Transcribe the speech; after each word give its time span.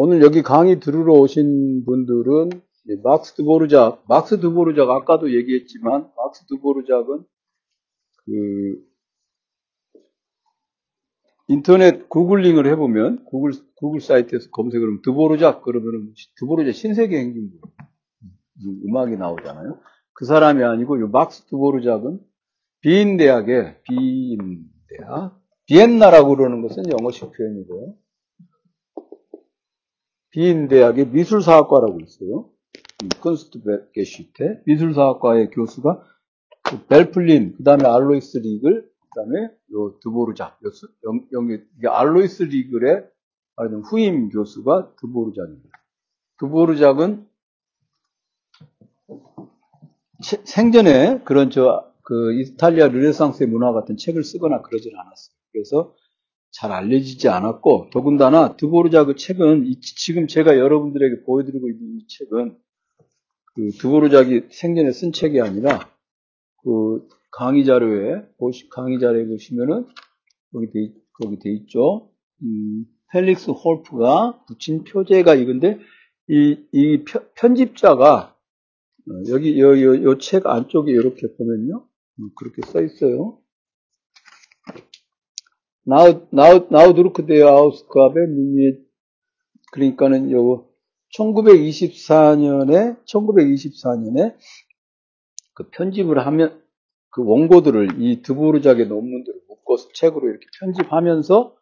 오늘 0.00 0.22
여기 0.22 0.42
강의 0.42 0.78
들으러 0.78 1.14
오신 1.14 1.84
분들은 1.84 2.50
막스 3.02 3.34
드보르작, 3.34 4.04
막스 4.06 4.38
드보르작 4.38 4.88
아까도 4.88 5.34
얘기했지만 5.34 6.08
막스 6.16 6.46
드보르작은 6.46 7.24
그 8.24 8.32
인터넷 11.48 12.08
구글링을 12.08 12.68
해보면 12.68 13.24
구글 13.24 13.54
구글 13.74 14.00
사이트에서 14.00 14.50
검색을 14.50 14.86
하면 14.86 15.02
드보르작 15.02 15.62
그러면은 15.62 16.14
드보르작 16.38 16.74
신세계 16.74 17.18
행진곡 17.18 17.60
음악이 18.86 19.16
나오잖아요. 19.16 19.80
그 20.12 20.26
사람이 20.26 20.62
아니고 20.62 20.98
이 20.98 21.00
막스 21.10 21.46
드보르작은 21.46 22.20
비인 22.82 23.16
대학의 23.16 23.80
비인 23.82 24.62
대학 24.96 25.36
비엔나라고 25.66 26.36
그러는 26.36 26.62
것은 26.62 26.84
영어식 26.88 27.32
표현이고요. 27.32 27.94
비인 30.30 30.68
대학의 30.68 31.08
미술사학과라고 31.08 32.00
있어요. 32.00 32.50
Kunstgeschichte 33.20 34.62
미술사학과의 34.66 35.50
교수가 35.50 36.02
그 36.62 36.86
뵐플린 36.86 37.54
그 37.56 37.62
다음에 37.62 37.86
알로이스 37.86 38.38
리글 38.38 38.82
그 38.82 39.08
다음에 39.14 39.50
요 39.72 39.98
드보르작 40.00 40.58
여기 41.32 41.62
알로이스 41.86 42.44
리글의 42.44 43.08
후임 43.84 44.28
교수가 44.28 44.94
드보르작입니다. 45.00 45.70
드보르작은 46.38 47.26
생전에 50.44 51.20
그런 51.24 51.50
저 51.50 51.88
그 52.08 52.32
이탈리아 52.40 52.88
르네상스의 52.88 53.50
문화 53.50 53.74
같은 53.74 53.98
책을 53.98 54.24
쓰거나 54.24 54.62
그러진 54.62 54.96
않았어요. 54.96 55.36
그래서 55.52 55.94
잘 56.50 56.72
알려지지 56.72 57.28
않았고 57.28 57.90
더군다나 57.92 58.56
드보르자 58.56 59.04
그 59.04 59.16
책은 59.16 59.66
이, 59.66 59.80
지금 59.80 60.26
제가 60.26 60.56
여러분들에게 60.58 61.22
보여드리고 61.24 61.68
있는 61.68 61.98
이 61.98 62.06
책은 62.08 62.56
그 63.54 63.70
드보르작이 63.80 64.48
생전에 64.50 64.92
쓴 64.92 65.12
책이 65.12 65.40
아니라 65.40 65.90
그 66.62 67.06
강의 67.30 67.64
자료에 67.64 68.22
보시 68.38 68.68
강의 68.70 68.98
자료에 68.98 69.26
보시면은 69.26 69.86
거기 70.52 70.70
돼 70.72 70.92
거기 71.12 71.38
돼 71.38 71.50
있죠. 71.52 72.10
음, 72.42 72.84
펠릭스 73.12 73.50
홀프가 73.50 74.44
붙인 74.46 74.84
표제가 74.84 75.34
이건데 75.34 75.78
이, 76.28 76.56
이 76.72 77.04
편집자가 77.36 78.34
어, 79.08 79.12
여기 79.30 79.60
요 79.60 80.18
책 80.18 80.46
안쪽에 80.46 80.92
이렇게 80.92 81.26
보면요 81.36 81.86
음, 82.20 82.30
그렇게 82.36 82.62
써 82.66 82.82
있어요. 82.82 83.38
나우 85.88 86.26
나우 86.30 86.66
나우드루크데어 86.70 87.48
아우스캅의 87.48 88.28
미니 88.28 88.76
그러니까는 89.72 90.30
요 90.32 90.68
1924년에 91.16 93.02
1924년에 93.06 94.36
그 95.54 95.70
편집을 95.70 96.18
하면 96.26 96.62
그 97.08 97.24
원고들을 97.24 98.02
이 98.02 98.20
드보르작의 98.20 98.86
논문들을 98.86 99.40
묶어서 99.48 99.88
책으로 99.94 100.28
이렇게 100.28 100.44
편집하면서 100.60 101.56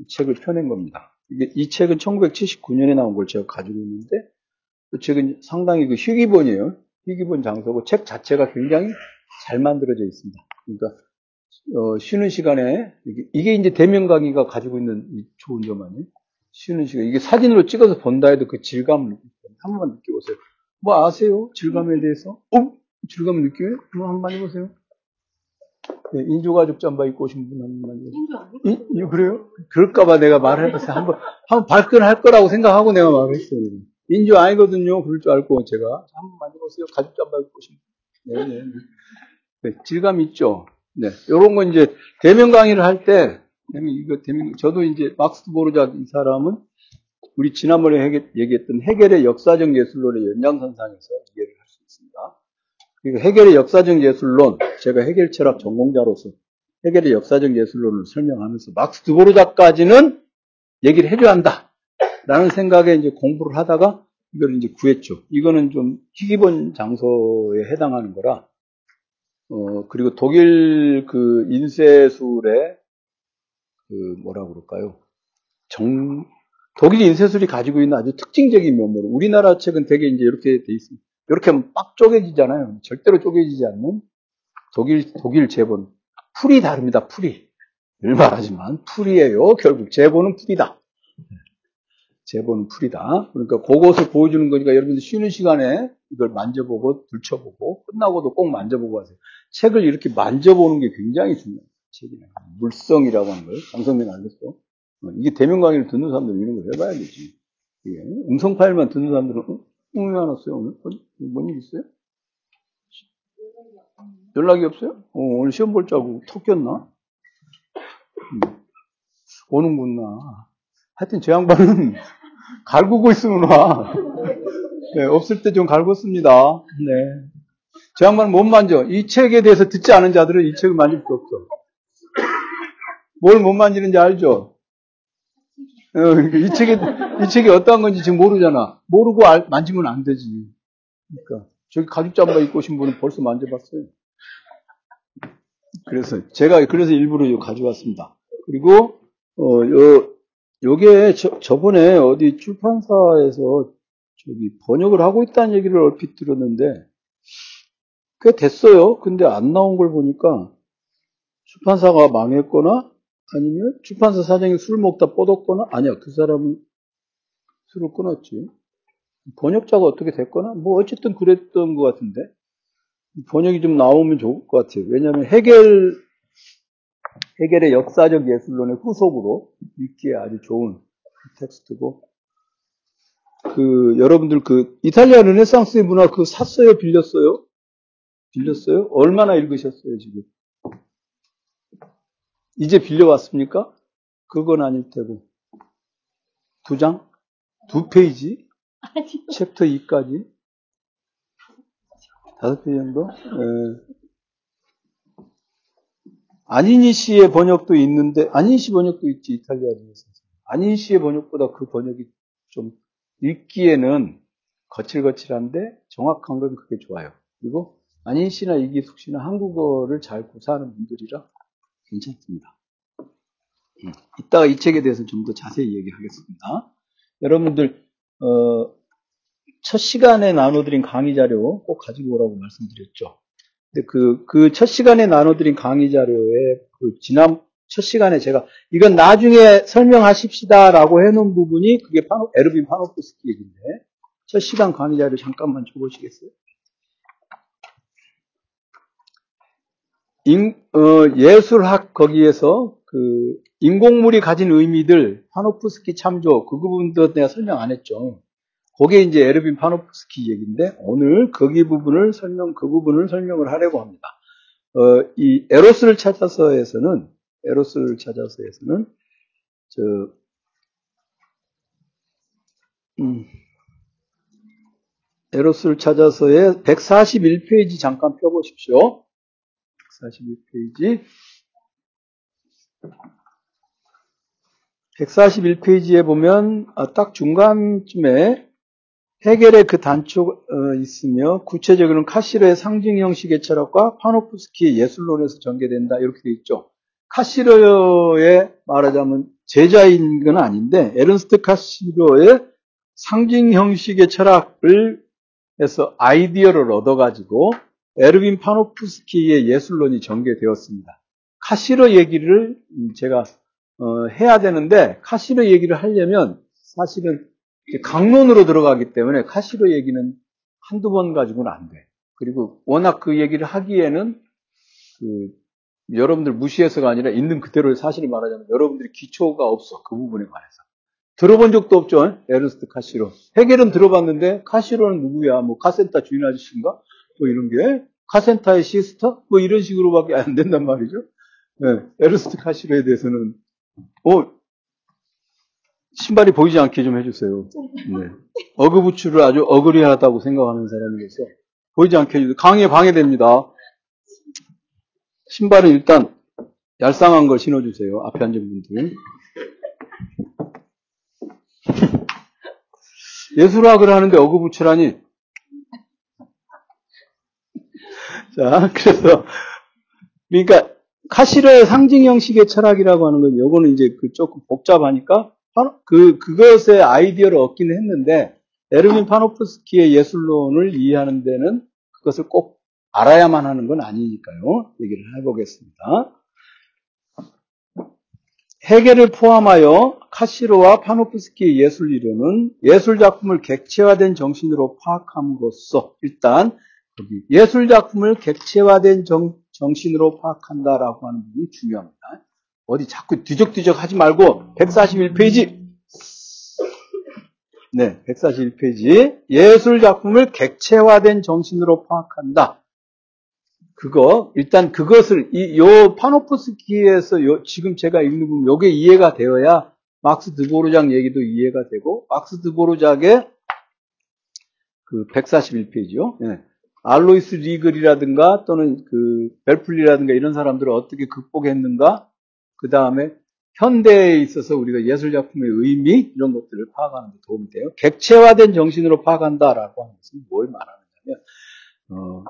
이 0.00 0.06
책을 0.08 0.34
펴낸 0.34 0.68
겁니다. 0.68 1.16
이게 1.30 1.50
이 1.54 1.70
책은 1.70 1.96
1979년에 1.96 2.94
나온 2.94 3.14
걸 3.14 3.26
제가 3.26 3.46
가지고 3.46 3.78
있는데 3.78 4.08
그 4.90 4.98
책은 5.00 5.40
상당히 5.42 5.86
그 5.86 5.94
희귀본이에요. 5.94 6.76
희귀본 7.06 7.42
장소고 7.42 7.84
책 7.84 8.04
자체가 8.04 8.52
굉장히 8.52 8.88
잘 9.46 9.58
만들어져 9.58 10.04
있습니다. 10.04 10.38
그러니까 10.66 11.02
어, 11.76 11.98
쉬는 11.98 12.28
시간에 12.28 12.92
이게, 13.32 13.54
이제 13.54 13.70
대면 13.70 14.06
강의가 14.06 14.46
가지고 14.46 14.78
있는 14.78 15.06
좋은 15.38 15.62
점 15.62 15.82
아니에요? 15.82 16.04
쉬는 16.52 16.86
시간 16.86 17.06
이게 17.06 17.18
사진으로 17.18 17.66
찍어서 17.66 17.98
본다 17.98 18.28
해도 18.28 18.46
그 18.46 18.60
질감을 18.60 19.16
한 19.62 19.72
번만 19.72 19.96
느껴보세요. 19.96 20.36
뭐 20.80 21.06
아세요? 21.06 21.50
질감에 21.54 22.00
대해서? 22.00 22.40
어? 22.50 22.72
질감을 23.08 23.42
느껴요? 23.42 23.76
한번 23.92 24.08
한번 24.14 24.32
해보세요. 24.32 24.70
네, 26.12 26.24
인조가죽 26.26 26.80
잠바 26.80 27.06
입고 27.06 27.24
오신 27.24 27.48
분 27.48 27.62
한번 27.62 27.96
해보세요. 27.96 28.80
인조 28.92 29.08
그래요? 29.10 29.48
그럴까봐 29.70 30.18
내가 30.18 30.38
말을 30.38 30.68
해봤어요. 30.68 30.96
한번 30.96 31.18
한번 31.48 31.66
발끈할 31.66 32.22
거라고 32.22 32.48
생각하고 32.48 32.92
내가 32.92 33.10
말을 33.10 33.34
했어요. 33.34 33.60
인조 34.08 34.36
아니거든요. 34.38 35.04
그럴 35.04 35.20
줄 35.20 35.30
알고 35.30 35.64
제가 35.64 36.06
한번 36.12 36.38
만져보세요. 36.40 36.86
가죽 36.94 37.14
잠바 37.14 37.38
입고 37.38 37.52
오신 37.58 37.76
분. 37.76 38.34
네 38.34 38.46
네. 38.46 38.64
네. 38.64 38.72
네, 39.62 39.76
질감 39.84 40.20
있죠. 40.22 40.66
네, 40.94 41.10
요런 41.28 41.54
건 41.54 41.70
이제 41.70 41.94
대면 42.20 42.50
강의를 42.50 42.82
할 42.82 43.04
때, 43.04 43.40
이거 43.74 44.20
대면, 44.22 44.52
저도 44.58 44.82
이제 44.82 45.14
막스 45.16 45.52
보르작 45.52 45.94
이 45.96 46.04
사람은 46.06 46.56
우리 47.36 47.52
지난번에 47.52 47.96
얘기했던 48.36 48.82
해결의 48.82 49.24
역사적 49.24 49.76
예술론의 49.76 50.26
연장선상에서 50.26 51.08
이해를 51.36 51.54
할 51.58 51.66
수 51.66 51.80
있습니다. 51.82 52.18
그리고 53.02 53.18
해결의 53.20 53.54
역사적 53.54 54.02
예술론, 54.02 54.58
제가 54.82 55.02
해결 55.02 55.30
철학 55.30 55.58
전공자로서 55.58 56.30
해결의 56.84 57.12
역사적 57.12 57.56
예술론을 57.56 58.04
설명하면서 58.06 58.72
막스 58.74 59.02
드보르작까지는 59.02 60.20
얘기를 60.84 61.10
해줘야 61.10 61.30
한다. 61.30 61.72
라는 62.26 62.50
생각에 62.50 62.94
이제 62.94 63.10
공부를 63.10 63.56
하다가 63.56 64.04
이걸 64.34 64.56
이제 64.56 64.72
구했죠. 64.78 65.22
이거는 65.30 65.70
좀 65.70 65.98
희귀본 66.14 66.74
장소에 66.74 67.64
해당하는 67.72 68.14
거라 68.14 68.46
어, 69.50 69.88
그리고 69.88 70.14
독일 70.14 71.06
그 71.06 71.46
인쇄술의 71.50 72.76
그 73.88 73.94
뭐라 74.22 74.46
그럴까요? 74.46 75.00
정, 75.68 76.24
독일 76.78 77.02
인쇄술이 77.02 77.46
가지고 77.46 77.82
있는 77.82 77.98
아주 77.98 78.14
특징적인 78.16 78.76
면모로 78.76 79.08
우리나라 79.08 79.58
책은 79.58 79.86
되게 79.86 80.06
이제 80.06 80.22
이렇게 80.22 80.62
돼 80.62 80.72
있습니다. 80.72 81.04
이렇게 81.28 81.50
하면 81.50 81.72
빡 81.74 81.96
쪼개지잖아요. 81.96 82.78
절대로 82.82 83.20
쪼개지지 83.20 83.66
않는 83.66 84.00
독일, 84.74 85.12
독일 85.20 85.48
제본. 85.48 85.88
풀이 86.40 86.60
다릅니다, 86.60 87.08
풀이. 87.08 87.48
늘 88.02 88.14
말하지만 88.14 88.84
풀이에요. 88.84 89.56
결국 89.56 89.90
제본은 89.90 90.36
풀이다. 90.36 90.80
제본은 92.24 92.68
풀이다. 92.68 93.30
그러니까 93.32 93.60
그것을 93.62 94.10
보여주는 94.10 94.48
거니까 94.48 94.70
여러분들 94.74 95.00
쉬는 95.00 95.28
시간에 95.28 95.90
이걸 96.10 96.30
만져보고 96.30 97.06
들춰보고 97.06 97.84
끝나고도 97.84 98.34
꼭 98.34 98.50
만져보고 98.50 99.00
하세요. 99.00 99.16
책을 99.50 99.84
이렇게 99.84 100.12
만져보는 100.12 100.80
게 100.80 100.90
굉장히 100.96 101.36
중요해요. 101.36 101.64
책이네. 101.92 102.26
물성이라고 102.58 103.30
하는 103.30 103.46
걸. 103.46 103.54
강성민 103.72 104.08
알겠어? 104.10 104.48
어, 104.48 105.10
이게 105.16 105.32
대면 105.34 105.60
강의를 105.60 105.86
듣는 105.86 106.08
사람들은 106.10 106.40
이런 106.40 106.56
걸 106.62 106.74
해봐야 106.74 106.92
되지. 106.92 107.34
이 107.86 107.90
음성 108.28 108.56
파일만 108.56 108.90
듣는 108.90 109.08
사람들은, 109.08 109.42
어? 109.48 109.60
왜안 109.94 110.28
왔어요, 110.28 110.56
오늘? 110.56 110.72
어? 110.84 110.90
뭔일 111.32 111.58
있어요? 111.58 111.82
연락이 114.36 114.64
없어요? 114.64 115.02
어, 115.12 115.20
오늘 115.20 115.52
시험 115.52 115.72
볼 115.72 115.86
자고 115.86 116.22
턱 116.28 116.44
꼈나? 116.44 116.88
음. 118.32 118.40
오는구나. 119.50 120.46
하여튼 120.94 121.20
제 121.20 121.32
양반은 121.32 121.94
갈구고 122.66 123.10
있으면 123.10 123.50
와. 123.50 123.92
네, 124.96 125.04
없을 125.04 125.42
때 125.42 125.52
좀 125.52 125.66
갈궜습니다. 125.66 126.64
네. 126.64 127.28
저 127.98 128.06
양반은 128.06 128.32
못 128.32 128.44
만져. 128.44 128.84
이 128.84 129.06
책에 129.06 129.42
대해서 129.42 129.68
듣지 129.68 129.92
않은 129.92 130.12
자들은 130.12 130.44
이 130.46 130.54
책을 130.54 130.74
만질 130.74 131.00
수 131.00 131.04
없어. 131.14 131.46
뭘 133.22 133.38
못 133.40 133.52
만지는지 133.52 133.98
알죠? 133.98 134.56
어, 135.94 136.00
이 136.20 136.50
책이, 136.54 136.72
이 137.24 137.28
책이 137.28 137.48
어떠한 137.50 137.82
건지 137.82 138.02
지금 138.02 138.18
모르잖아. 138.18 138.80
모르고 138.86 139.26
알, 139.26 139.46
만지면 139.50 139.86
안 139.86 140.04
되지. 140.04 140.24
그러니까, 141.26 141.48
저기 141.70 141.86
가죽 141.86 142.14
잠바 142.14 142.38
입고 142.38 142.58
오신 142.60 142.78
분은 142.78 142.98
벌써 143.00 143.20
만져봤어요. 143.22 143.82
그래서, 145.86 146.28
제가 146.32 146.64
그래서 146.66 146.92
일부러 146.92 147.26
이거 147.26 147.38
가져왔습니다. 147.38 148.16
그리고, 148.46 149.00
어, 149.36 149.64
요, 149.66 150.10
요게 150.62 151.14
저, 151.14 151.40
저번에 151.40 151.96
어디 151.96 152.36
출판사에서 152.36 153.70
저기 154.24 154.50
번역을 154.66 155.00
하고 155.00 155.22
있다는 155.22 155.54
얘기를 155.54 155.78
얼핏 155.78 156.16
들었는데, 156.16 156.90
꽤 158.20 158.32
됐어요. 158.32 159.00
근데 159.00 159.24
안 159.24 159.52
나온 159.52 159.76
걸 159.76 159.90
보니까 159.90 160.52
출판사가 161.44 162.08
망했거나 162.08 162.90
아니면 163.36 163.78
출판사 163.82 164.22
사장이 164.22 164.58
술 164.58 164.78
먹다 164.78 165.14
뻗었거나 165.14 165.66
아니야 165.72 165.98
그 165.98 166.10
사람은 166.10 166.58
술을 167.66 167.88
끊었지. 167.96 168.46
번역자가 169.38 169.84
어떻게 169.84 170.12
됐거나 170.12 170.54
뭐 170.54 170.80
어쨌든 170.80 171.14
그랬던 171.14 171.74
것 171.74 171.82
같은데 171.82 172.20
번역이 173.30 173.60
좀 173.60 173.76
나오면 173.76 174.18
좋을 174.18 174.46
것 174.46 174.66
같아요. 174.66 174.84
왜냐하면 174.88 175.24
해결 175.26 175.94
해결의 177.42 177.72
역사적 177.72 178.28
예술론의 178.28 178.76
후속으로 178.82 179.50
읽기에 179.78 180.14
아주 180.14 180.40
좋은 180.42 180.78
텍스트고 181.38 182.02
그 183.42 183.96
여러분들 183.98 184.44
그 184.44 184.78
이탈리아 184.82 185.22
르네상스의 185.22 185.84
문화 185.84 186.08
그 186.08 186.24
샀어요 186.24 186.78
빌렸어요? 186.78 187.44
빌렸어요? 188.32 188.88
얼마나 188.92 189.34
읽으셨어요, 189.34 189.98
지금? 189.98 190.22
이제 192.56 192.78
빌려왔습니까? 192.78 193.74
그건 194.28 194.62
아닐 194.62 194.88
테고. 194.90 195.26
두 196.64 196.78
장? 196.78 197.08
두 197.68 197.88
페이지? 197.88 198.48
챕터 199.32 199.64
2까지? 199.64 200.30
다섯 202.40 202.62
페이지 202.64 202.78
정도? 202.78 203.08
예. 203.10 203.90
안인희 206.44 206.92
씨의 206.92 207.30
번역도 207.30 207.74
있는데, 207.76 208.28
안인희 208.32 208.58
씨 208.58 208.72
번역도 208.72 209.08
있지, 209.08 209.34
이탈리아 209.34 209.70
중에서. 209.74 210.06
안인희 210.44 210.76
씨의 210.76 211.00
번역보다 211.00 211.52
그 211.52 211.66
번역이 211.66 212.06
좀 212.50 212.72
읽기에는 213.22 214.20
거칠거칠한데 214.68 215.58
정확한 215.88 216.40
건 216.40 216.54
그게 216.56 216.78
좋아요. 216.78 217.12
그리고 217.40 217.78
안인희 218.04 218.30
씨나 218.30 218.56
이기숙 218.56 218.98
씨는 218.98 219.20
한국어를 219.20 220.00
잘 220.00 220.28
구사하는 220.28 220.74
분들이라 220.74 221.28
괜찮습니다. 221.90 222.56
음, 223.84 223.92
이따가 224.20 224.46
이 224.46 224.56
책에 224.56 224.82
대해서 224.82 225.04
좀 225.06 225.24
더 225.24 225.32
자세히 225.34 225.76
얘기하겠습니다. 225.76 226.72
여러분들, 227.22 227.84
어, 228.20 228.74
첫 229.62 229.78
시간에 229.78 230.32
나눠드린 230.32 230.82
강의 230.82 231.14
자료 231.14 231.62
꼭 231.64 231.78
가지고 231.78 232.14
오라고 232.14 232.36
말씀드렸죠. 232.36 233.18
근데 233.72 233.86
그, 233.86 234.24
그 234.26 234.52
첫 234.52 234.66
시간에 234.66 235.06
나눠드린 235.06 235.54
강의 235.54 235.90
자료에 235.90 236.56
그 236.78 236.94
지난 237.00 237.42
첫 237.70 237.82
시간에 237.82 238.18
제가 238.18 238.46
이건 238.72 238.96
나중에 238.96 239.60
설명하십시다라고 239.64 241.06
해놓은 241.06 241.34
부분이 241.34 241.82
그게 241.82 242.06
파노, 242.06 242.32
에르빈 242.36 242.66
파노프스키 242.66 243.30
얘기인데 243.30 243.60
첫 244.26 244.40
시간 244.40 244.72
강의 244.72 244.98
자료 244.98 245.16
잠깐만 245.16 245.64
줘보시겠어요? 245.72 246.30
인, 250.24 250.56
어, 250.74 251.16
예술학 251.16 251.94
거기에서 251.94 252.76
그 252.86 253.36
인공물이 253.60 254.20
가진 254.20 254.50
의미들 254.50 255.24
파노프스키 255.30 255.94
참조 255.94 256.46
그 256.46 256.58
부분도 256.58 257.12
내가 257.12 257.28
설명 257.28 257.60
안 257.60 257.70
했죠. 257.70 258.20
그게 258.78 259.02
이제 259.02 259.24
에르빈 259.24 259.56
파노프스키 259.56 260.32
얘기인데 260.32 260.74
오늘 260.78 261.30
거기 261.30 261.62
부분을 261.62 262.12
설명 262.14 262.54
그 262.54 262.68
부분을 262.68 263.08
설명을 263.08 263.52
하려고 263.52 263.80
합니다. 263.80 264.02
어, 264.74 265.08
이 265.16 265.46
에로스를 265.50 265.96
찾아서에서는 265.96 267.08
에로스를 267.44 267.96
찾아서에서는 267.96 268.86
저 269.68 269.82
음, 273.00 273.24
에로스를 275.32 275.78
찾아서의 275.78 276.62
141페이지 276.64 277.78
잠깐 277.78 278.16
펴보십시오. 278.16 279.04
141페이지 280.02 281.04
141페이지에 284.98 286.04
보면 286.04 286.66
아, 286.74 286.92
딱 286.92 287.14
중간쯤에 287.14 288.48
해겔의 289.24 289.64
그 289.64 289.80
단초가 289.80 290.32
어, 290.32 290.74
있으며 290.80 291.44
구체적으로는 291.44 292.06
카시르의 292.06 292.56
상징 292.56 292.98
형식의 292.98 293.42
철학과 293.42 293.96
파노프스키의 293.98 294.78
예술론에서 294.78 295.38
전개된다 295.40 295.98
이렇게 295.98 296.20
돼 296.22 296.30
있죠. 296.32 296.70
카시르의 297.10 298.52
말하자면 298.66 299.26
제자인 299.46 300.24
건 300.24 300.38
아닌데 300.38 300.92
에른스트 300.96 301.40
카시르의 301.42 302.46
상징 302.94 303.52
형식의 303.52 304.08
철학을 304.08 305.02
해서 305.60 305.94
아이디어를 305.98 306.70
얻어가지고 306.72 307.52
에르빈 307.96 308.38
파노프스키의 308.38 309.48
예술론이 309.48 310.00
전개되었습니다. 310.00 311.00
카시르 311.40 311.90
얘기를 311.90 312.56
제가 312.96 313.24
어, 313.78 314.06
해야 314.08 314.38
되는데 314.38 314.98
카시르 315.02 315.46
얘기를 315.46 315.76
하려면 315.76 316.40
사실은 316.54 317.26
강론으로 317.82 318.46
들어가기 318.46 318.92
때문에 318.92 319.24
카시로 319.24 319.72
얘기는 319.72 320.14
한두 320.60 320.90
번 320.90 321.12
가지고는 321.12 321.50
안 321.50 321.68
돼. 321.70 321.86
그리고 322.14 322.60
워낙 322.66 323.00
그 323.00 323.18
얘기를 323.18 323.46
하기에는 323.46 324.20
그 325.00 325.39
여러분들 325.92 326.32
무시해서가 326.32 326.88
아니라 326.88 327.10
있는 327.10 327.40
그대로의 327.40 327.76
사실을 327.76 328.08
말하자면 328.08 328.46
여러분들이 328.50 328.90
기초가 328.92 329.44
없어. 329.46 329.82
그 329.82 329.96
부분에 329.96 330.24
관해서. 330.24 330.62
들어본 331.16 331.52
적도 331.52 331.76
없죠. 331.76 332.18
에른스트 332.28 332.66
카시러. 332.66 333.12
헤겔은 333.36 333.72
들어봤는데 333.72 334.42
카시러는 334.46 335.02
누구야? 335.02 335.42
뭐 335.42 335.58
카센터 335.58 336.02
주인 336.02 336.24
아저씨인가? 336.24 336.70
뭐 337.18 337.28
이런 337.28 337.50
게 337.50 337.84
카센터의 338.08 338.62
sister? 338.62 339.22
뭐 339.28 339.40
이런 339.40 339.60
식으로밖에 339.60 340.14
안 340.14 340.34
된단 340.34 340.64
말이죠. 340.64 341.02
네, 341.58 341.80
에른스트 342.00 342.38
카시러에 342.38 342.84
대해서는 342.84 343.34
어 344.04 344.32
신발이 345.92 346.32
보이지 346.32 346.58
않게 346.58 346.82
좀 346.84 346.98
해주세요. 346.98 347.48
네. 347.98 348.10
어그부츠를 348.56 349.20
아주 349.20 349.44
ugly하다고 349.46 350.20
생각하는 350.20 350.68
사람이라서 350.68 351.16
보이지 351.74 351.96
않게 351.96 352.18
해주세요. 352.18 352.34
강의에 352.36 352.68
방해됩니다. 352.68 353.26
신발은 355.30 355.70
일단 355.70 356.14
얄쌍한 356.80 357.26
걸 357.28 357.38
신어주세요. 357.38 358.00
앞에 358.06 358.24
앉은 358.24 358.64
분들. 358.64 358.94
예술학을 363.36 363.88
하는데 363.88 364.16
어그부츠라니. 364.16 364.98
자, 368.36 368.70
그래서 368.74 369.24
그러니까 370.28 370.74
카시르의 371.10 371.66
상징 371.66 372.04
형식의 372.04 372.46
철학이라고 372.46 373.06
하는 373.06 373.20
건 373.20 373.38
요거는 373.38 373.70
이제 373.70 373.96
그 374.00 374.12
조금 374.12 374.40
복잡하니까 374.48 375.32
그, 375.84 376.18
그것의 376.18 376.82
아이디어를 376.82 377.36
얻기는 377.36 377.74
했는데, 377.76 378.36
에르빈 378.70 379.06
파노프스키의 379.06 379.94
예술론을 379.94 380.74
이해하는 380.76 381.24
데는 381.24 381.62
그것을 381.90 382.28
꼭 382.28 382.59
알아야만 382.92 383.46
하는 383.46 383.66
건 383.66 383.80
아니니까요. 383.80 384.72
얘기를 384.80 385.02
해보겠습니다. 385.18 385.76
해겔을 388.64 389.08
포함하여 389.08 389.98
카시로와 390.10 390.80
파노프스키의 390.80 391.58
예술 391.58 391.92
이론은 391.94 392.52
예술 392.62 392.98
작품을 392.98 393.40
객체화된 393.40 394.14
정신으로 394.14 394.76
파악함으로써 394.82 395.94
일단 396.02 396.58
예술 397.30 397.68
작품을 397.68 398.16
객체화된 398.16 399.06
정, 399.06 399.36
정신으로 399.52 400.20
파악한다라고 400.20 401.08
하는 401.08 401.22
부분이 401.24 401.50
중요합니다. 401.50 401.96
어디 402.66 402.86
자꾸 402.86 403.24
뒤적뒤적 403.24 403.82
하지 403.82 403.94
말고 403.96 404.54
141페이지 404.56 405.58
네, 407.72 408.02
141페이지 408.06 409.20
예술 409.30 409.80
작품을 409.80 410.32
객체화된 410.32 411.22
정신으로 411.22 411.86
파악한다. 411.86 412.59
그거 413.80 414.30
일단 414.36 414.72
그것을 414.72 415.30
이 415.32 415.56
요 415.56 415.94
파노프스키에서 415.96 417.24
요, 417.24 417.42
지금 417.44 417.76
제가 417.76 418.02
읽는 418.02 418.28
부분 418.28 418.46
요게 418.46 418.68
이해가 418.68 419.14
되어야 419.14 419.72
막스 420.02 420.34
드보르작 420.34 420.92
얘기도 420.92 421.20
이해가 421.22 421.68
되고 421.70 422.06
막스 422.10 422.42
드보르작의 422.42 423.26
그 424.84 425.06
141페이지요. 425.06 426.16
네. 426.20 426.42
알로이스 426.82 427.36
리글이라든가 427.36 428.44
또는 428.44 428.84
그 428.84 429.30
벨플리라든가 429.46 430.12
이런 430.12 430.34
사람들을 430.34 430.70
어떻게 430.72 431.06
극복했는가 431.06 432.08
그 432.56 432.68
다음에 432.68 433.14
현대에 433.58 434.18
있어서 434.20 434.56
우리가 434.56 434.84
예술 434.84 435.12
작품의 435.12 435.48
의미 435.48 436.12
이런 436.14 436.32
것들을 436.32 436.66
파악하는 436.74 437.12
데 437.12 437.18
도움이 437.26 437.50
돼요. 437.50 437.70
객체화된 437.76 438.52
정신으로 438.52 439.02
파악한다라고 439.02 439.84
하는 439.84 439.94
것은 439.96 440.20
뭘 440.28 440.48
말하느냐면 440.48 441.22
어, 441.90 442.24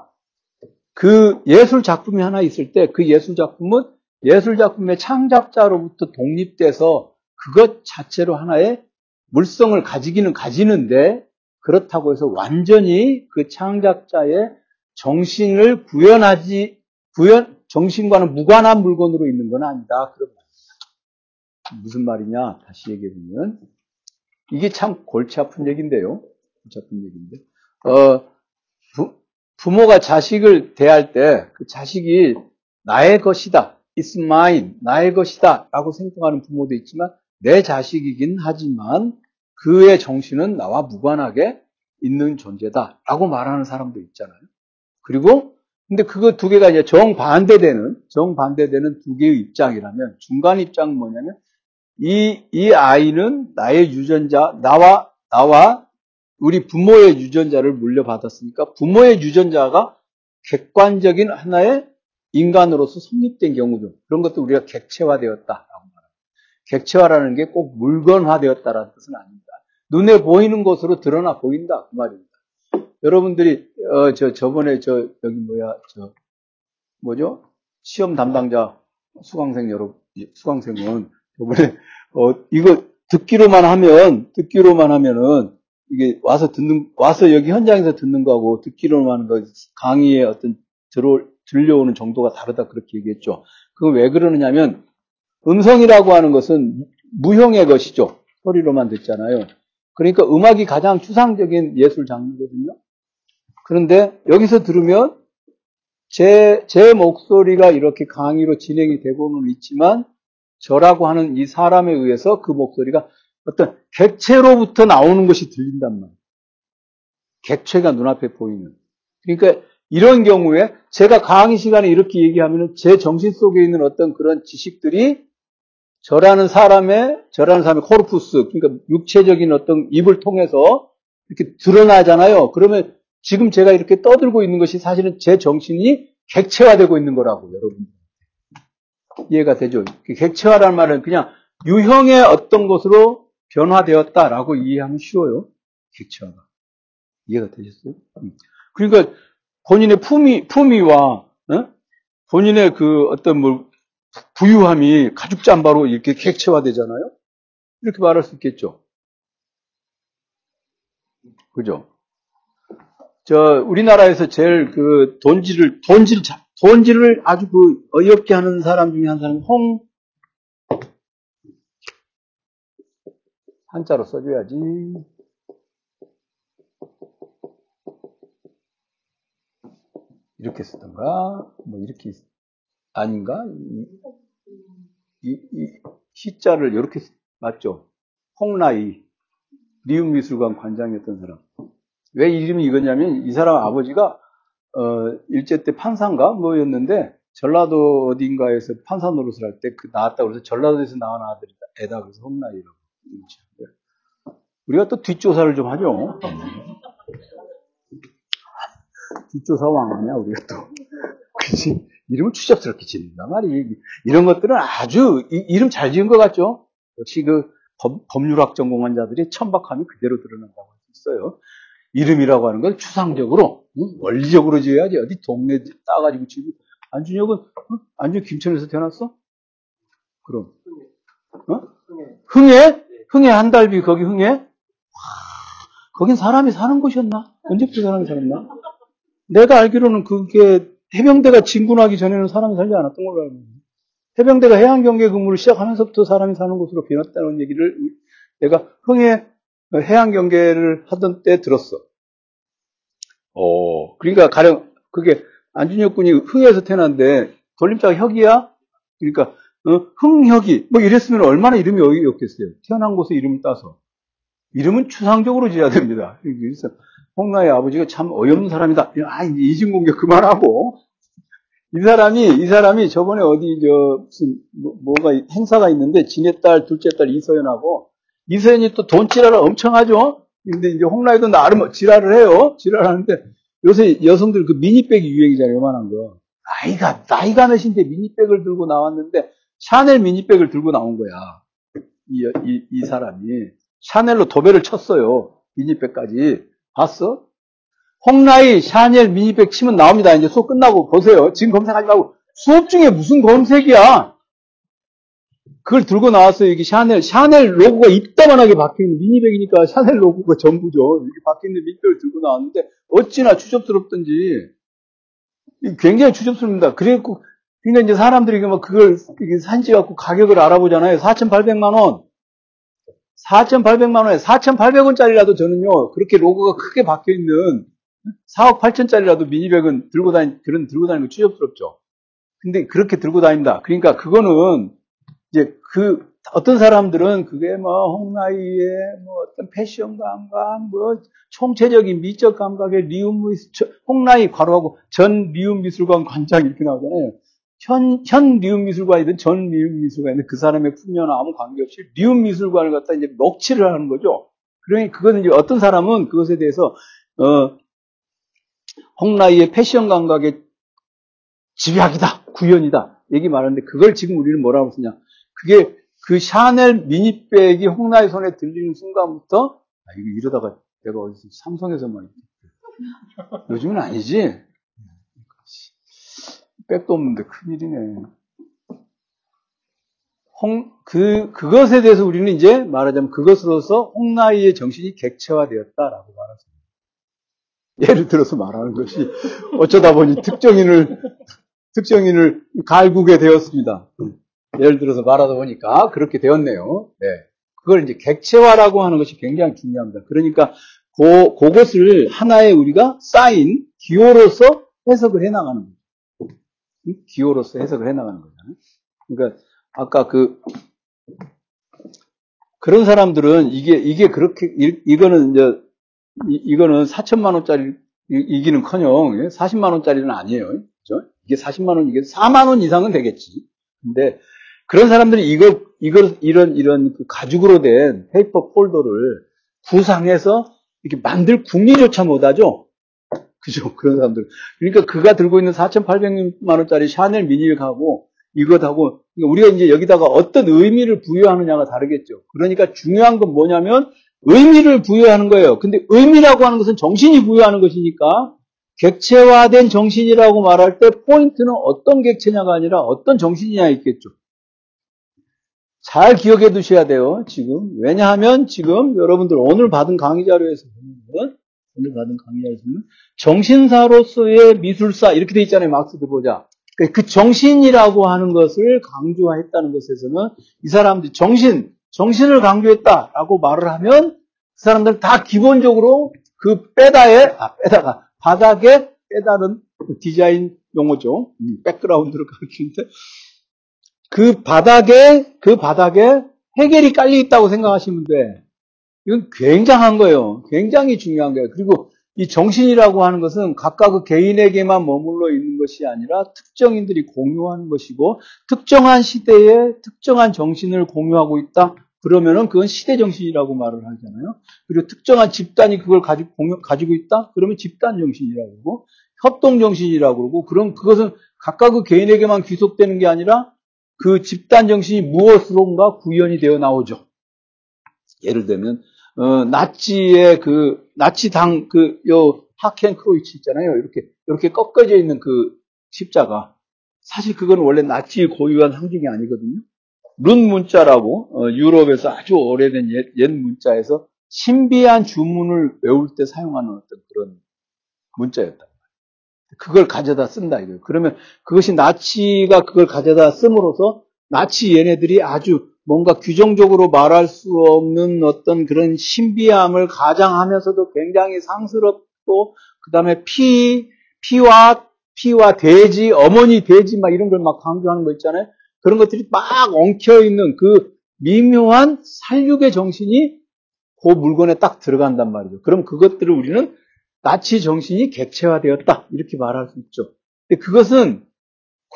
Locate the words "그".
1.00-1.42, 2.92-3.06, 13.30-13.48, 31.54-31.66, 71.90-71.96, 112.40-112.52, 152.74-153.08, 164.72-165.18, 167.48-167.82, 199.76-199.88, 217.22-217.50, 284.46-284.54, 335.74-336.08, 350.26-350.36, 366.06-366.18, 380.84-381.32, 400.96-401.34, 410.08-410.40, 426.94-427.04, 466.92-467.04, 474.12-474.16, 476.36-476.72, 484.08-484.42, 485.40-485.56, 511.70-511.84, 513.96-514.22, 520.40-520.86, 521.68-522.00, 525.20-525.56, 552.80-552.92, 560.56-560.92, 564.00-564.08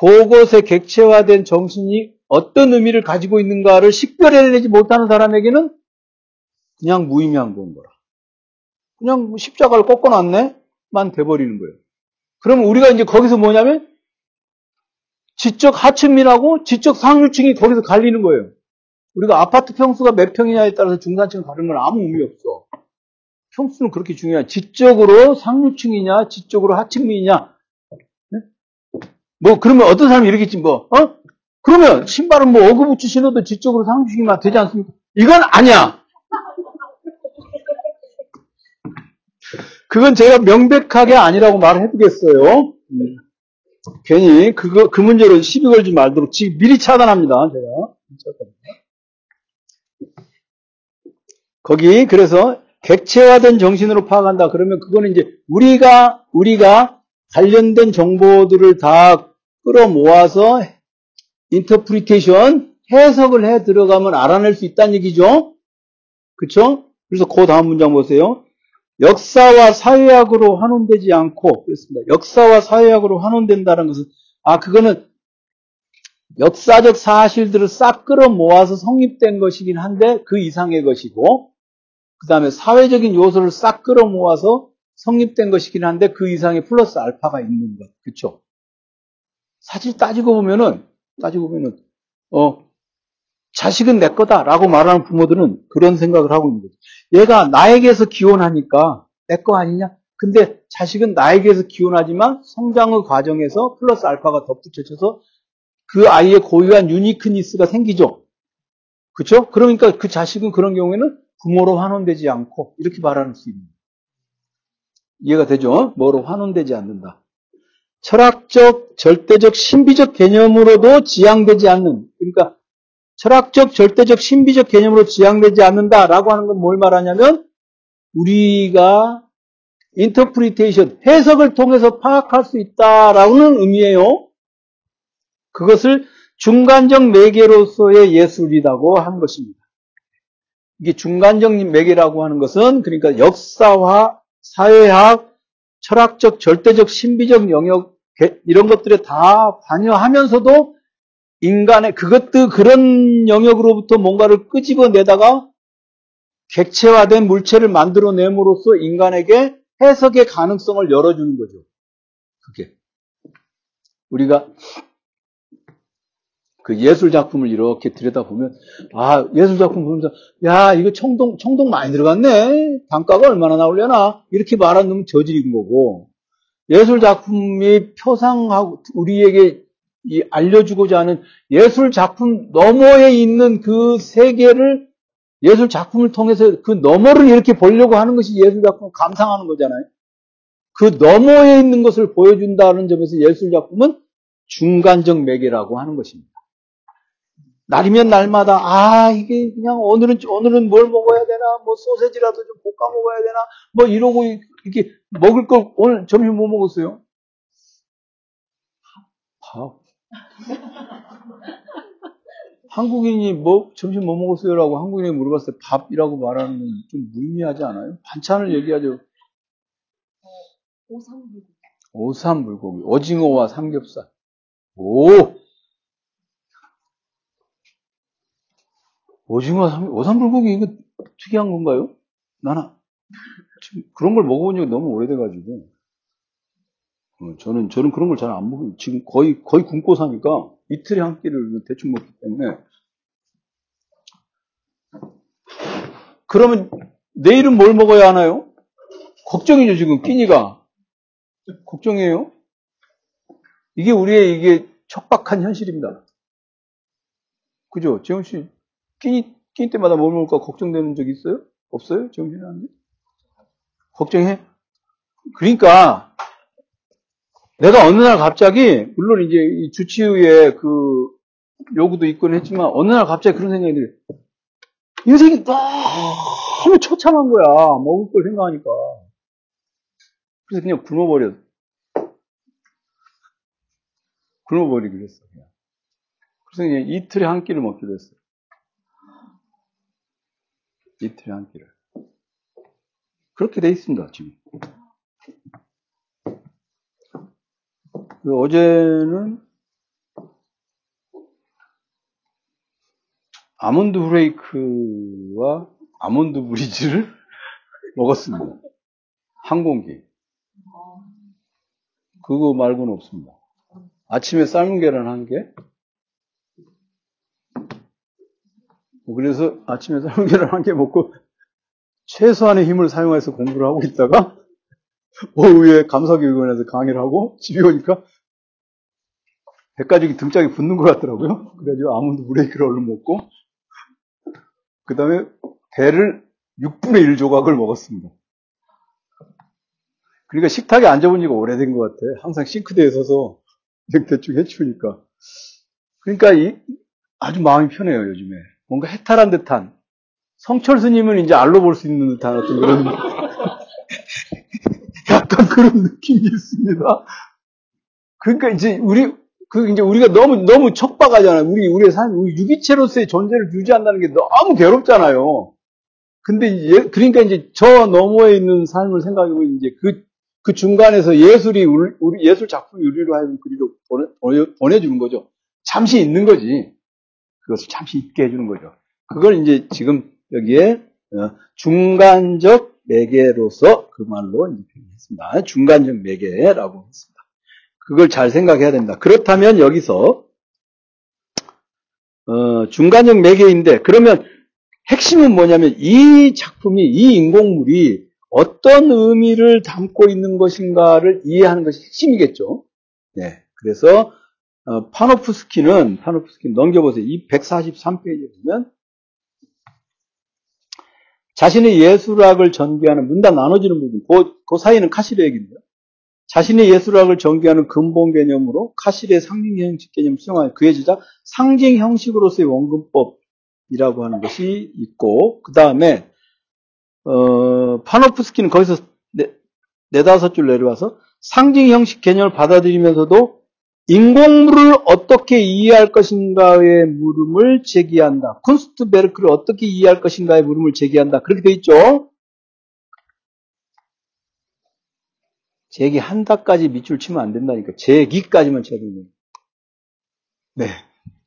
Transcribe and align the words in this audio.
그것에 0.00 0.62
객체화된 0.62 1.44
정신이 1.44 2.13
어떤 2.28 2.72
의미를 2.72 3.02
가지고 3.02 3.40
있는가를 3.40 3.92
식별해내지 3.92 4.68
못하는 4.68 5.06
사람에게는 5.06 5.74
그냥 6.78 7.08
무의미한 7.08 7.54
건 7.54 7.74
거라. 7.74 7.90
그냥 8.98 9.28
뭐 9.28 9.37
십자가를 9.37 9.87
꺾어놨네만 9.87 11.12
돼버리는 11.14 11.58
거예요. 11.58 11.74
그러면 12.40 12.66
우리가 12.66 12.88
이제 12.88 13.04
거기서 13.04 13.37
뭐냐면 13.37 13.88
지적 15.37 15.82
하층민하고 15.82 16.64
지적 16.64 16.96
상류층이 16.96 17.54
거기서 17.54 17.82
갈리는 17.82 18.22
거예요. 18.22 18.50
우리가 19.14 19.40
아파트 19.40 19.74
평수가 19.74 20.12
몇 20.12 20.32
평이냐에 20.32 20.74
따라서 20.74 20.98
중산층을 20.98 21.44
가르는 21.44 21.68
건 21.68 21.76
아무 21.78 22.00
의미 22.00 22.24
없어. 22.24 22.66
평수는 23.56 23.90
그렇게 23.90 24.14
중요해. 24.14 24.46
지적으로 24.46 25.34
상류층이냐, 25.34 26.28
지적으로 26.28 26.74
하층민이냐. 26.74 27.54
네? 28.30 28.40
뭐 29.38 29.60
그러면 29.60 29.87
어떤 29.87 30.08
사람이 30.08 30.28
이렇게 30.28 30.46
지 30.46 30.58
뭐, 30.58 30.88
어? 30.90 31.16
그러면 31.64 32.07
신발은 32.07 32.53
뭐 32.53 32.70
어그부츠 32.70 33.09
신어도 33.09 33.42
지적으로 33.42 33.85
상주시기만 33.85 34.38
되지 34.40 34.59
않습니까? 34.59 34.92
이건 35.16 35.40
아니야. 35.50 35.98
그건 39.88 40.14
제가 40.14 40.40
명백하게 40.40 41.16
아니라고 41.16 41.59
말을 41.59 41.83
해두겠어요. 41.83 42.74
음. 42.90 43.16
괜히 44.05 44.55
그거 44.55 44.90
그 44.90 45.00
문제로 45.00 45.40
시비 45.40 45.66
걸지 45.66 45.92
말도록 45.92 46.33
지금 46.33 46.59
미리 46.59 46.79
차단합니다. 46.79 47.35
제가 47.53 48.35
거기 51.62 52.05
그래서 52.07 52.61
객체화된 52.83 53.59
정신으로 53.59 54.05
파악한다. 54.05 54.50
그러면 54.50 54.81
그거는 54.81 55.12
이제 55.12 55.31
우리가 55.48 56.24
우리가 56.33 57.00
관련된 57.35 57.92
정보들을 57.92 58.77
다 58.77 59.33
끌어모아서 59.64 60.61
interpretation 61.50 62.74
해석을 62.92 63.44
해 63.44 63.64
들어가면 63.64 64.14
알아낼 64.14 64.54
수 64.54 64.64
있다는 64.64 64.94
얘기죠. 64.94 65.54
그렇죠? 66.37 66.87
그래서 67.09 67.24
그 67.26 67.46
다음 67.46 67.68
문장 67.68 67.92
보세요. 67.92 68.44
역사와 69.00 69.72
사회학으로 69.72 70.57
환원되지 70.57 71.12
않고 71.12 71.64
그렇습니다. 71.64 72.07
역사와 72.12 72.61
사회학으로 72.61 73.18
환원된다는 73.18 73.87
것은 73.87 74.04
아 74.42 74.61
그거는 74.61 75.09
역사적 76.38 76.96
사실들을 76.96 77.68
싹 77.68 78.04
끌어 78.04 78.28
모아서 78.28 78.76
성립된 78.76 79.38
것이긴 79.38 79.78
한데 79.78 80.22
그 80.24 80.38
이상의 80.38 80.83
것이고 80.83 81.52
그 82.18 82.26
다음에 82.26 82.50
사회적인 82.50 83.14
요소를 83.14 83.50
싹 83.50 83.83
끌어 83.83 84.07
모아서 84.07 84.70
성립된 84.96 85.50
것이긴 85.50 85.85
한데 85.85 86.12
그 86.12 86.28
이상의 86.30 86.64
플러스 86.64 86.98
알파가 86.98 87.40
있는 87.40 87.76
것. 87.78 87.90
그쵸? 88.02 88.40
사실 89.61 89.96
따지고 89.96 90.35
보면은, 90.35 90.87
따지고 91.20 91.48
보면은, 91.48 91.79
어, 92.31 92.64
자식은 93.55 94.00
내 94.00 94.09
거다라고 94.09 94.68
말하는 94.68 95.05
부모들은 95.05 95.62
그런 95.70 95.96
생각을 95.96 96.33
하고 96.33 96.48
있는 96.48 96.62
거죠. 96.62 96.74
얘가 97.12 97.46
나에게서 97.48 98.07
기원하니까 98.07 99.07
내 99.29 99.42
거 99.42 99.57
아니냐? 99.57 99.96
근데 100.16 100.61
자식은 100.70 101.14
나에게서 101.14 101.64
기원하지만 101.68 102.42
성장의 102.44 103.05
과정에서 103.05 103.77
플러스 103.77 104.07
알파가 104.07 104.44
덧붙여져서 104.46 105.20
그 105.87 106.09
아이의 106.09 106.40
고유한 106.40 106.90
uniqueness가 106.90 107.66
생기죠. 107.66 108.24
그렇죠? 109.12 109.50
그러니까 109.50 109.96
그 109.98 110.09
자식은 110.09 110.50
그런 110.53 110.74
경우에는 110.74 111.18
부모로 111.42 111.79
환원되지 111.79 112.29
않고 112.29 112.74
이렇게 112.79 113.00
말할 113.00 113.35
수 113.35 113.50
있는 113.50 113.64
이해가 115.20 115.46
되죠? 115.46 115.94
뭐로 115.96 116.22
환원되지 116.22 116.74
않는다. 116.74 117.22
철학적, 118.04 118.98
절대적, 118.98 119.54
신비적 119.54 120.12
개념으로도 120.12 121.04
지향되지 121.04 121.70
않는 121.70 122.06
그러니까 122.18 122.54
철학적, 123.16 123.72
절대적, 123.72 124.20
신비적 124.20 124.68
개념으로 124.68 125.06
지향되지 125.06 125.62
않는다라고 125.62 126.30
하는 126.30 126.46
건 126.46 126.58
뭘 126.58 126.76
말하냐면 126.76 127.46
우리가 128.14 129.22
interpretation, 129.96 131.00
해석을 131.06 131.54
통해서 131.54 131.98
파악할 131.98 132.44
수 132.44 132.58
있다라는 132.58 133.60
의미예요. 133.60 134.28
그것을 135.52 136.04
중간적 136.36 137.10
매개로서의 137.10 138.12
예술이라고 138.14 138.98
한 138.98 139.18
것입니다. 139.18 139.58
이게 140.78 140.92
중간적 140.92 141.54
매개라고 141.54 142.22
하는 142.22 142.38
것은 142.38 142.82
그러니까 142.82 143.16
역사화, 143.16 144.20
사회학, 144.42 145.34
철학적, 145.80 146.40
절대적, 146.40 146.90
신비적 146.90 147.50
영역 147.50 147.93
이런 148.46 148.66
것들에 148.68 148.98
다 148.98 149.59
관여하면서도 149.62 150.77
인간의 151.40 151.94
그것도 151.94 152.48
그런 152.48 153.29
영역으로부터 153.29 153.98
뭔가를 153.98 154.48
끄집어내다가 154.48 155.48
객체화된 156.55 157.27
물체를 157.27 157.68
만들어냄으로써 157.68 158.77
인간에게 158.77 159.57
해석의 159.83 160.27
가능성을 160.27 160.90
열어주는 160.90 161.38
거죠. 161.38 161.64
그게. 162.44 162.72
우리가 164.11 164.46
그 166.62 166.79
예술 166.79 167.11
작품을 167.11 167.48
이렇게 167.48 167.92
들여다보면, 167.92 168.55
아, 168.94 169.29
예술 169.35 169.59
작품 169.59 169.85
보면서, 169.85 170.11
야, 170.44 170.72
이거 170.72 170.92
청동, 170.92 171.37
청동 171.38 171.68
많이 171.68 171.92
들어갔네? 171.92 172.79
단가가 172.88 173.29
얼마나 173.29 173.57
나오려나? 173.57 174.24
이렇게 174.31 174.57
말하는 174.57 174.88
놈은 174.88 175.05
저질인 175.07 175.53
거고, 175.53 176.09
예술 176.70 177.00
작품이 177.00 177.94
표상하고, 177.94 178.83
우리에게 178.94 179.62
알려주고자 180.31 180.98
하는 180.98 181.22
예술 181.50 181.90
작품 181.90 182.50
너머에 182.53 183.14
있는 183.14 183.61
그 183.61 183.98
세계를 183.98 184.88
예술 185.42 185.68
작품을 185.68 186.12
통해서 186.12 186.62
그 186.62 186.72
너머를 186.72 187.29
이렇게 187.29 187.53
보려고 187.53 187.96
하는 187.96 188.16
것이 188.16 188.35
예술 188.37 188.62
작품을 188.62 188.92
감상하는 188.94 189.46
거잖아요. 189.46 189.85
그 190.72 190.96
너머에 190.98 191.61
있는 191.61 191.83
것을 191.83 192.14
보여준다는 192.14 192.88
점에서 192.88 193.18
예술 193.18 193.50
작품은 193.50 193.98
중간적 194.46 195.22
매개라고 195.22 195.79
하는 195.79 195.96
것입니다. 195.96 196.31
날이면 197.66 198.09
날마다 198.09 198.59
아 198.62 199.11
이게 199.11 199.53
그냥 199.55 199.81
오늘은 199.81 200.18
오늘은 200.29 200.68
뭘 200.68 200.88
먹어야 200.88 201.24
되나 201.27 201.59
뭐 201.64 201.74
소세지라도 201.77 202.37
좀 202.46 202.57
볶아 202.62 202.90
먹어야 202.92 203.18
되나 203.22 203.38
뭐 203.72 203.87
이러고 203.87 204.24
이렇게 204.64 204.90
먹을 205.11 205.46
걸 205.46 205.72
오늘 205.77 206.07
점심 206.07 206.37
뭐 206.37 206.46
먹었어요? 206.48 207.00
밥. 209.40 209.81
한국인이 212.70 213.33
뭐 213.35 213.72
점심 213.77 214.05
뭐 214.05 214.16
먹었어요라고 214.16 214.79
한국인이 214.79 215.12
물어봤을 215.16 215.55
때 215.55 215.59
밥이라고 215.62 216.16
말하는 216.18 216.59
건 216.59 216.68
좀 216.90 217.11
무의미하지 217.12 217.62
않아요? 217.64 217.98
반찬을 218.05 218.53
얘기하죠. 218.55 218.98
오삼불고기. 220.88 221.46
오삼불고기. 221.92 222.83
오징어와 222.85 223.48
삼겹살. 223.48 224.09
오! 224.77 225.07
오징어, 229.26 229.68
삼, 229.70 229.88
오삼불고기 229.88 230.52
이거 230.54 230.66
특이한 231.24 231.50
건가요? 231.50 231.94
나는 232.42 232.62
그런 233.94 234.14
걸 234.14 234.24
먹어본 234.24 234.56
적이 234.56 234.70
너무 234.70 234.88
오래돼가지고. 234.88 235.68
어, 237.20 237.37
저는, 237.38 237.70
저는 237.70 237.92
그런 237.92 238.08
걸 238.08 238.16
잘 238.18 238.30
안 238.30 238.50
먹어요. 238.50 238.76
지금 238.76 239.04
거의, 239.04 239.42
거의 239.44 239.64
굶고 239.64 239.94
사니까 239.94 240.28
이틀에 240.70 241.00
한 241.00 241.20
끼를 241.22 241.62
대충 241.66 241.92
먹기 241.92 242.12
때문에. 242.20 242.58
그러면 246.26 246.70
내일은 247.14 247.56
뭘 247.56 247.74
먹어야 247.74 248.08
하나요? 248.08 248.52
걱정이죠, 249.30 249.76
지금, 249.76 250.02
끼니가. 250.02 250.62
걱정이에요. 251.66 252.32
이게 253.76 253.90
우리의 253.92 254.38
이게 254.38 254.68
척박한 254.88 255.42
현실입니다. 255.42 256.04
그죠? 257.70 258.02
재훈 258.02 258.22
씨, 258.22 258.48
끼니, 259.00 259.35
끼니 259.54 259.70
때마다 259.70 259.96
뭘 259.96 260.12
먹을까 260.12 260.38
걱정되는 260.44 260.94
적 260.94 261.09
있어요? 261.09 261.42
없어요? 261.70 262.11
재훈 262.11 262.30
씨는? 262.30 262.68
걱정해? 263.92 264.40
그러니까, 265.37 266.14
내가 267.59 267.87
어느 267.87 268.02
날 268.02 268.18
갑자기, 268.18 268.87
물론 268.96 269.26
이제 269.26 269.37
이 269.37 269.70
주치의의 269.70 270.57
그 270.57 271.11
요구도 271.76 272.07
있곤 272.07 272.35
했지만, 272.35 272.70
어느 272.72 272.92
날 272.92 273.07
갑자기 273.07 273.37
그런 273.37 273.50
생각이 273.50 273.74
들어요. 273.74 273.92
인생이 275.07 275.44
너무 275.44 276.78
처참한 276.80 277.30
거야. 277.30 277.44
먹을 277.85 278.11
걸 278.12 278.22
생각하니까. 278.24 278.70
그래서 280.46 280.62
그냥 280.62 280.83
굶어버렸어. 280.83 281.37
굶어버리기로 284.44 285.04
했어. 285.04 285.24
그냥. 285.33 285.46
그래서 286.46 286.68
그냥 286.68 286.88
이틀에 286.88 287.24
한 287.24 287.44
끼를 287.44 287.61
먹기로 287.61 287.94
했어요. 287.94 288.18
이틀에 291.00 291.33
한 291.33 291.50
끼를. 291.50 291.66
그렇게 293.35 293.61
돼 293.61 293.68
있습니다, 293.70 294.09
지금. 294.12 294.33
어제는 298.26 299.40
아몬드 303.57 303.98
브레이크와 303.98 305.68
아몬드 306.00 306.42
브리즈를 306.42 307.07
먹었습니다. 307.96 308.44
한 309.44 309.64
공기. 309.64 310.02
그거 312.26 312.54
말고는 312.54 312.92
없습니다. 312.94 313.33
아침에 314.09 314.46
삶은 314.46 314.80
계란 314.80 315.07
한 315.09 315.26
개. 315.26 315.46
그래서 319.12 319.58
아침에 319.66 320.00
계란 320.28 320.50
한개 320.50 320.72
먹고 320.72 321.14
최소한의 322.06 322.66
힘을 322.66 322.88
사용해서 322.88 323.34
공부를 323.34 323.66
하고 323.66 323.80
있다가 323.84 324.36
오후에 325.34 325.86
감사교육원에서 325.86 326.64
강의를 326.66 327.00
하고 327.00 327.36
집에 327.40 327.60
오니까 327.60 328.02
백가죽이 329.76 330.16
등짝에 330.16 330.50
붙는 330.50 330.76
것 330.76 330.84
같더라고요. 330.84 331.56
그래가지고 331.56 331.96
아몬드 331.96 332.24
브레이크를 332.24 332.66
얼른 332.66 332.86
먹고 332.86 333.28
그 334.86 334.94
다음에 334.94 335.26
배를 335.76 336.24
6분의 336.60 337.02
1 337.02 337.16
조각을 337.16 337.56
먹었습니다. 337.56 338.08
그러니까 340.28 340.48
식탁에 340.48 340.86
앉아본 340.86 341.20
지가 341.20 341.32
오래된 341.32 341.72
것 341.72 341.80
같아. 341.80 342.00
항상 342.22 342.44
싱크대에 342.44 342.90
서서 342.90 343.38
대충 344.08 344.36
해치우니까. 344.38 345.00
그러니까 346.00 346.32
이, 346.32 346.56
아주 347.18 347.40
마음이 347.40 347.68
편해요, 347.68 348.00
요즘에. 348.00 348.36
뭔가 348.68 348.88
해탈한 348.88 349.31
듯한. 349.31 349.72
성철 350.38 350.79
스님은 350.79 351.24
이제 351.24 351.35
알로 351.35 351.61
볼 351.62 351.74
수 351.74 351.87
있는 351.88 352.09
듯한 352.09 352.38
어떤 352.38 352.61
그런, 352.61 352.85
약간 355.11 355.46
그런 355.48 355.83
느낌이 355.83 356.20
있습니다. 356.20 356.81
그러니까 358.18 358.50
이제 358.50 358.79
우리, 358.79 359.12
그 359.48 359.70
이제 359.70 359.81
우리가 359.83 360.09
너무 360.09 360.44
너무 360.44 360.74
척박하잖아요. 360.74 361.48
우리 361.50 361.68
우리의 361.68 361.92
삶, 361.92 362.18
우리 362.18 362.33
유기체로서의 362.37 363.07
존재를 363.07 363.53
유지한다는 363.55 364.00
게 364.00 364.09
너무 364.09 364.55
괴롭잖아요. 364.57 365.53
근데 366.22 366.48
예, 366.68 366.81
그러니까 366.90 367.20
이제 367.20 367.50
저 367.55 367.87
너머에 367.87 368.37
있는 368.37 368.66
삶을 368.66 369.03
생각하고 369.03 369.42
이제 369.44 369.74
그, 369.81 370.03
그 370.42 370.55
중간에서 370.55 371.16
예술이 371.16 371.64
우리, 371.66 371.92
예술 372.27 372.48
작품이 372.48 372.83
우리로 372.85 373.14
하여금 373.14 373.38
그리로 373.40 373.70
보내, 374.20 374.46
보내주는 374.59 374.98
거죠. 374.98 375.29
잠시 375.64 376.00
있는 376.00 376.24
거지. 376.24 376.72
그것을 377.44 377.68
잠시 377.68 377.98
있게 377.98 378.24
해주는 378.24 378.46
거죠. 378.46 378.74
그걸 379.07 379.42
이제 379.42 379.66
지금 379.70 380.11
여기에 380.33 380.83
어, 381.14 381.30
중간적 381.57 382.80
매개로서 382.85 383.90
그 383.90 384.02
말로 384.02 384.44
표현했습니다. 384.44 385.42
중간적 385.44 385.96
매개라고 385.96 386.87
했습니다. 386.88 387.14
그걸 387.78 388.09
잘 388.09 388.30
생각해야 388.30 388.72
됩니다. 388.72 388.98
그렇다면 388.98 389.59
여기서 389.59 390.24
어, 392.26 392.68
중간적 392.70 393.20
매개인데 393.20 393.83
그러면 393.83 394.24
핵심은 394.90 395.33
뭐냐면 395.33 395.74
이 395.78 396.35
작품이 396.35 396.85
이 396.87 397.14
인공물이 397.14 398.09
어떤 398.30 398.90
의미를 398.90 399.62
담고 399.62 400.11
있는 400.11 400.38
것인가를 400.38 401.22
이해하는 401.24 401.64
것이 401.64 401.85
핵심이겠죠. 401.85 402.64
네. 403.14 403.42
그래서 403.54 404.12
어, 404.66 404.90
파노프스키는 404.90 405.98
파노프스키 405.98 406.50
넘겨보세요. 406.50 407.05
이 407.05 407.27
143페이지에 407.29 408.35
보면 408.42 408.70
자신의 411.35 411.81
예술학을 411.81 412.53
전개하는 412.53 413.09
문단 413.09 413.35
나눠지는 413.35 413.81
부분, 413.81 414.03
그, 414.09 414.35
그 414.46 414.59
사이는 414.59 414.88
카시르 414.88 415.22
얘기인데요. 415.24 415.59
자신의 416.29 416.70
예술학을 416.70 417.18
전개하는 417.18 417.68
근본 417.68 418.12
개념으로 418.12 418.72
카시르의 418.83 419.20
상징 419.20 419.59
형식 419.59 419.92
개념을 419.92 420.18
수용하는 420.18 420.55
그의 420.55 420.74
주장 420.74 420.98
상징 421.24 421.77
형식으로서의 421.77 422.48
원근법이라고 422.48 424.05
하는 424.05 424.20
것이 424.20 424.72
있고 424.74 425.42
그 425.42 425.53
다음에 425.53 426.11
어, 427.05 427.83
파노프스키는 427.83 428.48
거기서 428.48 428.77
네, 429.12 429.35
네다섯 429.90 430.35
줄 430.35 430.46
내려와서 430.46 430.98
상징 431.20 431.68
형식 431.68 432.00
개념을 432.00 432.33
받아들이면서도 432.33 433.43
인공물을 433.86 434.76
어떻게 434.86 435.40
이해할 435.40 435.92
것인가의 435.92 436.86
물음을 436.86 437.62
제기한다. 437.64 438.40
쿤스트베르크를 438.42 439.30
어떻게 439.30 439.66
이해할 439.66 440.00
것인가의 440.00 440.42
물음을 440.42 440.72
제기한다. 440.72 441.20
그렇게 441.20 441.42
돼 441.42 441.52
있죠? 441.52 442.10
제기한다까지 445.68 446.68
밑줄 446.68 446.98
치면 446.98 447.20
안 447.20 447.32
된다니까. 447.32 447.72
제기까지만 447.76 448.62
쳐야 448.62 448.78
됩니다. 448.78 449.10
네. 450.54 450.66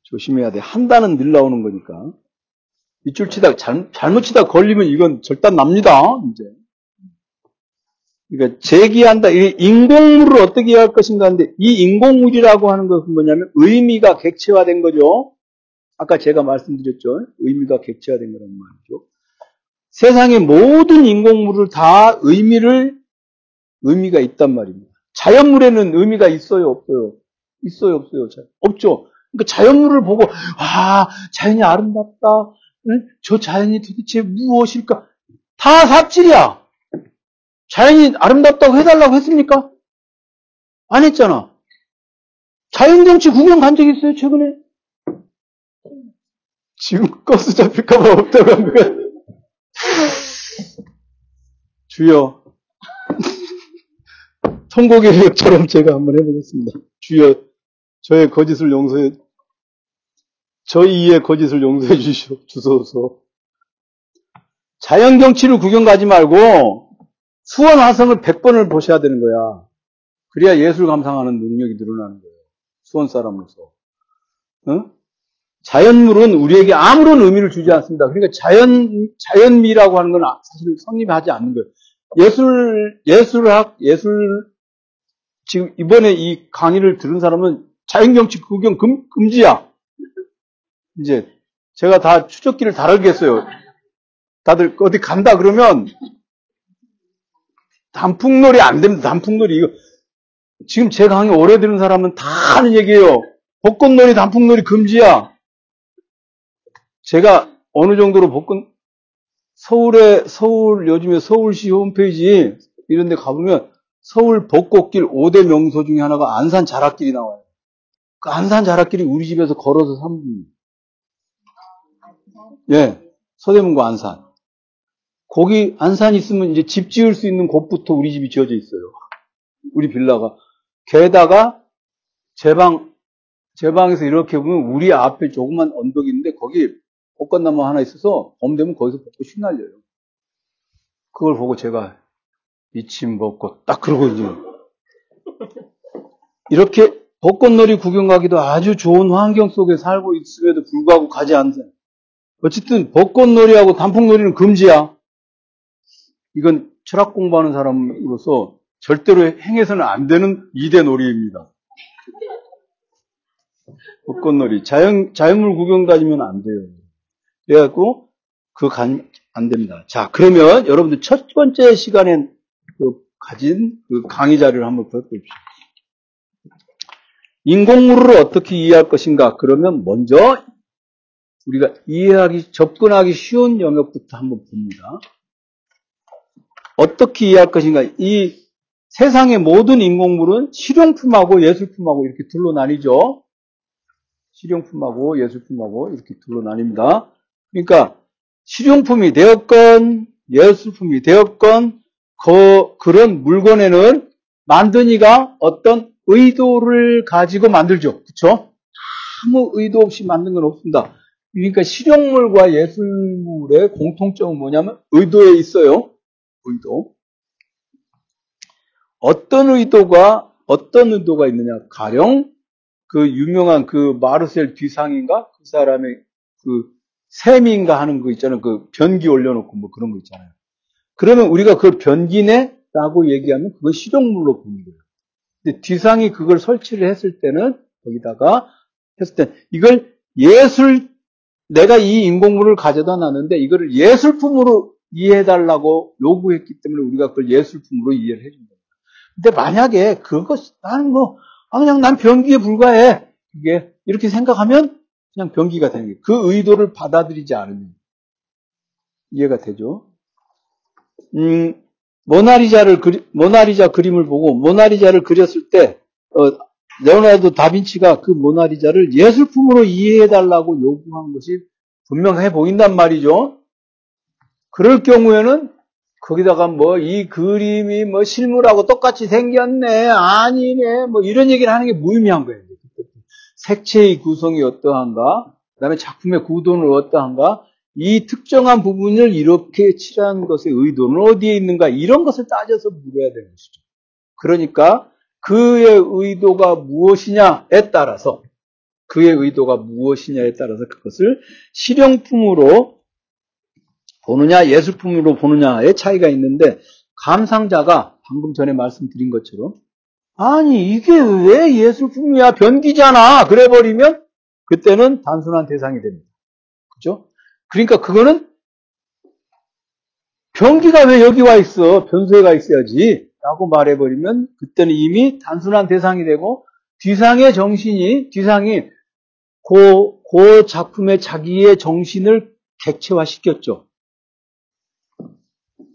조심해야 0.04 0.52
돼. 0.52 0.60
한다는 0.60 1.18
늘 1.18 1.32
나오는 1.32 1.62
거니까. 1.62 2.12
밑줄 3.04 3.30
치다가 3.30 3.56
잘, 3.56 3.90
잘못 3.92 4.22
치다 4.22 4.46
걸리면 4.46 4.88
이건 4.88 5.22
절단 5.22 5.56
납니다. 5.56 6.02
이제. 6.32 6.44
그러니까 8.30 8.60
제기한다. 8.60 9.30
이 9.30 9.56
인공물을 9.58 10.42
어떻게 10.42 10.76
할 10.76 10.90
것인가 10.90 11.26
하는데 11.26 11.54
이 11.58 11.74
인공물이라고 11.84 12.72
하는 12.72 12.88
것은 12.88 13.14
뭐냐면 13.14 13.52
의미가 13.56 14.18
객체화된 14.18 14.82
거죠. 14.82 15.34
아까 15.98 16.18
제가 16.18 16.44
말씀드렸죠. 16.44 17.28
의미가 17.40 17.82
객체화된 17.82 18.32
거란 18.32 18.50
말이죠. 18.50 19.06
세상의 19.92 20.40
모든 20.42 21.06
인공물을 21.06 21.70
다 21.70 22.20
의미를 22.22 22.98
의미가 23.82 24.20
있단 24.20 24.54
말입니다. 24.54 24.92
자연물에는 25.14 25.96
의미가 25.96 26.28
있어요, 26.28 26.70
없어요? 26.70 27.14
있어요, 27.64 27.96
없어요? 27.96 28.28
없죠. 28.60 29.08
그러니까 29.32 29.46
자연물을 29.48 30.04
보고 30.04 30.26
아 30.60 31.08
자연이 31.34 31.64
아름답다. 31.64 32.28
응? 32.90 33.08
저 33.22 33.40
자연이 33.40 33.82
도대체 33.82 34.22
무엇일까? 34.22 35.08
다 35.58 35.86
삽질이야. 35.88 36.67
자연이 37.70 38.14
아름답다고 38.18 38.78
해달라고 38.78 39.16
했습니까? 39.16 39.70
안 40.90 41.04
했잖아. 41.04 41.54
자연경치 42.72 43.30
구경 43.32 43.60
간 43.60 43.76
적 43.76 43.84
있어요, 43.88 44.16
최근에? 44.16 44.56
지금 46.78 47.24
버스 47.26 47.56
잡힐까봐 47.56 48.14
없다고 48.14 48.52
한 48.52 48.74
거야. 48.74 48.98
주여. 51.88 52.44
통곡의 54.72 55.26
역처럼 55.26 55.68
제가 55.68 55.94
한번 55.94 56.20
해보겠습니다. 56.20 56.80
주여, 57.00 57.36
저의 58.02 58.30
거짓을 58.30 58.72
용서해, 58.72 59.12
저희 60.66 61.06
이의 61.08 61.24
거짓을 61.24 61.62
용서해 61.62 61.98
주시오, 61.98 62.46
주소서. 62.46 63.20
자연경치를 64.82 65.58
구경 65.60 65.84
가지 65.84 66.06
말고, 66.06 66.87
수원 67.48 67.80
화성을 67.80 68.20
100번을 68.20 68.70
보셔야 68.70 69.00
되는 69.00 69.22
거야. 69.22 69.66
그래야 70.32 70.58
예술 70.58 70.86
감상하는 70.86 71.40
능력이 71.40 71.76
늘어나는 71.80 72.22
거예요. 72.22 72.36
수원 72.84 73.08
사람으로서. 73.08 73.72
어? 74.68 74.92
자연물은 75.64 76.34
우리에게 76.34 76.74
아무런 76.74 77.22
의미를 77.22 77.50
주지 77.50 77.72
않습니다. 77.72 78.10
그러니까 78.10 78.32
자연, 78.38 79.10
자연미라고 79.18 79.98
하는 79.98 80.12
건 80.12 80.22
사실 80.44 80.76
성립하지 80.86 81.32
않는 81.32 81.54
거예요. 81.54 81.68
예술, 82.18 83.02
예술학, 83.08 83.78
예술, 83.80 84.52
지금 85.46 85.74
이번에 85.78 86.12
이 86.12 86.50
강의를 86.52 86.98
들은 86.98 87.22
사람은 87.22 87.66
자연경치 87.86 88.42
구경 88.42 88.78
금, 88.78 89.08
금지야. 89.10 89.72
이제 91.00 91.32
제가 91.76 92.00
다 92.00 92.28
추적기를 92.28 92.74
다르겠어요. 92.74 93.46
다들 94.44 94.76
어디 94.82 95.00
간다 95.00 95.38
그러면 95.38 95.88
단풍놀이 97.98 98.62
안 98.62 98.80
됩니다. 98.80 99.10
단풍놀이 99.10 99.58
이거 99.58 99.70
지금 100.68 100.90
제 100.92 101.08
강의 101.08 101.36
오래 101.36 101.60
들은 101.60 101.80
사람은 101.80 102.14
다 102.16 102.28
하는 102.28 102.74
얘기예요. 102.74 103.22
벚꽃놀이, 103.64 104.14
단풍놀이 104.14 104.64
금지야. 104.64 105.34
제가 107.02 107.52
어느 107.74 107.98
정도로 107.98 108.30
벚꽃 108.30 108.68
서울에 109.56 110.26
서울 110.28 110.88
요즘에 110.88 111.20
서울시 111.20 111.72
홈페이지 111.72 112.58
이런 112.88 113.10
데 113.10 113.16
가보면 113.16 113.72
서울 114.02 114.48
벚꽃길 114.48 115.08
5대 115.08 115.48
명소 115.48 115.84
중에 115.84 116.00
하나가 116.00 116.38
안산 116.38 116.68
자락길이 116.68 117.14
나와요. 117.14 117.44
그 118.20 118.30
안산 118.30 118.64
자락길이 118.64 119.04
우리 119.04 119.26
집에서 119.26 119.56
걸어서 119.56 120.00
3분. 120.02 120.46
예. 122.72 123.02
서대문구 123.38 123.82
안산. 123.82 124.27
거기 125.28 125.76
안산 125.78 126.16
있으면 126.16 126.52
이제 126.52 126.64
집 126.64 126.90
지을 126.90 127.14
수 127.14 127.28
있는 127.28 127.48
곳부터 127.48 127.94
우리 127.94 128.12
집이 128.12 128.30
지어져 128.30 128.56
있어요. 128.56 128.82
우리 129.74 129.90
빌라가. 129.90 130.36
게다가 130.86 131.62
제 132.36 132.54
방, 132.54 132.94
제 133.56 133.72
방에서 133.72 134.06
이렇게 134.06 134.38
보면 134.38 134.72
우리 134.72 134.94
앞에 134.94 135.32
조그만 135.32 135.72
언덕이 135.74 136.08
있는데 136.08 136.34
거기 136.36 136.74
벚꽃나무 137.18 137.64
하나 137.66 137.82
있어서 137.82 138.34
봄 138.40 138.56
되면 138.56 138.76
거기서 138.76 139.00
벚꽃이 139.00 139.34
날려요. 139.40 139.70
그걸 141.12 141.36
보고 141.36 141.56
제가 141.56 141.98
미친 142.72 143.18
벚꽃 143.18 143.66
딱 143.66 143.82
그러고 143.82 144.08
이제 144.08 144.24
이렇게 146.50 146.94
벚꽃놀이 147.22 147.80
구경 147.80 148.08
가기도 148.08 148.40
아주 148.40 148.76
좋은 148.76 149.10
환경 149.12 149.50
속에 149.50 149.78
살고 149.78 150.16
있음에도 150.16 150.64
불구하고 150.64 151.10
가지 151.10 151.36
않는 151.36 151.72
어쨌든 152.44 152.92
벚꽃놀이하고 152.92 153.74
단풍놀이는 153.74 154.36
금지야. 154.36 154.96
이건 156.38 156.72
철학 156.86 157.16
공부하는 157.16 157.52
사람으로서 157.52 158.60
절대로 158.80 159.24
행해서는 159.26 159.84
안 159.84 160.06
되는 160.06 160.48
이대 160.54 160.84
놀이입니다. 160.84 161.52
벚꽃놀이. 164.06 164.64
자연, 164.64 165.16
자연물 165.16 165.56
구경 165.56 165.88
다니면 165.88 166.22
안 166.22 166.44
돼요. 166.44 166.68
그래갖고, 167.48 168.10
그 168.54 168.70
간, 168.70 169.10
안 169.34 169.50
됩니다. 169.50 169.84
자, 169.88 170.10
그러면 170.12 170.68
여러분들 170.68 171.02
첫 171.02 171.28
번째 171.34 171.74
시간에 171.74 172.30
그 172.78 173.00
가진 173.20 173.80
그 173.88 174.04
강의 174.04 174.38
자료를 174.38 174.66
한번 174.66 174.90
볼봅시다 174.90 175.36
인공물을 177.46 178.16
어떻게 178.18 178.56
이해할 178.56 178.90
것인가? 178.90 179.38
그러면 179.38 179.84
먼저 179.84 180.44
우리가 181.48 181.74
이해하기, 181.88 182.52
접근하기 182.52 183.14
쉬운 183.14 183.60
영역부터 183.60 184.18
한번 184.18 184.44
봅니다. 184.46 185.00
어떻게 186.78 187.28
이해할 187.28 187.52
것인가? 187.52 187.84
이 187.98 188.36
세상의 188.90 189.40
모든 189.40 189.82
인공물은 189.82 190.52
실용품하고 190.54 191.42
예술품하고 191.42 192.06
이렇게 192.06 192.28
둘로 192.30 192.54
나뉘죠. 192.54 193.24
실용품하고 194.34 195.22
예술품하고 195.24 195.90
이렇게 195.90 196.16
둘로 196.24 196.44
나뉩니다. 196.44 197.10
그러니까 197.52 198.00
실용품이 198.46 199.12
되었건 199.12 200.08
예술품이 200.32 201.02
되었건 201.02 201.82
그 202.24 202.78
그런 202.80 203.24
물건에는 203.24 204.10
만드니가 204.46 205.36
어떤 205.40 205.92
의도를 206.06 207.06
가지고 207.06 207.50
만들죠. 207.50 208.04
그렇죠? 208.04 208.54
아무 209.26 209.52
의도 209.56 209.80
없이 209.80 210.06
만든 210.06 210.34
건 210.34 210.44
없습니다. 210.44 210.94
그러니까 211.34 211.64
실용물과 211.64 212.54
예술물의 212.54 213.72
공통점은 213.74 214.38
뭐냐면 214.38 214.80
의도에 214.92 215.38
있어요. 215.38 215.92
의도. 216.48 216.96
어떤 219.00 219.50
의도가 219.50 220.34
어떤 220.46 220.94
의도가 220.94 221.28
있느냐? 221.28 221.68
가령 221.70 222.32
그 222.88 223.10
유명한 223.10 223.66
그 223.66 223.98
마르셀 224.00 224.54
뒤상인가 224.54 225.30
그 225.38 225.46
사람의 225.46 226.04
그 226.44 226.72
세미인가 227.10 227.80
하는 227.80 228.02
거 228.02 228.12
있잖아요. 228.12 228.42
그 228.42 228.70
변기 228.72 229.08
올려놓고 229.08 229.56
뭐 229.58 229.70
그런 229.72 229.92
거 229.92 229.98
있잖아요. 229.98 230.30
그러면 230.96 231.28
우리가 231.28 231.58
그 231.58 231.78
변기네? 231.78 232.58
라고 232.74 233.10
얘기하면 233.10 233.54
그건 233.54 233.72
실용물로 233.72 234.44
보는 234.44 234.64
거예요. 234.64 234.78
근데 235.44 235.62
뒤상이 235.62 236.12
그걸 236.12 236.40
설치를 236.40 236.90
했을 236.90 237.20
때는 237.20 237.58
거기다가 237.84 238.48
했을 239.00 239.16
때 239.16 239.34
이걸 239.52 239.96
예술 240.18 240.90
내가 241.50 241.78
이 241.78 242.04
인공물을 242.04 242.56
가져다 242.56 242.98
놨는데 242.98 243.38
이거를 243.38 243.74
예술품으로 243.74 244.74
이해해달라고 244.92 245.96
요구했기 246.02 246.62
때문에 246.62 246.84
우리가 246.84 247.10
그걸 247.10 247.30
예술품으로 247.30 247.94
이해를 247.94 248.26
해준 248.26 248.40
거예요. 248.48 248.58
근데 249.16 249.32
만약에 249.32 249.96
그것 250.00 250.40
나는 250.62 250.92
뭐 250.92 251.18
아, 251.50 251.60
그냥 251.60 251.82
난 251.82 251.98
변기에 251.98 252.38
불과해 252.38 253.08
그게 253.32 253.74
이렇게 253.86 254.10
생각하면 254.10 254.80
그냥 255.14 255.32
변기가 255.32 255.72
되는 255.72 255.86
거예요. 255.86 256.00
그 256.04 256.34
의도를 256.34 256.74
받아들이지 256.74 257.34
않으면 257.36 257.74
이해가 259.12 259.38
되죠. 259.38 259.88
음, 261.16 261.62
모나리자를 262.04 262.80
그리, 262.80 263.06
모나리자 263.12 263.70
그림을 263.70 264.06
보고 264.06 264.34
모나리자를 264.34 265.02
그렸을 265.02 265.50
때 265.50 265.80
어, 266.16 266.32
레오나르도 266.84 267.32
다빈치가 267.32 268.02
그 268.02 268.12
모나리자를 268.12 268.94
예술품으로 268.94 269.64
이해해달라고 269.64 270.62
요구한 270.62 271.14
것이 271.14 271.40
분명해 271.90 272.32
보인단 272.32 272.76
말이죠. 272.76 273.37
그럴 274.58 274.82
경우에는 274.82 275.52
거기다가 276.02 276.48
뭐 276.48 276.80
이 276.80 277.08
그림이 277.08 277.86
뭐 277.86 278.04
실물하고 278.04 278.66
똑같이 278.66 279.06
생겼네, 279.06 279.88
아니네, 279.88 280.88
뭐 280.88 281.04
이런 281.04 281.30
얘기를 281.30 281.54
하는 281.54 281.68
게 281.68 281.74
무의미한 281.74 282.26
거예요. 282.26 282.42
색채의 283.36 284.00
구성이 284.00 284.42
어떠한가, 284.42 285.34
그 285.54 285.60
다음에 285.60 285.76
작품의 285.76 286.24
구도는 286.24 286.72
어떠한가, 286.72 287.44
이 287.76 288.08
특정한 288.08 288.64
부분을 288.64 289.14
이렇게 289.14 289.76
칠한 289.76 290.26
것의 290.26 290.46
의도는 290.48 291.02
어디에 291.02 291.36
있는가, 291.36 291.70
이런 291.70 292.04
것을 292.04 292.26
따져서 292.28 292.72
물어야 292.72 293.14
되는 293.14 293.30
것이죠. 293.30 293.62
그러니까 294.20 294.90
그의 295.22 295.84
의도가 295.86 296.56
무엇이냐에 296.56 297.70
따라서 297.72 298.24
그의 298.88 299.12
의도가 299.12 299.58
무엇이냐에 299.58 300.34
따라서 300.34 300.66
그것을 300.68 301.20
실용품으로 301.54 302.77
보느냐 304.08 304.48
예술품으로 304.48 305.16
보느냐의 305.16 305.76
차이가 305.76 306.08
있는데 306.08 306.60
감상자가 307.04 307.98
방금 308.08 308.34
전에 308.34 308.54
말씀드린 308.54 309.12
것처럼 309.12 309.54
아니 310.16 310.74
이게 310.74 310.94
왜 310.94 311.56
예술품이야 311.56 312.32
변기잖아 312.32 313.28
그래 313.28 313.48
버리면 313.48 314.04
그때는 314.46 315.04
단순한 315.04 315.46
대상이 315.46 315.82
됩니다. 315.82 316.08
그죠? 316.70 317.10
그러니까 317.50 317.82
그거는 317.82 318.28
변기가 320.34 320.86
왜 320.88 321.02
여기 321.02 321.22
와 321.22 321.36
있어 321.36 321.86
변소에 321.86 322.22
가 322.22 322.34
있어야지 322.34 323.10
라고 323.22 323.48
말해 323.48 323.78
버리면 323.78 324.30
그때는 324.40 324.74
이미 324.74 325.20
단순한 325.20 325.68
대상이 325.68 326.06
되고 326.06 326.46
뒤상의 326.80 327.34
정신이 327.34 328.10
뒤상이 328.12 328.70
그, 329.44 329.92
그 330.12 330.46
작품의 330.46 331.02
자기의 331.02 331.58
정신을 331.58 332.34
객체화시켰죠. 332.64 333.67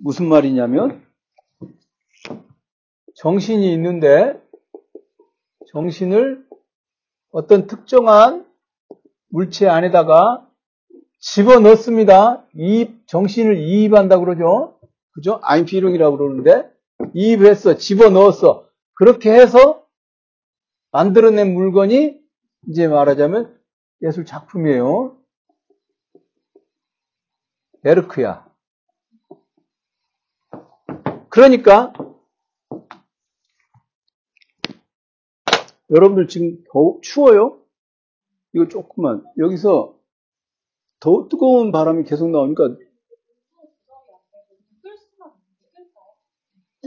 무슨 0.02 0.28
말이냐면 0.28 1.00
정신이 3.14 3.72
있는데 3.74 4.42
정신을 5.68 6.44
어떤 7.30 7.68
특정한 7.68 8.44
물체 9.28 9.68
안에다가 9.68 10.46
집어 11.20 11.60
넣습니다. 11.60 12.44
이입, 12.54 13.06
정신을 13.06 13.58
이입한다 13.58 14.18
그러죠. 14.18 14.80
그죠? 15.12 15.38
아인피링이라고 15.42 16.18
그러는데 16.18 16.68
이입했어, 17.14 17.76
집어넣었어. 17.76 18.68
그렇게 18.94 19.32
해서 19.32 19.86
만들어낸 20.90 21.54
물건이 21.54 22.20
이제 22.68 22.88
말하자면 22.88 23.56
예술 24.02 24.26
작품이에요. 24.26 25.16
베르크야. 27.82 28.51
그러니까 31.32 31.94
여러분들 35.90 36.28
지금 36.28 36.62
더 36.70 36.98
추워요? 37.00 37.58
이거 38.52 38.68
조금만 38.68 39.24
여기서 39.38 39.96
더 41.00 41.28
뜨거운 41.30 41.72
바람이 41.72 42.04
계속 42.04 42.28
나오니까 42.28 42.76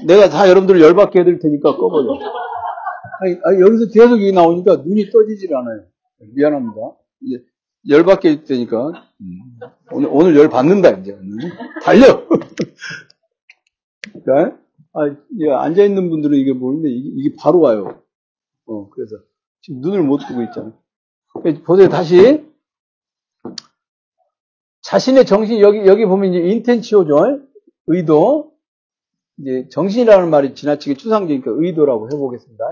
내가 0.05 0.29
다 0.29 0.47
여러분들 0.47 0.79
열받게 0.79 1.21
해드릴 1.21 1.39
테니까 1.39 1.75
꺼버려. 1.75 2.19
아니, 3.21 3.39
아니, 3.45 3.62
여기서 3.62 3.91
계속 3.91 4.21
이 4.21 4.31
나오니까 4.31 4.75
눈이 4.75 5.10
떠지질 5.10 5.55
않아요. 5.55 5.86
미안합니다. 6.36 6.81
이제 7.21 7.43
열받게 7.89 8.29
해줄 8.29 8.45
테니까. 8.45 8.91
음. 9.21 9.60
오늘, 9.91 10.10
오늘 10.12 10.36
열 10.36 10.49
받는다, 10.49 10.91
이제. 10.91 11.17
달려! 11.81 12.27
그러니까, 14.13 14.58
아, 14.94 15.63
앉아 15.63 15.84
있는 15.84 16.10
분들은 16.10 16.38
이게 16.38 16.54
모르는데, 16.54 16.89
이게, 16.89 17.10
이게 17.15 17.36
바로 17.39 17.60
와요. 17.60 18.02
어, 18.65 18.89
그래서. 18.89 19.15
지금 19.62 19.82
눈을 19.82 20.04
못 20.04 20.20
뜨고 20.20 20.44
있잖아요. 20.44 20.74
보세요, 21.65 21.89
다시. 21.89 22.46
자신의 24.82 25.26
정신, 25.26 25.60
여기, 25.60 25.80
여기 25.88 26.06
보면 26.06 26.34
이제 26.34 26.39
인텐치오죠. 26.48 27.41
의도. 27.88 28.54
이제 29.39 29.68
정신이라는 29.70 30.30
말이 30.30 30.56
지나치게 30.56 30.96
추상적이니까 30.96 31.52
의도라고 31.54 32.10
해보겠습니다. 32.12 32.63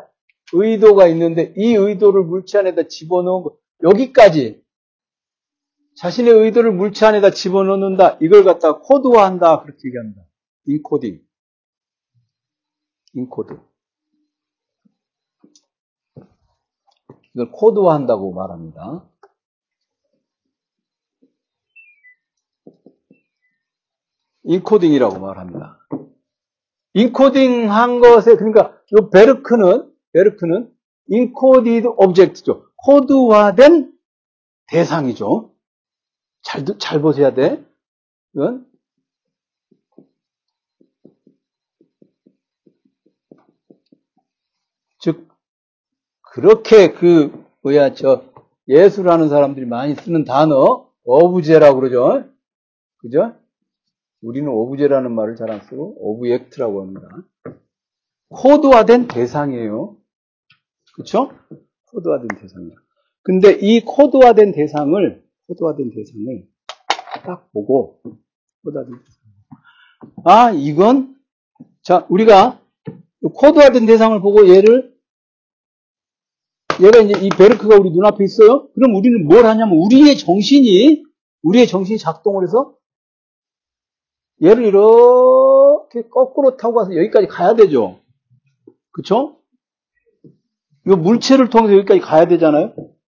의도가 0.54 1.08
있는데 1.08 1.54
이 1.58 1.74
의도를 1.74 2.24
물체 2.24 2.60
안에다 2.60 2.88
집어넣은 2.88 3.43
거 3.43 3.58
여기까지 3.84 4.63
자신의 5.98 6.34
의도를 6.34 6.72
물체 6.72 7.06
안에다 7.06 7.32
집어넣는다. 7.32 8.17
이걸 8.22 8.43
갖다가 8.43 8.80
코드화한다. 8.80 9.63
그렇게 9.63 9.80
얘기합니다. 9.88 10.22
encoding. 10.65 11.21
encode. 13.13 13.60
이걸 17.34 17.52
코드화한다고 17.52 18.34
말합니다. 18.34 19.10
encoding이라고 24.43 25.19
말합니다. 25.19 25.80
인코딩 26.93 27.71
한 27.71 27.99
것에, 27.99 28.36
그러니까, 28.36 28.78
이 28.91 29.10
Werk는, 29.12 29.93
Werk는 30.12 30.73
encoded 31.08 31.88
object죠. 31.88 32.69
코드화된 32.76 33.97
대상이죠. 34.67 35.56
잘, 36.43 36.65
잘 36.78 37.02
보셔야 37.02 37.34
돼. 37.34 37.65
이건. 38.36 38.72
그렇게 46.34 46.91
그, 46.93 47.32
뭐야, 47.62 47.93
저, 47.93 48.24
예술하는 48.67 49.30
사람들이 49.30 49.67
많이 49.67 49.93
쓰는 49.93 50.24
단어, 50.24 50.89
오브제라고 51.06 51.80
그러죠. 51.80 52.28
그죠? 52.98 53.36
우리는 54.22 54.48
오브제라는 54.50 55.13
말을 55.13 55.36
잘 55.36 55.52
안 55.52 55.62
쓰고 55.62 55.96
object라고 55.99 56.82
합니다. 56.82 57.08
코드화된 58.30 59.08
대상이에요. 59.10 59.98
그렇죠? 60.96 61.32
코드화된 61.91 62.30
대상이야. 62.39 62.76
근데 63.22 63.51
이 63.62 63.82
코드화된 63.82 64.53
대상을 64.53 65.24
코드화된 65.47 65.91
대상을 65.91 66.47
딱 67.26 67.51
보고 67.51 68.01
코드화된 68.64 68.93
대상. 69.03 69.22
아 70.26 70.51
이건 70.51 71.16
자 71.84 72.07
우리가 72.10 72.60
코드화된 73.36 73.86
대상을 73.86 74.20
보고 74.22 74.47
얘를 74.49 74.93
얘가 76.82 76.99
이제 76.99 77.13
이 77.21 77.30
Werk가 77.30 77.78
우리 77.78 77.91
눈앞에 77.91 78.24
있어요. 78.24 78.69
그럼 78.74 78.95
우리는 78.95 79.28
뭘 79.28 79.45
하냐면 79.45 79.78
우리의 79.78 80.17
정신이 80.17 81.03
우리의 81.43 81.67
정신이 81.67 81.99
작동을 81.99 82.43
해서 82.43 82.76
얘를 84.41 84.65
이렇게 84.65 86.07
거꾸로 86.09 86.57
타고 86.57 86.76
가서 86.76 86.95
여기까지 86.95 87.28
가야 87.28 87.55
되죠. 87.55 87.99
그쵸? 88.91 89.38
이거 90.86 90.95
물체를 90.95 91.49
통해서 91.49 91.78
여기까지 91.78 91.99
가야 92.01 92.28
되잖아요. 92.28 92.74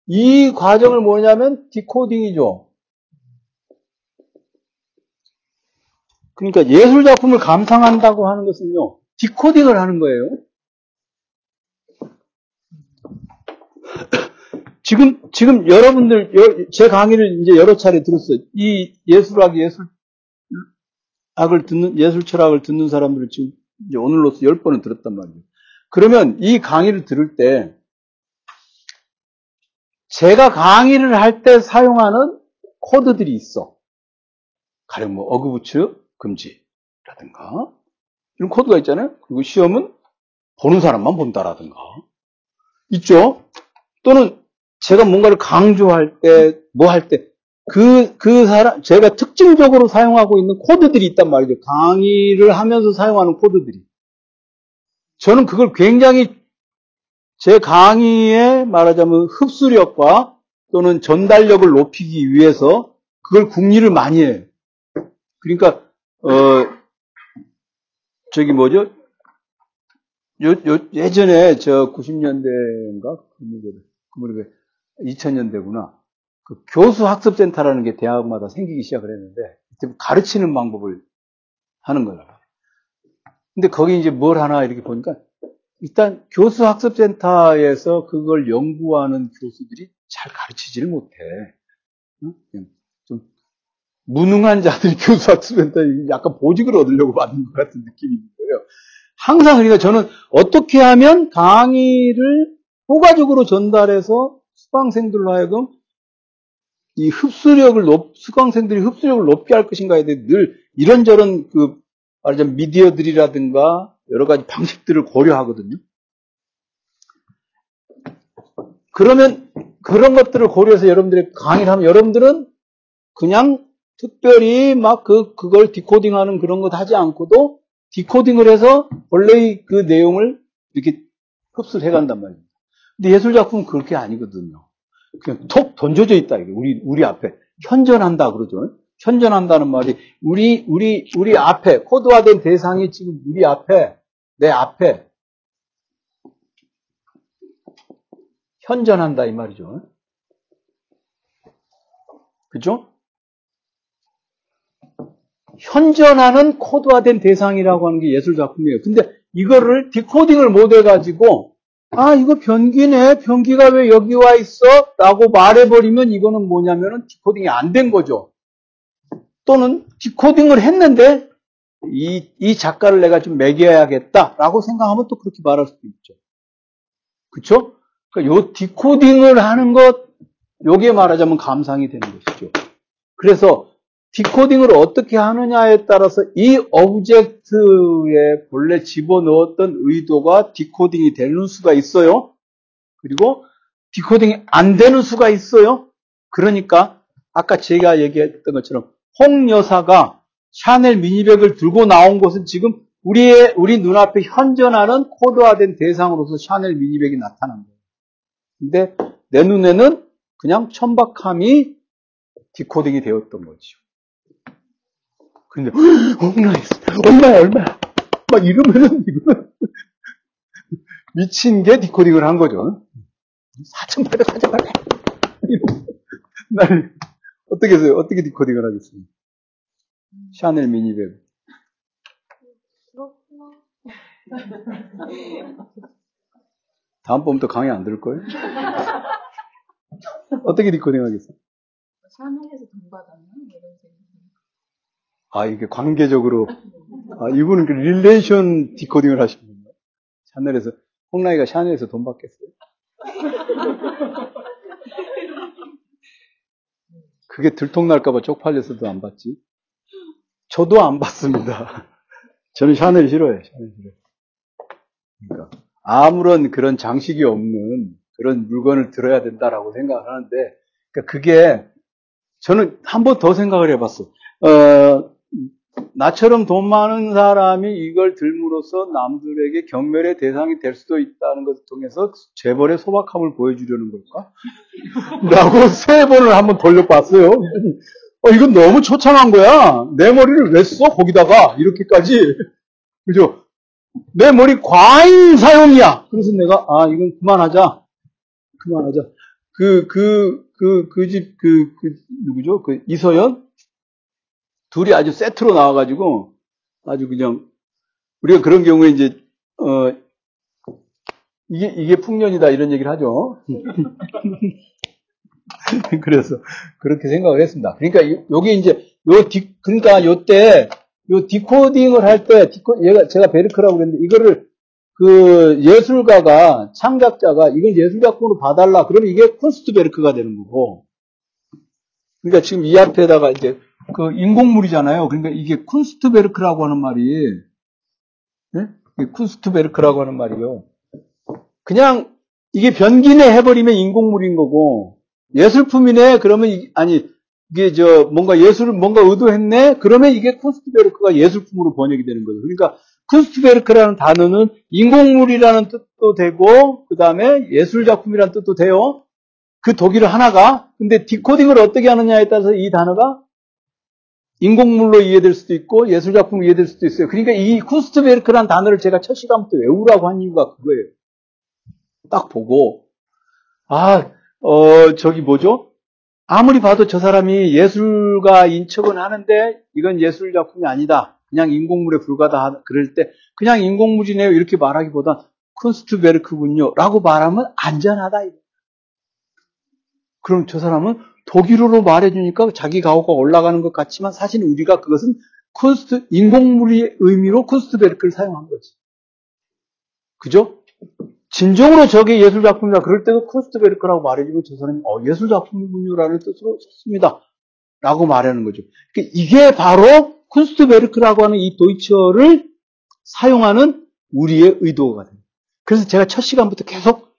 이 0.06 0.52
과정을 0.52 1.00
뭐냐면 1.00 1.68
디코딩이죠. 1.70 2.68
그러니까 6.34 6.66
예술 6.68 7.04
작품을 7.04 7.38
감상한다고 7.38 8.28
하는 8.28 8.44
것은요, 8.44 8.98
디코딩을 9.18 9.78
하는 9.78 10.00
거예요. 10.00 10.38
지금, 14.82 15.20
지금 15.32 15.68
여러분들, 15.68 16.68
제 16.72 16.88
강의를 16.88 17.40
이제 17.40 17.56
여러 17.56 17.76
차례 17.76 18.02
들었어요. 18.02 18.38
이 18.54 18.92
예술학, 19.06 19.56
예술학을 19.56 19.88
듣는, 21.66 21.98
예술 21.98 22.22
철학을 22.22 22.62
듣는 22.62 22.88
사람들을 22.88 23.28
지금 23.30 23.52
이제 23.88 23.96
오늘로서 23.96 24.42
열 24.42 24.62
번은 24.62 24.82
들었단 24.82 25.14
말이에요. 25.14 25.40
그러면 25.90 26.36
이 26.40 26.58
강의를 26.60 27.04
들을 27.06 27.34
때, 27.36 27.74
제가 30.08 30.52
강의를 30.52 31.14
할 31.20 31.42
때 31.42 31.60
사용하는 31.60 32.38
코드들이 32.80 33.34
있어. 33.34 33.74
가령 34.86 35.14
뭐, 35.14 35.24
어그부츠 35.26 35.96
금지라든가, 36.18 37.72
이런 38.38 38.50
코드가 38.50 38.76
있잖아요. 38.78 39.16
그리고 39.22 39.42
시험은 39.42 39.94
보는 40.60 40.80
사람만 40.80 41.16
본다라든가. 41.16 41.76
있죠? 42.90 43.48
또는 44.04 44.38
제가 44.80 45.04
뭔가를 45.04 45.36
강조할 45.38 46.20
때, 46.20 46.60
뭐 46.72 46.88
할 46.88 47.08
때, 47.08 47.26
그, 47.66 48.16
그 48.18 48.46
사람, 48.46 48.82
제가 48.82 49.16
특징적으로 49.16 49.88
사용하고 49.88 50.38
있는 50.38 50.58
코드들이 50.58 51.06
있단 51.06 51.30
말이죠. 51.30 51.54
강의를 51.60 52.52
하면서 52.52 52.92
사용하는 52.92 53.38
코드들이. 53.38 53.82
저는 55.18 55.46
그걸 55.46 55.72
굉장히 55.72 56.36
제 57.38 57.58
강의에 57.58 58.64
말하자면 58.64 59.28
흡수력과 59.30 60.36
또는 60.72 61.00
전달력을 61.00 61.66
높이기 61.68 62.32
위해서 62.32 62.94
그걸 63.22 63.48
궁리를 63.48 63.88
많이 63.90 64.22
해요. 64.22 64.42
그러니까, 65.40 65.82
어, 66.22 66.66
저기 68.32 68.52
뭐죠? 68.52 68.90
요, 70.42 70.50
요, 70.66 70.78
예전에 70.92 71.56
저 71.56 71.92
90년대인가? 71.92 73.22
그 74.14 74.20
무렵에, 74.20 74.48
2000년대구나. 75.00 75.92
그 76.44 76.62
교수학습센터라는 76.72 77.84
게 77.84 77.96
대학마다 77.96 78.48
생기기 78.48 78.82
시작을 78.82 79.08
했는데, 79.10 79.40
가르치는 79.98 80.54
방법을 80.54 81.02
하는 81.82 82.04
거예요. 82.04 82.22
근데 83.54 83.68
거기 83.68 83.98
이제 83.98 84.10
뭘 84.10 84.38
하나 84.38 84.64
이렇게 84.64 84.82
보니까, 84.82 85.16
일단 85.80 86.24
교수학습센터에서 86.32 88.06
그걸 88.06 88.48
연구하는 88.48 89.30
교수들이 89.40 89.90
잘 90.08 90.32
가르치지를 90.32 90.88
못해. 90.88 91.16
좀 93.04 93.20
무능한 94.06 94.62
자들이 94.62 94.94
교수학습센터에 94.96 96.08
약간 96.08 96.38
보직을 96.38 96.76
얻으려고 96.76 97.14
받는 97.14 97.44
것 97.44 97.52
같은 97.52 97.84
느낌이 97.84 98.14
있어요. 98.14 98.66
항상 99.16 99.56
그러니까 99.56 99.78
저는 99.78 100.08
어떻게 100.30 100.80
하면 100.80 101.30
강의를 101.30 102.53
효과적으로 102.88 103.44
전달해서 103.44 104.38
수강생들로 104.54 105.32
하여금 105.32 105.68
이 106.96 107.08
흡수력을 107.08 107.82
높, 107.82 108.16
수강생들이 108.16 108.80
흡수력을 108.80 109.24
높게 109.24 109.54
할 109.54 109.66
것인가에 109.66 110.04
대해 110.04 110.26
늘 110.26 110.56
이런저런 110.76 111.50
그 111.50 111.76
말하자면 112.22 112.56
미디어들이라든가 112.56 113.94
여러 114.10 114.26
가지 114.26 114.46
방식들을 114.46 115.04
고려하거든요. 115.06 115.76
그러면 118.92 119.50
그런 119.82 120.14
것들을 120.14 120.46
고려해서 120.48 120.88
여러분들이 120.88 121.32
강의를 121.32 121.70
하면 121.72 121.84
여러분들은 121.84 122.48
그냥 123.14 123.66
특별히 123.96 124.74
막 124.74 125.04
그, 125.04 125.34
그걸 125.34 125.72
디코딩하는 125.72 126.38
그런 126.38 126.60
것 126.60 126.72
하지 126.74 126.94
않고도 126.94 127.60
디코딩을 127.90 128.48
해서 128.48 128.88
원래의 129.10 129.64
그 129.66 129.82
내용을 129.82 130.40
이렇게 130.74 131.00
흡수를 131.52 131.86
해간단 131.86 132.20
말이에요. 132.20 132.40
근데 132.96 133.10
예술 133.10 133.32
작품은 133.32 133.66
그렇게 133.66 133.96
아니거든요. 133.96 134.66
그냥 135.22 135.46
톡 135.48 135.76
던져져 135.76 136.14
있다. 136.14 136.38
이게 136.38 136.52
우리, 136.52 136.80
우리 136.84 137.04
앞에. 137.04 137.34
현전한다 137.66 138.32
그러죠. 138.32 138.76
현전한다는 139.00 139.68
말이 139.68 139.96
우리, 140.22 140.64
우리, 140.68 141.10
우리 141.16 141.36
앞에, 141.36 141.80
코드화된 141.80 142.40
대상이 142.40 142.90
지금 142.90 143.20
우리 143.28 143.44
앞에, 143.44 143.96
내 144.38 144.48
앞에 144.48 145.06
현전한다 148.60 149.26
이 149.26 149.32
말이죠. 149.32 149.82
그죠? 152.48 152.88
현존하는 155.58 156.58
코드화된 156.58 157.20
대상이라고 157.20 157.86
하는 157.86 158.00
게 158.00 158.12
예술 158.12 158.36
작품이에요. 158.36 158.80
근데 158.82 159.02
이거를 159.32 159.90
디코딩을 159.90 160.50
못 160.50 160.72
해가지고 160.72 161.53
아 161.96 162.14
이거 162.14 162.36
변기네 162.36 163.18
변기가 163.20 163.68
왜 163.68 163.88
여기 163.88 164.14
와 164.14 164.34
있어? 164.34 164.64
라고 164.98 165.28
말해버리면 165.30 166.12
이거는 166.12 166.48
뭐냐면은 166.48 167.06
디코딩이 167.06 167.48
안 167.48 167.72
된 167.72 167.90
거죠. 167.90 168.30
또는 169.44 169.84
decoding을 170.00 170.60
했는데 170.60 171.28
이, 171.92 172.30
이 172.38 172.56
작가를 172.56 173.00
내가 173.00 173.20
좀 173.20 173.36
멕여야겠다 173.36 174.36
라고 174.38 174.60
생각하면 174.62 175.06
또 175.08 175.16
그렇게 175.16 175.38
말할 175.44 175.66
수도 175.66 175.80
있죠. 175.84 176.14
그쵸? 177.30 177.74
그러니까 178.10 178.34
요 178.34 178.52
decoding을 178.52 179.38
하는 179.38 179.72
것, 179.72 180.06
요게 180.64 180.92
말하자면 180.92 181.36
감상이 181.36 181.88
되는 181.90 182.08
것이죠. 182.24 182.50
그래서 183.16 183.66
decoding을 184.14 184.72
어떻게 184.76 185.16
하느냐에 185.16 185.86
따라서 185.86 186.22
이 186.36 186.56
object에 186.70 188.48
본래 188.48 188.84
집어넣었던 188.84 189.80
의도가 189.80 190.52
decoding이 190.52 191.14
되는 191.14 191.46
수가 191.48 191.72
있어요. 191.72 192.32
그리고 192.98 193.44
decoding이 193.92 194.42
안 194.46 194.76
되는 194.76 195.02
수가 195.02 195.30
있어요. 195.30 195.88
그러니까 196.30 197.02
아까 197.32 197.56
제가 197.56 198.00
얘기했던 198.00 198.54
것처럼 198.54 198.88
홍 199.18 199.50
여사가 199.50 200.22
샤넬 200.52 200.98
미니백을 200.98 201.56
들고 201.56 201.86
나온 201.86 202.20
것은 202.20 202.46
지금 202.46 202.84
우리의 203.02 203.54
우리 203.56 203.80
눈앞에 203.80 204.22
현존하는 204.22 205.10
코드화된 205.10 205.74
대상으로서 205.74 206.36
샤넬 206.38 206.76
미니백이 206.76 207.16
나타난 207.16 207.64
거예요. 207.64 207.78
근데 208.60 208.96
내 209.30 209.42
눈에는 209.42 210.04
그냥 210.36 210.68
천박함이 210.70 211.74
디코딩이 212.52 213.00
되었던 213.00 213.44
거죠. 213.44 213.83
근데 215.54 215.70
얼마였어? 215.70 216.74
얼마야 217.06 217.40
얼마야? 217.42 217.78
막 218.32 218.44
이러면은 218.44 219.04
이거는 219.06 219.52
미친 221.14 221.62
게 221.62 221.78
디코딩을 221.78 222.24
한 222.24 222.38
거죠. 222.38 222.84
4,800, 223.88 224.26
4,800. 224.26 224.72
날 226.50 226.92
어떻게 227.50 227.74
해서 227.74 227.94
어떻게 227.94 228.24
decoding을 228.24 228.64
하겠습니까? 228.64 229.08
샤넬 230.40 230.66
미니백. 230.66 231.22
다음번부터 237.04 237.46
강의 237.46 237.70
안 237.70 237.84
들을 237.84 238.00
거예요? 238.00 238.22
어떻게 240.46 240.72
decoding 240.72 241.04
하겠어? 241.04 241.32
샤넬에서 242.08 242.64
돈 242.72 242.90
받았나? 242.90 243.22
이런 243.50 243.76
생각. 243.80 243.83
아, 245.34 245.46
이게 245.46 245.66
관계적으로, 245.68 246.46
아, 246.48 247.28
이분은 247.34 247.66
그 247.66 247.72
relation 247.72 248.76
decoding을 248.76 249.20
하시는군요. 249.20 249.70
샤넬에서, 250.26 250.70
홍라이가 251.12 251.44
샤넬에서 251.44 251.88
돈 251.88 252.04
받겠어요? 252.04 252.48
그게 257.28 257.50
들통날까봐 257.50 258.20
쪽팔려서도 258.22 258.88
안 258.88 259.00
받지. 259.00 259.36
저도 260.48 260.82
안 260.82 261.00
받습니다. 261.00 261.86
저는 262.54 262.74
샤넬 262.74 263.08
싫어해요, 263.08 263.42
샤넬 263.42 263.72
싫어요. 263.76 263.92
그러니까, 265.28 265.50
아무런 265.82 266.50
그런 266.52 266.76
장식이 266.76 267.24
없는 267.24 267.90
그런 268.16 268.46
물건을 268.48 268.92
들어야 268.92 269.22
된다라고 269.22 269.72
생각을 269.72 270.08
하는데, 270.08 270.36
그러니까 270.92 271.10
그게, 271.10 271.64
저는 272.40 272.78
한 272.84 273.02
번 273.02 273.18
더 273.18 273.34
생각을 273.34 273.70
해봤어. 273.72 274.04
어, 274.42 275.13
나처럼 275.96 276.46
돈 276.46 276.68
많은 276.68 277.14
사람이 277.14 277.72
이걸 277.72 278.14
들므로써 278.14 278.90
남들에게 278.92 279.66
경멸의 279.66 280.18
대상이 280.18 280.58
될 280.58 280.74
수도 280.74 280.98
있다는 280.98 281.44
것을 281.44 281.62
통해서 281.68 282.12
재벌의 282.34 282.78
소박함을 282.78 283.36
보여주려는 283.36 283.90
걸까? 283.92 284.32
라고 285.30 285.68
세 285.68 286.06
번을 286.06 286.34
한번 286.34 286.58
돌려봤어요. 286.58 287.28
어, 287.28 288.30
이건 288.30 288.52
너무 288.52 288.80
초창한 288.80 289.30
거야. 289.30 289.86
내 289.96 290.12
머리를 290.12 290.52
왜 290.52 290.64
써? 290.64 290.88
거기다가. 290.88 291.56
이렇게까지. 291.58 292.36
그죠? 293.06 293.44
내 294.12 294.32
머리 294.32 294.60
과잉 294.60 295.36
사용이야. 295.36 296.06
그래서 296.10 296.32
내가, 296.32 296.66
아, 296.68 296.88
이건 296.88 297.18
그만하자. 297.20 297.82
그만하자. 298.58 299.00
그, 299.52 299.86
그, 299.86 300.44
그, 300.58 300.88
그 300.88 301.08
집, 301.08 301.36
그, 301.38 301.74
그, 301.80 301.94
누구죠? 302.26 302.62
그, 302.62 302.80
이서연? 302.86 303.43
둘이 304.74 304.92
아주 304.92 305.12
세트로 305.12 305.54
나와가지고 305.54 306.34
아주 306.84 307.08
그냥 307.08 307.46
우리가 308.22 308.42
그런 308.42 308.64
경우에 308.64 308.90
이제 308.90 309.16
어 309.56 309.94
이게, 311.48 311.72
이게 311.76 311.96
풍년이다, 311.96 312.50
이런 312.50 312.70
얘기를 312.72 312.90
하죠. 312.92 313.38
그래서, 316.02 316.36
그렇게 316.78 317.08
생각을 317.08 317.40
했습니다. 317.40 317.76
그러니까, 317.78 318.24
요게 318.30 318.54
이제, 318.54 318.86
요 319.12 319.28
디, 319.28 319.54
그러니까 319.62 320.04
요때, 320.04 320.68
요 321.10 321.26
디코딩을 321.26 322.02
할 322.02 322.24
때, 322.24 322.48
디코, 322.50 322.86
얘가, 322.86 323.08
제가 323.08 323.30
베르크라고 323.30 323.76
그랬는데, 323.76 324.04
이거를, 324.04 324.48
그, 324.94 325.60
예술가가, 325.60 326.72
창작자가, 326.74 327.50
이걸 327.50 327.76
예술 327.76 328.00
작품으로 328.00 328.38
봐달라. 328.38 328.86
그러면 328.86 329.10
이게 329.10 329.36
콘스트베르크가 329.36 330.14
되는 330.14 330.36
거고, 330.36 330.86
그러니까 332.22 332.40
지금 332.40 332.64
이 332.64 332.78
앞에다가 332.78 333.32
이제, 333.32 333.58
그 333.92 334.12
인공물이잖아요. 334.12 335.08
그러니까 335.08 335.30
이게 335.30 335.64
쿤스트베르크라고 335.64 336.64
하는 336.64 336.78
말이, 336.78 337.42
네? 338.52 338.68
쿤스트베르크라고 339.12 340.00
하는 340.00 340.16
말이요. 340.16 340.64
그냥 341.64 342.14
이게 342.52 342.72
변기내 342.72 343.24
해버리면 343.32 343.74
인공물인 343.74 344.36
거고, 344.36 344.98
예술품이네? 345.34 346.18
그러면, 346.20 346.48
이, 346.48 346.70
아니, 346.74 347.08
이게 347.50 347.72
저, 347.72 348.04
뭔가 348.04 348.38
예술을 348.38 348.72
뭔가 348.72 349.00
의도했네? 349.00 349.78
그러면 349.80 350.12
이게 350.12 350.38
쿤스트베르크가 350.38 351.16
예술품으로 351.16 351.74
번역이 351.74 352.06
되는 352.06 352.24
거죠. 352.24 352.40
그러니까, 352.42 352.78
쿤스트베르크라는 353.12 353.96
단어는 353.96 354.50
인공물이라는 354.70 355.68
뜻도 355.68 356.14
되고, 356.16 356.86
그 356.86 356.96
다음에 356.96 357.50
예술 357.50 357.84
작품이라는 357.84 358.32
뜻도 358.32 358.54
돼요. 358.54 359.02
그 359.60 359.74
독일어 359.74 360.06
하나가, 360.06 360.68
근데 360.78 361.06
디코딩을 361.06 361.58
어떻게 361.58 361.88
하느냐에 361.88 362.28
따라서 362.28 362.54
이 362.54 362.70
단어가 362.70 363.23
인공물로 364.40 365.00
이해될 365.00 365.34
수도 365.34 365.54
있고 365.54 365.88
예술작품으로 365.88 366.44
이해될 366.46 366.66
수도 366.66 366.86
있어요. 366.86 367.08
그러니까 367.08 367.32
이 367.32 367.60
쿠스트베르크라는 367.60 368.48
단어를 368.48 368.78
제가 368.78 369.00
첫 369.00 369.14
시간부터 369.14 369.56
외우라고 369.56 370.08
한 370.08 370.20
이유가 370.20 370.54
그거예요. 370.54 370.88
딱 372.10 372.28
보고 372.28 372.84
아, 373.68 374.10
어, 374.40 374.94
저기 374.96 375.22
뭐죠? 375.22 375.72
아무리 376.26 376.60
봐도 376.60 376.86
저 376.86 376.98
사람이 376.98 377.54
예술가 377.54 378.46
인 378.46 378.68
척은 378.68 378.98
하는데 378.98 379.60
이건 379.74 380.00
예술작품이 380.00 380.66
아니다. 380.66 381.18
그냥 381.28 381.50
인공물에 381.50 381.98
불과다. 382.00 382.62
그럴 382.64 382.94
때 382.94 383.10
그냥 383.36 383.62
인공물이네요. 383.62 384.30
이렇게 384.30 384.56
말하기보다 384.56 385.28
Kunstwerk군요. 385.62 386.74
라고 386.76 387.00
말하면 387.00 387.52
안전하다. 387.56 388.18
그럼 390.22 390.46
저 390.46 390.58
사람은 390.58 390.98
독일어로 391.26 391.82
말해주니까 391.82 392.50
자기 392.54 392.80
가오가 392.80 393.12
올라가는 393.12 393.60
것 393.62 393.72
같지만 393.72 394.12
사실 394.12 394.42
우리가 394.42 394.80
그것은 394.80 395.14
Kunst, 395.52 396.06
인공물의 396.10 396.96
의미로 396.98 397.46
Kunstwerk를 397.46 398.12
사용한 398.12 398.48
거지. 398.48 398.72
그죠? 400.18 400.62
진정으로 401.30 401.86
저게 401.86 402.20
예술작품이다. 402.20 402.80
그럴 402.80 403.04
때도 403.04 403.26
Kunstwerk라고 403.26 404.02
말해주고 404.02 404.42
저 404.44 404.56
사람이 404.56 404.80
어, 404.84 405.04
예술작품이군요라는 405.04 406.18
뜻으로 406.20 406.58
썼습니다. 406.60 407.20
라고 407.80 408.06
말하는 408.06 408.44
거죠. 408.44 408.62
그러니까 408.92 409.12
이게 409.14 409.54
바로 409.54 410.24
Kunstwerk라고 410.28 411.24
하는 411.24 411.38
이 411.38 411.56
Deutsch를 411.56 412.48
사용하는 413.04 413.86
우리의 414.12 414.58
의도가 414.60 415.04
됩니다. 415.04 415.26
그래서 415.64 415.86
제가 415.86 416.06
첫 416.06 416.22
시간부터 416.22 416.64
계속 416.64 417.16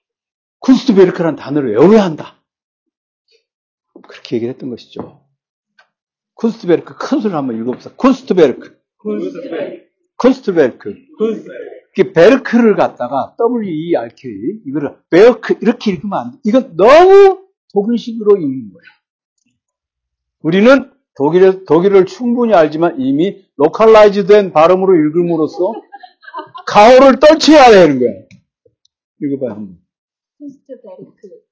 Kunstwerk라는 0.60 1.36
단어를 1.36 1.76
외워야 1.76 2.04
한다. 2.04 2.35
그렇게 4.02 4.36
얘기를 4.36 4.52
했던 4.54 4.70
것이죠. 4.70 5.20
Kunstwerk 6.36 6.96
큰 6.98 7.20
소리로 7.20 7.36
한번 7.36 7.56
읽어봅시다. 7.60 7.94
쿤스트베르크. 7.96 8.76
Kunstwerk. 8.98 9.86
Kunstwerk. 10.18 12.12
Werk를 12.12 12.76
갖다가 12.76 13.34
W-E-R-K 13.38 14.30
이거를 14.66 14.98
Werk 15.08 15.56
이렇게 15.62 15.92
읽으면 15.92 16.18
안 16.18 16.32
돼. 16.32 16.38
이건 16.44 16.76
너무 16.76 17.46
독일식으로 17.72 18.36
읽는 18.36 18.70
거예요. 18.72 18.82
우리는 20.40 20.90
독일 21.16 21.64
독일어를 21.64 22.04
충분히 22.04 22.52
알지만 22.52 23.00
이미 23.00 23.46
localize된 23.56 24.52
발음으로 24.52 24.94
읽음으로써 24.94 25.72
가오를 26.66 27.18
떨쳐야 27.18 27.70
되는 27.70 27.98
거야. 27.98 28.10
읽어봐요 29.22 29.50
한번. 29.52 29.78
Kunstwerk. 30.38 31.46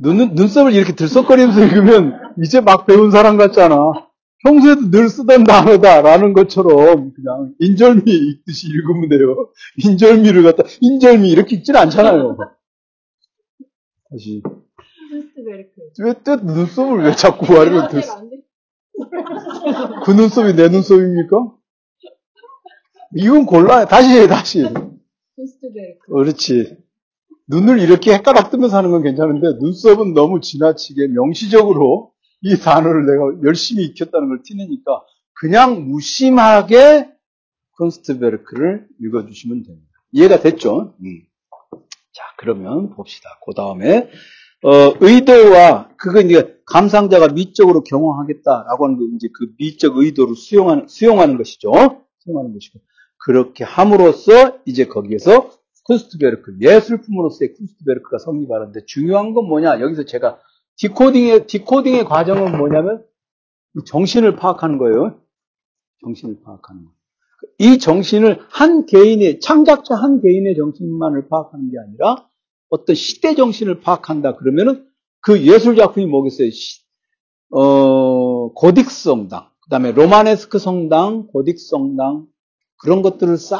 눈, 0.00 0.34
눈썹을 0.34 0.72
이렇게 0.72 0.94
들썩거리면서 0.94 1.64
읽으면 1.64 2.14
이제 2.42 2.60
막 2.60 2.86
배운 2.86 3.10
사람 3.10 3.36
같잖아. 3.36 3.76
평소에도 4.44 4.90
늘 4.90 5.08
쓰던 5.08 5.44
단어다라는 5.44 6.32
것처럼 6.32 7.12
그냥 7.12 7.54
인절미 7.58 8.02
읽듯이 8.06 8.68
읽으면 8.68 9.08
돼요. 9.08 9.50
인절미를 9.84 10.42
갖다 10.44 10.62
인절미 10.80 11.28
이렇게 11.28 11.56
읽진 11.56 11.74
않잖아요. 11.76 12.36
다시. 14.10 14.42
왜또 16.04 16.36
눈썹을 16.36 17.04
왜 17.04 17.14
자꾸 17.14 17.52
말을 17.52 17.88
들? 17.88 18.02
그 20.04 20.10
눈썹이 20.12 20.54
내 20.54 20.68
눈썹입니까? 20.68 21.36
이건 23.16 23.46
곤란해. 23.46 23.86
다시 23.86 24.08
해, 24.10 24.26
다시. 24.28 24.64
그렇지. 26.06 26.76
눈을 27.48 27.80
이렇게 27.80 28.12
헷갈락 28.12 28.50
뜨면서 28.50 28.76
하는 28.76 28.90
건 28.90 29.02
괜찮은데 29.02 29.58
눈썹은 29.60 30.14
너무 30.14 30.40
지나치게 30.40 31.08
명시적으로 31.08 32.12
이 32.42 32.56
단어를 32.56 33.06
내가 33.06 33.48
열심히 33.48 33.84
익혔다는 33.84 34.28
걸 34.28 34.42
티내니까 34.44 35.02
그냥 35.34 35.88
무심하게 35.88 37.08
콘스트베르크를 37.78 38.86
읽어주시면 39.00 39.62
됩니다. 39.62 39.88
이해가 40.12 40.40
됐죠? 40.40 40.94
음. 41.00 41.22
자, 42.12 42.24
그러면 42.38 42.90
봅시다. 42.90 43.38
그 43.46 43.54
다음에 43.54 44.10
어, 44.64 44.94
의도와 45.00 45.90
그거 45.96 46.20
이제 46.20 46.58
감상자가 46.66 47.28
미적으로 47.28 47.82
경험하겠다라고 47.84 48.84
하는 48.84 48.98
거 48.98 49.04
이제 49.14 49.28
그 49.32 49.52
미적 49.58 49.96
의도를 49.96 50.34
수용하는 50.34 50.88
수용하는 50.88 51.38
것이죠. 51.38 51.72
수용하는 52.18 52.52
것이고 52.52 52.80
그렇게 53.24 53.64
함으로써 53.64 54.58
이제 54.64 54.86
거기에서 54.86 55.57
쿤스트베르크, 55.88 56.58
예술품으로서의 56.60 57.54
쿤스트베르크가 57.54 58.18
성립하는데 58.18 58.84
중요한 58.86 59.34
건 59.34 59.46
뭐냐? 59.46 59.80
여기서 59.80 60.04
제가 60.04 60.38
디코딩의, 60.76 61.46
디코딩의 61.46 62.04
과정은 62.04 62.56
뭐냐면 62.56 63.04
정신을 63.86 64.36
파악하는 64.36 64.78
거예요. 64.78 65.20
정신을 66.04 66.40
파악하는 66.44 66.84
거. 66.84 66.90
이 67.58 67.78
정신을 67.78 68.40
한 68.50 68.86
개인의, 68.86 69.40
창작자 69.40 69.94
한 69.94 70.20
개인의 70.20 70.56
정신만을 70.56 71.28
파악하는 71.28 71.70
게 71.70 71.78
아니라 71.78 72.28
어떤 72.68 72.94
시대 72.94 73.34
정신을 73.34 73.80
파악한다. 73.80 74.36
그러면은 74.36 74.86
그 75.20 75.42
예술 75.42 75.76
작품이 75.76 76.06
뭐겠어요? 76.06 76.48
어, 77.50 78.52
고딕 78.54 78.90
성당, 78.90 79.48
그 79.62 79.70
다음에 79.70 79.92
로마네스크 79.92 80.58
성당, 80.58 81.28
고딕 81.32 81.58
성당, 81.58 82.26
그런 82.80 83.02
것들을 83.02 83.36
싹 83.38 83.58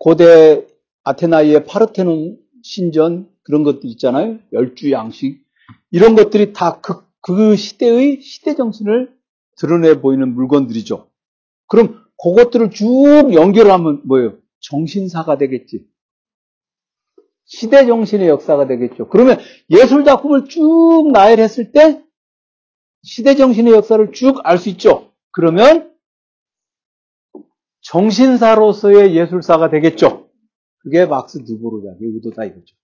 고대 0.00 0.66
아테나이의 1.04 1.66
파르테논 1.66 2.38
신전 2.62 3.28
그런 3.42 3.64
것들 3.64 3.84
있잖아요. 3.90 4.38
열주 4.52 4.90
양식 4.92 5.44
이런 5.90 6.16
것들이 6.16 6.54
다그 6.54 7.04
그 7.20 7.54
시대의 7.54 8.22
시대 8.22 8.54
정신을 8.54 9.14
드러내 9.58 10.00
보이는 10.00 10.32
물건들이죠. 10.34 11.10
그럼 11.66 12.02
그것들을 12.22 12.70
쭉 12.70 13.34
연결하면 13.34 14.00
뭐예요? 14.06 14.38
정신사가 14.60 15.36
되겠지. 15.36 15.86
시대 17.44 17.84
정신의 17.84 18.28
역사가 18.28 18.66
되겠죠. 18.66 19.08
그러면 19.08 19.38
예술 19.68 20.06
작품을 20.06 20.46
쭉 20.46 21.10
나열했을 21.12 21.72
때 21.72 22.02
시대 23.02 23.34
정신의 23.34 23.74
역사를 23.74 24.12
쭉 24.12 24.40
알 24.44 24.56
수 24.56 24.70
있죠. 24.70 25.12
그러면 25.30 25.89
정신사로서의 27.90 29.16
예술사가 29.16 29.68
되겠죠. 29.68 30.28
그게 30.78 31.06
막스 31.06 31.44
두보르자의 31.44 31.96
의도다 32.00 32.44
이거죠. 32.44 32.76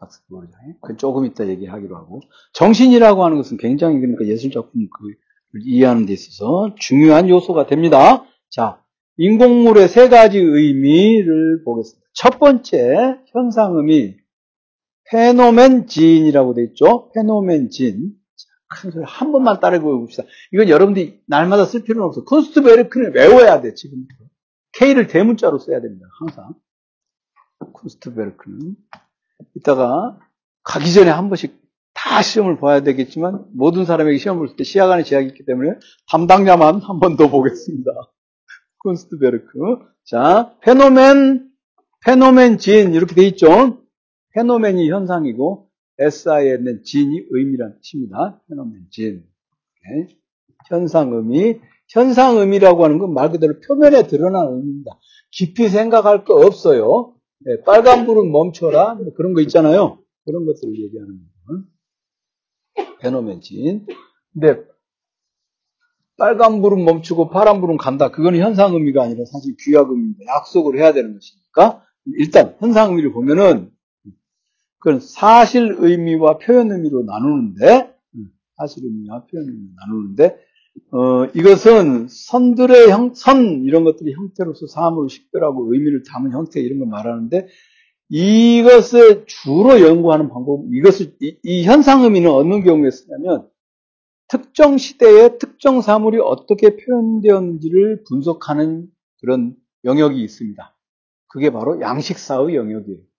막스 0.00 0.22
두보르자의. 0.26 0.74
그 0.80 0.96
조금 0.96 1.24
이따 1.24 1.46
얘기하기로 1.46 1.96
하고. 1.96 2.20
정신이라고 2.52 3.24
하는 3.24 3.36
것은 3.36 3.58
굉장히 3.58 4.00
그러니까 4.00 4.26
예술 4.26 4.50
작품 4.50 4.88
그 4.90 5.58
이해하는 5.64 6.06
데 6.06 6.12
있어서 6.12 6.74
중요한 6.78 7.28
요소가 7.28 7.66
됩니다. 7.66 8.24
자, 8.50 8.82
인공물의 9.18 9.88
세 9.88 10.08
가지 10.08 10.38
의미를 10.38 11.62
보겠습니다. 11.64 12.04
첫 12.14 12.40
번째 12.40 13.18
현상음이 13.26 14.16
페노멘 15.10 15.86
진이라고 15.86 16.54
되어 16.54 16.64
있죠. 16.64 17.10
페노멘 17.14 17.70
진. 17.70 18.14
큰 18.74 18.90
소리 18.90 19.04
한 19.06 19.32
번만 19.32 19.60
따라 19.60 19.76
해봅시다. 19.76 20.24
이건 20.52 20.68
여러분들이 20.68 21.20
날마다 21.26 21.64
쓸 21.66 21.82
필요는 21.84 22.06
없어. 22.06 22.24
콘스트 22.24 22.62
베르크는 22.62 23.14
외워야 23.14 23.60
돼, 23.60 23.74
지금. 23.74 24.06
K를 24.72 25.06
대문자로 25.06 25.58
써야 25.58 25.80
됩니다, 25.80 26.06
항상. 26.18 26.54
Kunstwerk는. 27.72 28.74
이따가 29.54 30.18
가기 30.64 30.92
전에 30.92 31.10
한 31.10 31.28
번씩 31.28 31.60
다 31.94 32.22
시험을 32.22 32.58
봐야 32.58 32.80
되겠지만, 32.80 33.44
모든 33.54 33.84
사람에게 33.84 34.18
시험을 34.18 34.46
볼 34.46 34.56
때 34.56 34.64
시간의 34.64 35.04
제약이 35.04 35.28
있기 35.28 35.44
때문에 35.44 35.72
담당자만 36.10 36.80
한 36.80 36.98
번 37.00 37.16
더 37.16 37.28
보겠습니다. 37.30 37.90
Kunstwerk. 38.78 39.48
자, 40.04 40.54
Phänomen 40.62 41.50
Phänomensinn 42.04 42.94
이렇게 42.94 43.14
돼 43.14 43.22
있죠. 43.28 43.78
Phänomen이 44.34 44.90
현상이고 44.90 45.68
SIN은 46.06 46.82
진이 46.84 47.26
의미란 47.30 47.76
뜻입니다. 47.78 48.40
Phänomensinn. 48.48 49.24
네. 49.84 50.08
현상 50.68 51.12
의미. 51.12 51.60
현상 51.88 52.36
의미라고 52.38 52.84
하는 52.84 52.98
건 52.98 53.12
말 53.12 53.30
그대로 53.30 53.54
표면에 53.60 54.06
드러난 54.06 54.46
의미입니다. 54.48 54.92
깊이 55.30 55.68
생각할 55.68 56.24
거 56.24 56.34
없어요. 56.36 57.14
네, 57.40 57.60
빨간불은 57.64 58.30
멈춰라. 58.32 58.94
뭐 58.94 59.12
그런 59.14 59.34
거 59.34 59.40
있잖아요. 59.42 59.98
그런 60.24 60.46
것들을 60.46 60.72
얘기하는 60.80 61.18
거예요. 61.46 61.64
페노멘 63.00 63.40
진. 63.40 63.86
근데 64.32 64.62
빨간불은 66.16 66.84
멈추고 66.84 67.30
파란불은 67.30 67.76
간다. 67.76 68.10
그건 68.10 68.36
현상 68.36 68.74
의미가 68.74 69.02
아니라 69.02 69.24
사실 69.24 69.54
귀약 69.60 69.90
의미입니다. 69.90 70.20
약속을 70.38 70.78
해야 70.78 70.92
되는 70.92 71.14
것이니까. 71.14 71.84
일단 72.18 72.56
현상 72.60 72.90
의미를 72.90 73.12
보면은 73.12 73.70
그건 74.82 74.98
사실 74.98 75.76
의미와 75.78 76.38
표현 76.38 76.72
의미로 76.72 77.04
나누는데 77.04 77.94
사실 78.56 78.84
의미와 78.84 79.26
표현 79.26 79.46
의미로 79.48 79.68
나누는데 79.76 80.36
어, 80.90 81.26
이것은 81.36 82.08
선들의 82.08 82.90
형, 82.90 83.14
선 83.14 83.62
이런 83.64 83.84
것들이 83.84 84.12
형태로서 84.12 84.66
사물을 84.66 85.08
식별하고 85.08 85.72
의미를 85.72 86.02
담은 86.02 86.32
형태 86.32 86.60
이런 86.60 86.80
걸 86.80 86.88
말하는데 86.88 87.46
이것을 88.08 89.24
주로 89.26 89.80
연구하는 89.80 90.28
방법 90.28 90.64
이것을 90.72 91.14
이, 91.20 91.38
이 91.44 91.62
현상 91.62 92.02
의미는 92.02 92.28
어느 92.28 92.62
경우에 92.64 92.90
쓰냐면 92.90 93.48
특정 94.26 94.78
시대에 94.78 95.38
특정 95.38 95.80
사물이 95.80 96.18
어떻게 96.18 96.76
표현되었는지를 96.76 98.02
분석하는 98.08 98.88
그런 99.20 99.54
영역이 99.84 100.20
있습니다. 100.20 100.74
그게 101.28 101.50
바로 101.50 101.80
양식사의 101.80 102.56
영역이에요. 102.56 103.11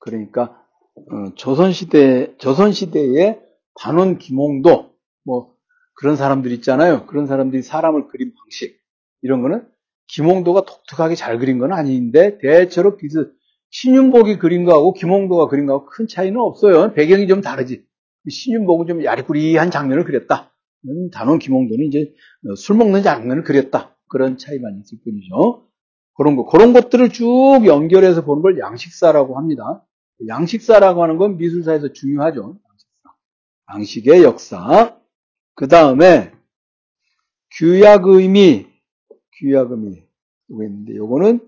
그러니까 0.00 0.60
어, 0.96 1.34
조선시대 1.36 2.36
조선시대의 2.38 3.40
단원 3.80 4.18
김홍도 4.18 4.90
뭐 5.24 5.54
그런 5.94 6.16
사람들 6.16 6.50
있잖아요. 6.52 7.06
그런 7.06 7.26
사람들이 7.26 7.62
사람을 7.62 8.08
그린 8.08 8.32
방식 8.34 8.76
이런 9.22 9.42
거는 9.42 9.66
김홍도가 10.08 10.64
독특하게 10.64 11.14
잘 11.14 11.38
그린 11.38 11.58
건 11.58 11.72
아닌데 11.72 12.38
대체로 12.38 12.96
비슷 12.96 13.32
신윤복이 13.70 14.38
그린 14.38 14.64
거하고 14.64 14.92
김홍도가 14.92 15.46
그린 15.46 15.66
거하고 15.66 15.86
큰 15.86 16.08
차이는 16.08 16.38
없어요. 16.40 16.92
배경이 16.94 17.28
좀 17.28 17.40
다르지. 17.40 17.84
신윤복은 18.28 18.86
좀 18.86 19.04
야리꾸리한 19.04 19.70
장면을 19.70 20.04
그렸다. 20.04 20.52
단원 21.12 21.38
김홍도는 21.38 21.86
이제 21.86 22.12
술 22.56 22.76
먹는 22.76 23.02
장면을 23.02 23.44
그렸다. 23.44 23.96
그런 24.08 24.38
차이만 24.38 24.80
있을 24.80 24.98
뿐이죠. 25.04 25.68
그런 26.14 26.36
거, 26.36 26.44
그런 26.44 26.72
것들을 26.72 27.10
쭉 27.10 27.62
연결해서 27.64 28.24
보는 28.24 28.42
걸 28.42 28.58
양식사라고 28.58 29.38
합니다. 29.38 29.86
양식사라고 30.28 31.02
하는 31.02 31.16
건 31.16 31.36
미술사에서 31.36 31.92
중요하죠. 31.92 32.58
양식의 33.74 34.22
역사. 34.22 34.96
그 35.54 35.68
다음에 35.68 36.32
규약 37.56 38.06
의미, 38.06 38.66
규약 39.38 39.70
의미. 39.72 40.02
이거 40.48 40.64
있는데, 40.64 40.96
요거는, 40.96 41.40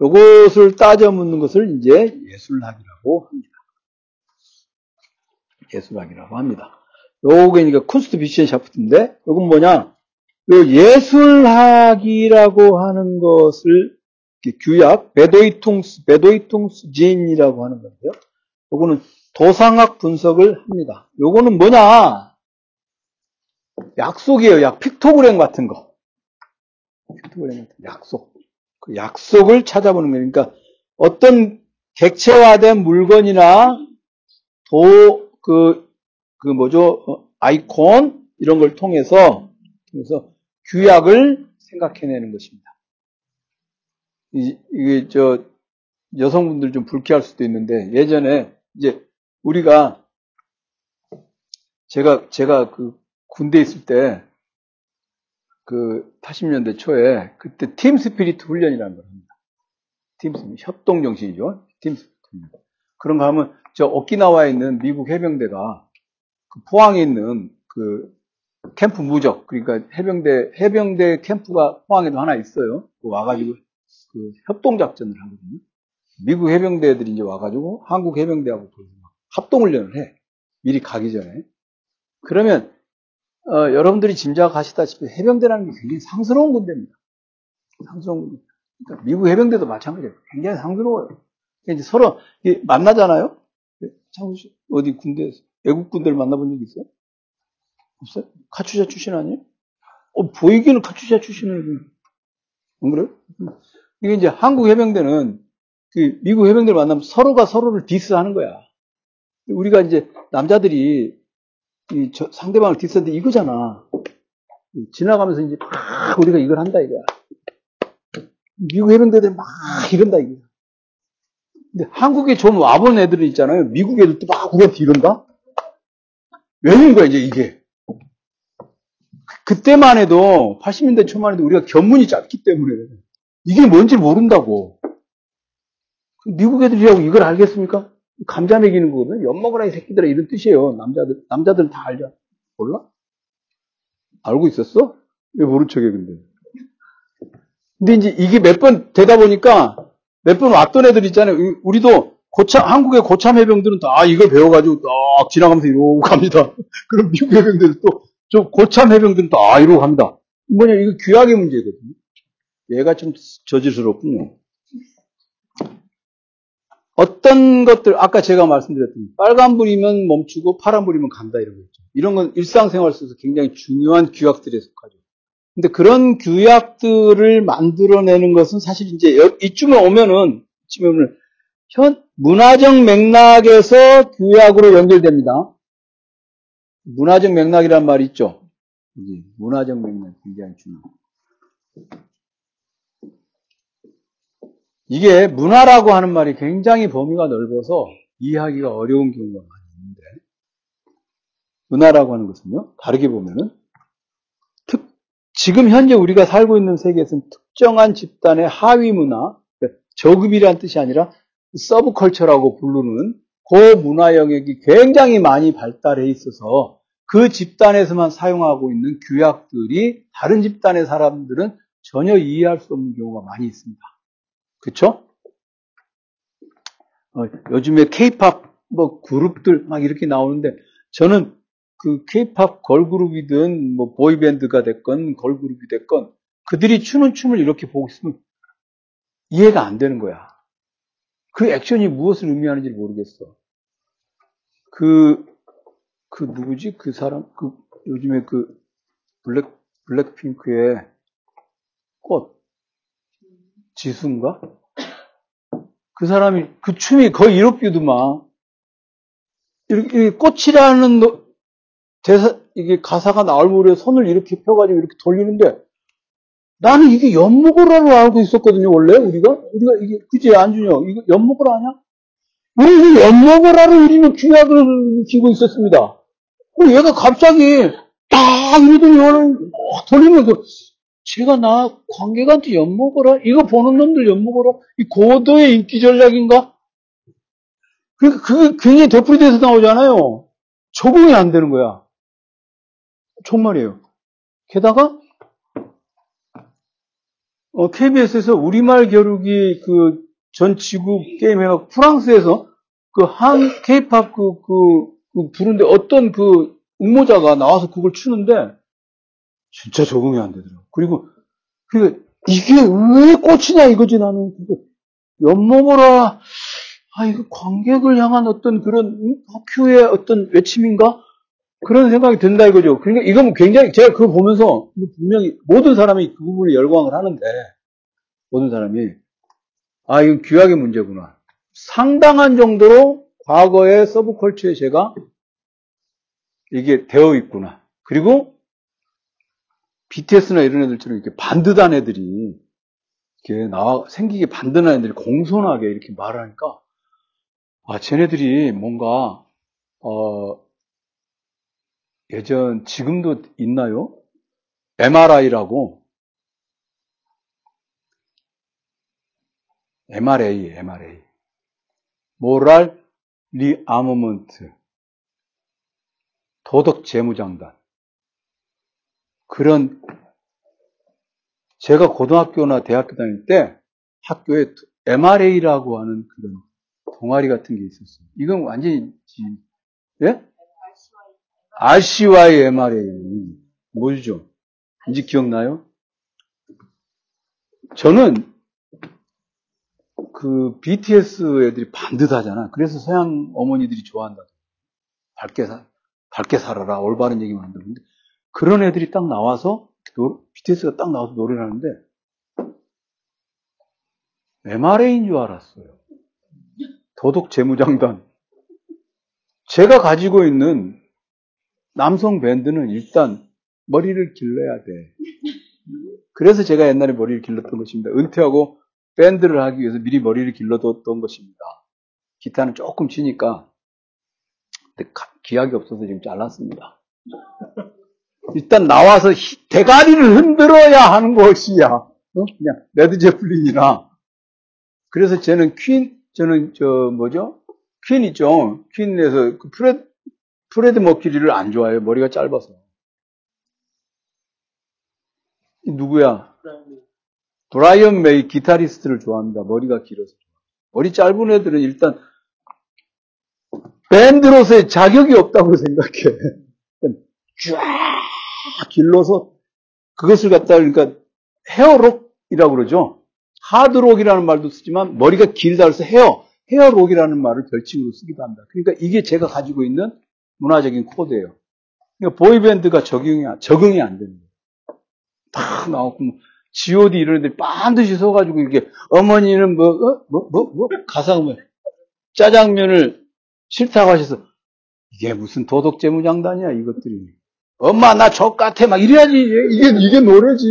요것을 0.00 0.76
따져 0.76 1.10
묻는 1.12 1.38
것을 1.38 1.76
이제 1.76 2.18
예술학이라고 2.26 3.28
합니다. 3.28 3.50
예술학이라고 5.72 6.36
합니다. 6.36 6.78
요게 7.24 7.64
그러니까 7.64 7.80
쿤스트 7.86 8.18
비시엔샤프트인데, 8.18 9.18
요건 9.28 9.48
뭐냐? 9.48 9.94
요 10.52 10.66
예술학이라고 10.66 12.60
하는 12.80 13.18
것을 13.20 13.99
규약, 14.60 15.14
베도이퉁스, 15.14 16.04
베도이퉁스 16.04 16.92
진이라고 16.92 17.64
하는 17.64 17.82
건데요. 17.82 18.12
요거는 18.72 19.00
도상학 19.34 19.98
분석을 19.98 20.62
합니다. 20.62 21.08
요거는 21.20 21.58
뭐냐? 21.58 22.34
약속이에요. 23.98 24.62
약 24.62 24.78
픽토그램 24.80 25.38
같은 25.38 25.66
거. 25.66 25.92
픽토그램 27.14 27.66
같은 27.66 27.84
약속. 27.84 28.32
그 28.80 28.96
약속을 28.96 29.64
찾아보는 29.64 30.10
거예요. 30.10 30.30
그러니까 30.30 30.54
어떤 30.96 31.60
객체화된 31.96 32.82
물건이나 32.82 33.78
도, 34.70 35.30
그, 35.42 35.90
그 36.38 36.48
뭐죠? 36.48 37.04
어, 37.06 37.28
아이콘 37.40 38.26
이런 38.38 38.58
걸 38.58 38.74
통해서 38.74 39.50
그래서 39.90 40.30
규약을 40.70 41.46
생각해내는 41.58 42.32
것입니다. 42.32 42.69
이게 44.32 45.08
저 45.08 45.44
여성분들 46.18 46.72
좀 46.72 46.84
불쾌할 46.84 47.22
수도 47.22 47.44
있는데 47.44 47.92
예전에 47.92 48.54
이제 48.76 49.04
우리가 49.42 50.04
제가 51.88 52.30
제가 52.30 52.70
그 52.70 52.98
군대 53.28 53.60
있을 53.60 53.84
때 53.84 54.30
그 55.70 56.12
80년대 56.22 56.76
초에 56.80 57.30
그때 57.38 57.76
Team 57.76 57.96
Spirit 57.96 58.44
훈련이라는 58.44 58.96
걸 58.96 59.04
합니다. 59.04 59.38
Team 60.18 60.34
Spirit 60.34 60.64
협동 60.66 61.04
정신이죠. 61.04 61.64
Team 61.78 61.94
Spirit 61.94 62.28
훈련. 62.32 62.50
그런 62.98 63.18
거 63.18 63.26
하면 63.26 63.54
저 63.74 63.86
오키나와에 63.86 64.50
있는 64.50 64.80
미국 64.80 65.08
해병대가 65.08 65.86
그 66.48 66.60
포항에 66.68 67.00
있는 67.00 67.50
그 67.68 68.12
캠프 68.74 69.00
무적 69.00 69.46
그러니까 69.46 69.86
해병대 69.96 70.54
해병대 70.60 71.20
캠프가 71.20 71.84
포항에도 71.86 72.18
하나 72.18 72.34
있어요. 72.34 72.88
그 73.00 73.08
와가지고 73.08 73.54
그 74.12 74.32
협동 74.46 74.78
작전을 74.78 75.14
하거든요. 75.22 75.58
미국 76.24 76.50
해병대들이 76.50 77.12
이제 77.12 77.22
와가지고 77.22 77.84
한국 77.86 78.18
해병대하고 78.18 78.70
합동 79.34 79.62
훈련을 79.62 79.96
해. 79.96 80.14
미리 80.62 80.80
가기 80.80 81.12
전에. 81.12 81.42
그러면 82.22 82.72
어, 83.46 83.72
여러분들이 83.72 84.14
짐작하시다시피 84.14 85.06
해병대라는 85.06 85.66
게 85.66 85.80
굉장히 85.80 86.00
상스러운 86.00 86.52
군대입니다. 86.52 86.92
상스러운 87.86 88.28
군대. 88.28 88.42
그러니까 88.84 89.04
미국 89.06 89.28
해병대도 89.28 89.66
마찬가지예요. 89.66 90.14
굉장히 90.32 90.56
상스러워요. 90.58 91.06
그러니까 91.64 91.72
이제 91.72 91.82
서로 91.82 92.18
만나잖아요. 92.64 93.40
창수 94.12 94.50
어디 94.70 94.96
군대에서 94.96 95.40
외국 95.64 95.90
군대를 95.90 96.16
만나본 96.16 96.50
적 96.50 96.62
있어요? 96.62 96.84
없어요? 97.98 98.24
카투샤 98.50 98.86
출신 98.86 99.14
아니에요? 99.14 99.44
어, 100.14 100.30
보이기는 100.30 100.80
카투샤 100.82 101.20
출신이에요. 101.20 101.80
안 102.82 102.90
그래요? 102.90 103.08
이게 104.02 104.14
이제 104.14 104.26
한국 104.26 104.68
해병대는 104.68 105.40
그 105.92 106.18
미국 106.22 106.46
해병대를 106.46 106.74
만나면 106.74 107.02
서로가 107.02 107.46
서로를 107.46 107.86
디스하는 107.86 108.34
거야. 108.34 108.60
우리가 109.48 109.80
이제 109.80 110.10
남자들이 110.30 111.18
이 111.92 112.12
상대방을 112.32 112.76
디스하는데 112.78 113.16
이거잖아. 113.16 113.84
지나가면서 114.92 115.42
이제 115.42 115.56
막 115.58 116.18
우리가 116.20 116.38
이걸 116.38 116.58
한다 116.58 116.80
이거야. 116.80 117.00
미국 118.56 118.92
해병대들 118.92 119.34
막 119.34 119.46
이런다 119.92 120.18
이거야. 120.18 120.38
근데 121.72 121.86
한국에 121.90 122.36
좀 122.36 122.58
와본 122.58 122.98
애들 122.98 123.22
있잖아요. 123.24 123.64
미국 123.64 124.00
애들도 124.00 124.26
막 124.26 124.52
우리한테 124.54 124.78
이런다? 124.78 125.26
왜 126.62 126.72
이런 126.72 126.94
거야 126.94 127.06
이제 127.06 127.18
이게? 127.18 127.59
그때만 129.50 129.98
해도 129.98 130.60
80년대 130.62 131.08
초만 131.08 131.34
해도 131.34 131.44
우리가 131.44 131.64
견문이 131.64 132.06
짧기 132.06 132.44
때문에 132.44 132.86
이게 133.44 133.66
뭔지 133.66 133.96
모른다고. 133.96 134.78
미국 136.24 136.62
애들이라고 136.62 137.00
이걸 137.00 137.24
알겠습니까? 137.24 137.90
감자 138.28 138.60
먹이는 138.60 138.92
거거든. 138.92 139.24
엿먹으라 139.24 139.64
이 139.64 139.70
새끼들아 139.72 140.06
이런 140.06 140.28
뜻이에요. 140.28 140.76
남자들 140.78 141.22
남자들은 141.30 141.70
다 141.70 141.82
알죠. 141.86 142.12
몰라? 142.58 142.82
알고 144.22 144.46
있었어? 144.46 144.94
왜 145.34 145.46
모른 145.46 145.66
척해 145.66 145.90
근데? 145.90 146.12
근데 147.78 147.94
이제 147.94 148.10
이게 148.18 148.38
몇 148.38 148.60
번 148.60 148.92
되다 148.92 149.16
보니까 149.16 149.74
몇 150.22 150.38
번 150.38 150.52
왔던 150.52 150.86
애들 150.86 151.04
있잖아요. 151.06 151.36
우리도 151.64 152.18
고참 152.30 152.68
한국의 152.68 153.00
고참 153.00 153.36
해병들은 153.38 153.80
다 153.80 154.04
이걸 154.04 154.28
배워가지고 154.28 154.80
딱 154.82 155.30
지나가면서 155.30 155.66
이러고 155.66 155.98
갑니다. 156.00 156.52
그럼 156.88 157.10
미국 157.10 157.32
해병들은 157.32 157.80
또 157.82 158.04
저 158.30 158.48
고참 158.48 158.92
해병들은 158.92 159.28
다 159.28 159.60
이러고 159.60 159.80
갑니다. 159.80 160.18
뭐냐 160.48 160.74
이거 160.74 160.96
귀하의 161.04 161.34
문제거든요. 161.34 161.92
얘가 162.70 162.94
좀 162.94 163.12
저질스럽군요. 163.46 164.36
어떤 166.96 167.64
것들, 167.64 167.96
아까 167.96 168.20
제가 168.20 168.46
말씀드렸던 168.46 169.14
빨간불이면 169.16 170.06
멈추고 170.06 170.58
파란불이면 170.58 171.08
간다 171.08 171.40
이런 171.40 171.56
거 171.56 171.62
있죠. 171.62 171.82
이런 171.94 172.14
건 172.14 172.32
일상생활 172.36 172.92
속에서 172.92 173.14
굉장히 173.18 173.54
중요한 173.54 174.12
규약들에 174.12 174.60
속하죠. 174.60 174.98
근데 175.54 175.68
그런 175.68 176.18
규약들을 176.18 177.42
만들어내는 177.42 178.34
것은 178.34 178.60
사실 178.60 178.88
이제 178.88 179.16
이쯤에 179.40 179.78
오면은, 179.78 180.44
이쯤에 180.66 180.88
오면 180.88 181.16
현, 181.70 182.02
문화적 182.16 182.84
맥락에서 182.84 184.10
규약으로 184.10 184.74
연결됩니다. 184.74 185.54
문화적 186.82 187.32
맥락이란 187.32 187.86
말이 187.86 188.04
있죠. 188.06 188.42
문화적 189.36 189.78
맥락 189.80 190.14
굉장히 190.24 190.54
중요해요. 190.56 190.82
이게 194.88 195.28
문화라고 195.28 195.92
하는 195.92 196.12
말이 196.12 196.34
굉장히 196.34 196.88
범위가 196.88 197.28
넓어서 197.28 197.86
이해하기가 198.18 198.74
어려운 198.74 199.12
경우가 199.12 199.46
많이 199.48 199.64
있는데, 199.78 200.00
문화라고 201.68 202.12
하는 202.12 202.26
것은요, 202.26 202.74
다르게 202.82 203.08
보면은, 203.08 203.50
특, 204.66 204.88
지금 205.32 205.68
현재 205.68 205.94
우리가 205.94 206.26
살고 206.26 206.58
있는 206.58 206.76
세계에서는 206.76 207.22
특정한 207.30 207.94
집단의 207.94 208.48
하위 208.48 208.90
문화, 208.90 209.38
그러니까 209.58 209.80
저급이란 209.94 210.58
뜻이 210.58 210.80
아니라 210.80 211.12
서브컬처라고 211.56 212.56
부르는 212.56 213.14
그 213.50 213.74
문화 213.74 214.14
영역이 214.14 214.60
굉장히 214.60 215.18
많이 215.18 215.52
발달해 215.52 216.06
있어서 216.06 216.78
그 217.06 217.28
집단에서만 217.28 218.10
사용하고 218.10 218.70
있는 218.70 219.00
규약들이 219.08 220.04
다른 220.14 220.42
집단의 220.42 220.86
사람들은 220.86 221.58
전혀 221.82 222.16
이해할 222.16 222.60
수 222.60 222.72
없는 222.72 222.94
경우가 222.94 223.22
많이 223.22 223.48
있습니다. 223.48 223.80
그렇죠? 224.60 225.04
어, 227.14 227.24
요즘에 227.50 227.86
케이팝 227.86 228.54
뭐 228.68 229.00
그룹들 229.00 229.64
막 229.64 229.82
이렇게 229.82 230.06
나오는데 230.06 230.54
저는 230.92 231.34
그 231.78 232.04
케이팝 232.04 232.62
걸그룹이든 232.62 233.74
뭐 233.74 233.94
보이밴드가 233.94 234.62
됐건 234.62 235.16
걸그룹이 235.16 235.66
됐건 235.68 236.12
그들이 236.48 236.80
추는 236.80 237.14
춤을 237.14 237.40
이렇게 237.40 237.68
보고 237.68 237.88
있으면 237.88 238.16
이해가 239.30 239.66
안 239.66 239.78
되는 239.78 239.98
거야. 239.98 240.28
그 241.32 241.46
액션이 241.46 241.88
무엇을 241.88 242.28
의미하는지 242.28 242.70
모르겠어. 242.70 243.39
그, 244.70 245.24
그 246.08 246.24
누구지? 246.24 246.76
그 246.76 246.92
사람, 246.92 247.24
그 247.34 247.52
요즘에 247.86 248.24
그 248.24 248.58
블랙, 249.22 249.46
블랙핑크의 249.86 250.86
꽃, 252.00 252.40
지수인가? 253.74 254.40
그 255.94 256.06
사람이, 256.06 256.48
그 256.62 256.74
춤이 256.74 257.12
거의 257.12 257.36
이렇게도만, 257.36 258.22
이렇게, 259.68 260.10
꽃이라는 260.10 261.00
대사, 262.02 262.40
이게 262.54 262.80
가사가 262.80 263.24
나올 263.24 263.48
무렵 263.48 263.76
손을 263.76 264.06
이렇게 264.08 264.42
펴가지고 264.42 264.78
이렇게 264.78 264.96
돌리는데, 265.02 265.62
나는 266.58 266.90
이게 266.90 267.12
연목으로 267.12 267.72
알고 267.72 268.20
있었거든요, 268.20 268.70
원래, 268.70 268.96
우리가? 268.96 269.30
우리가 269.30 269.72
이게, 269.82 269.98
그지, 270.10 270.34
안준영? 270.34 270.88
이거 270.88 271.02
연목으로 271.08 271.52
아냐? 271.52 271.80
왜 272.56 272.66
이게 272.66 273.02
연목으로 273.02 273.84
우리는 273.84 274.12
규약을 274.14 275.04
지고 275.08 275.28
있었습니다. 275.30 276.00
얘가 276.68 276.92
갑자기 276.92 277.70
딱 278.08 278.58
이러더니 278.62 278.98
돌리면서, 279.88 280.42
제가 281.04 281.36
나 281.36 281.76
관객한테 281.98 282.54
엿먹어라? 282.54 283.20
이거 283.24 283.44
보는 283.44 283.78
놈들 283.78 284.08
엿먹어라? 284.08 284.58
이 284.78 284.84
고도의 284.88 285.54
인기 285.54 285.80
전략인가? 285.80 286.54
그, 287.96 288.20
그게 288.20 288.56
굉장히 288.60 288.88
되풀이돼서 288.88 289.38
나오잖아요. 289.38 290.28
적응이 290.72 291.14
안 291.14 291.32
되는 291.32 291.50
거야. 291.50 291.82
정말이에요. 293.24 293.80
게다가, 294.48 294.98
어, 297.52 297.70
KBS에서 297.70 298.34
우리말 298.34 298.90
겨루기 298.90 299.60
그 299.60 300.02
전 300.32 300.56
지구 300.56 301.02
게임 301.18 301.42
해가 301.42 301.68
프랑스에서 301.68 302.48
그 302.92 303.04
한 303.04 303.62
케이팝 303.62 304.12
그, 304.14 304.40
그, 304.42 304.86
그 305.14 305.30
부른데 305.32 305.64
어떤 305.64 306.12
그 306.12 306.56
응모자가 306.82 307.34
나와서 307.36 307.70
그걸 307.70 307.92
추는데 307.92 308.32
진짜 309.52 309.84
적응이 309.84 310.18
안 310.18 310.32
되더라고. 310.32 310.64
그리고 310.72 311.08
그 311.68 312.04
이게 312.28 312.54
왜 312.54 313.14
꽃이냐 313.16 313.66
이거지 313.66 313.98
나는 313.98 314.34
연먹어라. 315.22 316.20
아 316.96 317.06
이거 317.06 317.24
관객을 317.30 317.96
향한 317.98 318.26
어떤 318.26 318.62
그런 318.62 319.16
학교의 319.32 319.84
어떤 319.84 320.30
외침인가 320.32 321.00
그런 321.66 321.90
생각이 321.90 322.18
든다 322.18 322.46
이거죠. 322.48 322.80
그러니까 322.80 323.08
이건 323.08 323.34
굉장히 323.34 323.72
제가 323.72 323.92
그거 323.92 324.08
보면서 324.12 324.70
분명히 324.96 325.36
모든 325.46 325.74
사람이 325.74 326.14
그 326.14 326.24
부분에 326.24 326.54
열광을 326.54 326.94
하는데 326.94 327.20
모든 328.30 328.50
사람이 328.50 328.88
아 329.92 330.02
이건 330.02 330.22
귀하의 330.22 330.54
문제구나. 330.54 331.18
상당한 331.52 332.36
정도로 332.36 333.08
과거의 333.26 333.88
서브컬처에 333.88 334.54
제가 334.54 334.94
이게 336.52 336.86
되어 336.86 337.16
있구나. 337.16 337.60
그리고 337.82 338.38
BTS나 339.88 340.42
이런 340.42 340.62
애들처럼 340.62 340.96
이렇게 340.96 341.16
반듯한 341.16 341.74
애들이 341.74 342.38
이렇게 343.24 343.48
나와 343.48 343.84
생기게 343.88 344.26
반듯한 344.26 344.74
애들이 344.78 344.92
공손하게 344.92 345.66
이렇게 345.66 345.92
말하니까 345.92 346.60
아 347.64 347.80
쟤네들이 347.80 348.52
뭔가 348.52 349.26
어 349.80 350.40
예전 352.10 352.64
지금도 352.64 353.22
있나요? 353.38 353.92
MRI라고 354.78 355.79
MRA, 359.90 360.58
MRA. 360.58 361.02
Moral 362.16 362.82
Rearmament. 363.32 364.52
도덕 366.44 366.84
재무장단. 366.84 367.56
그런 369.26 369.80
제가 371.58 371.92
고등학교나 371.92 372.62
대학교 372.62 372.96
다닐 372.96 373.24
때 373.26 373.56
학교에 374.02 374.54
MRA라고 374.86 375.78
하는 375.78 376.08
그런 376.08 376.34
동아리 376.98 377.28
같은 377.28 377.56
게 377.56 377.64
있었어요. 377.64 378.06
이건 378.18 378.42
완전히 378.42 378.92
예? 380.02 380.22
RCY 381.58 382.40
MRA 382.46 382.82
뭐죠? 383.72 384.26
이제 384.88 385.02
기억나요? 385.02 385.64
저는 387.76 388.29
그 390.12 390.58
BTS 390.60 391.44
애들이 391.44 391.70
반듯하잖아. 391.70 392.50
그래서 392.52 392.78
서양 392.78 393.30
어머니들이 393.34 393.84
좋아한다. 393.84 394.22
밝게 395.14 395.46
사, 395.46 395.66
밝게 396.10 396.38
살아라. 396.38 396.80
올바른 396.80 397.20
얘기만 397.22 397.44
한다. 397.44 397.60
근데 397.62 397.80
그런 398.32 398.62
애들이 398.62 398.90
딱 398.90 399.06
나와서 399.06 399.68
BTS가 400.34 400.76
딱 400.76 400.90
나와서 400.90 401.14
노래를 401.14 401.42
하는데 401.42 401.68
MRA인 404.46 405.06
줄 405.06 405.16
알았어요. 405.16 405.78
도덕 407.00 407.30
재무장단. 407.30 408.04
제가 409.48 409.80
가지고 409.80 410.24
있는 410.24 410.80
남성 411.74 412.20
밴드는 412.20 412.68
일단 412.70 413.26
머리를 413.66 414.14
길러야 414.14 414.64
돼. 414.64 414.94
그래서 416.12 416.42
제가 416.42 416.68
옛날에 416.68 416.92
머리를 416.92 417.22
길렀던 417.22 417.58
것입니다. 417.58 417.90
은퇴하고 417.90 418.59
밴드를 418.96 419.40
하기 419.42 419.60
위해서 419.60 419.78
미리 419.78 420.00
머리를 420.00 420.32
길러뒀던 420.32 421.00
것입니다. 421.00 421.38
기타는 422.20 422.54
조금 422.54 422.88
치니까 422.88 423.50
기약이 425.22 425.54
없어서 425.54 425.82
지금 425.86 426.00
잘랐습니다. 426.02 426.80
일단 428.34 428.66
나와서 428.66 429.10
대가리를 429.48 430.02
흔들어야 430.16 430.92
하는 430.92 431.14
것이야. 431.14 431.66
어? 431.66 431.90
그냥 432.12 432.66
Led 432.74 432.98
Zeppelin이나. 432.98 433.90
그래서 434.90 435.20
저는 435.20 435.54
Queen, 435.56 436.00
저는 436.14 436.54
저 436.54 436.90
뭐죠? 436.94 437.40
Queen이죠. 437.86 438.64
Queen에서 438.74 439.38
그 439.38 439.50
프레드, 439.50 439.88
프레드 440.50 440.78
머큐리를 440.78 441.30
안 441.30 441.52
좋아해요. 441.52 441.80
머리가 441.80 442.10
짧아서. 442.10 442.50
누구야? 445.66 446.34
브라이언 447.50 448.02
메이 448.02 448.28
기타리스트를 448.28 449.00
좋아합니다. 449.00 449.42
머리가 449.42 449.82
길어서. 449.82 450.14
머리 450.72 450.92
짧은 450.92 451.30
애들은 451.30 451.60
일단 451.60 451.98
밴드로서의 453.90 454.68
자격이 454.68 455.14
없다고 455.14 455.56
생각해. 455.56 456.18
쫙 457.48 458.68
길러서 458.68 459.32
그것을 459.96 460.30
갖다 460.30 460.56
그러니까 460.56 460.92
hair 461.50 461.82
rock이라고 461.82 462.54
그러죠. 462.54 463.02
하드록이라는 463.42 464.24
말도 464.24 464.50
쓰지만 464.50 464.98
머리가 464.98 465.26
길다 465.32 465.64
해서 465.64 465.82
헤어, 465.82 466.24
헤어록이라는 466.52 467.20
말을 467.20 467.46
별칭으로 467.50 467.92
쓰기도 467.92 468.22
합니다. 468.22 468.44
그러니까 468.50 468.72
이게 468.84 469.02
제가 469.02 469.26
가지고 469.26 469.64
있는 469.64 469.92
문화적인 470.38 470.86
코드예요. 470.86 471.34
그러니까 471.98 472.24
보이밴드가 472.24 472.84
적용이, 472.84 473.24
적응이 473.40 473.82
안 473.82 473.98
거예요. 473.98 474.14
딱 475.32 475.70
나왔고, 475.70 476.04
뭐 476.04 476.14
G.O.D 476.52 476.98
이런 476.98 477.18
애들이 477.18 477.36
반드시 477.36 477.96
서가지고 477.96 478.40
이게 478.42 478.68
어머니는 478.90 479.56
뭐, 479.56 479.68
어? 479.68 480.04
뭐, 480.08 480.28
뭐, 480.30 480.52
뭐, 480.54 480.68
뭐, 481.22 481.36
짜장면을 482.14 483.00
싫다고 483.48 483.90
하셔서 483.90 484.24
이게 484.92 485.14
무슨 485.14 485.46
도덕재무장단이야, 485.46 486.52
이것들이. 486.52 487.14
엄마, 487.58 487.94
나적 487.94 488.36
같아. 488.36 488.66
막 488.66 488.78
이래야지. 488.78 489.12
이게, 489.50 489.68
이게 489.78 490.00
노래지. 490.00 490.46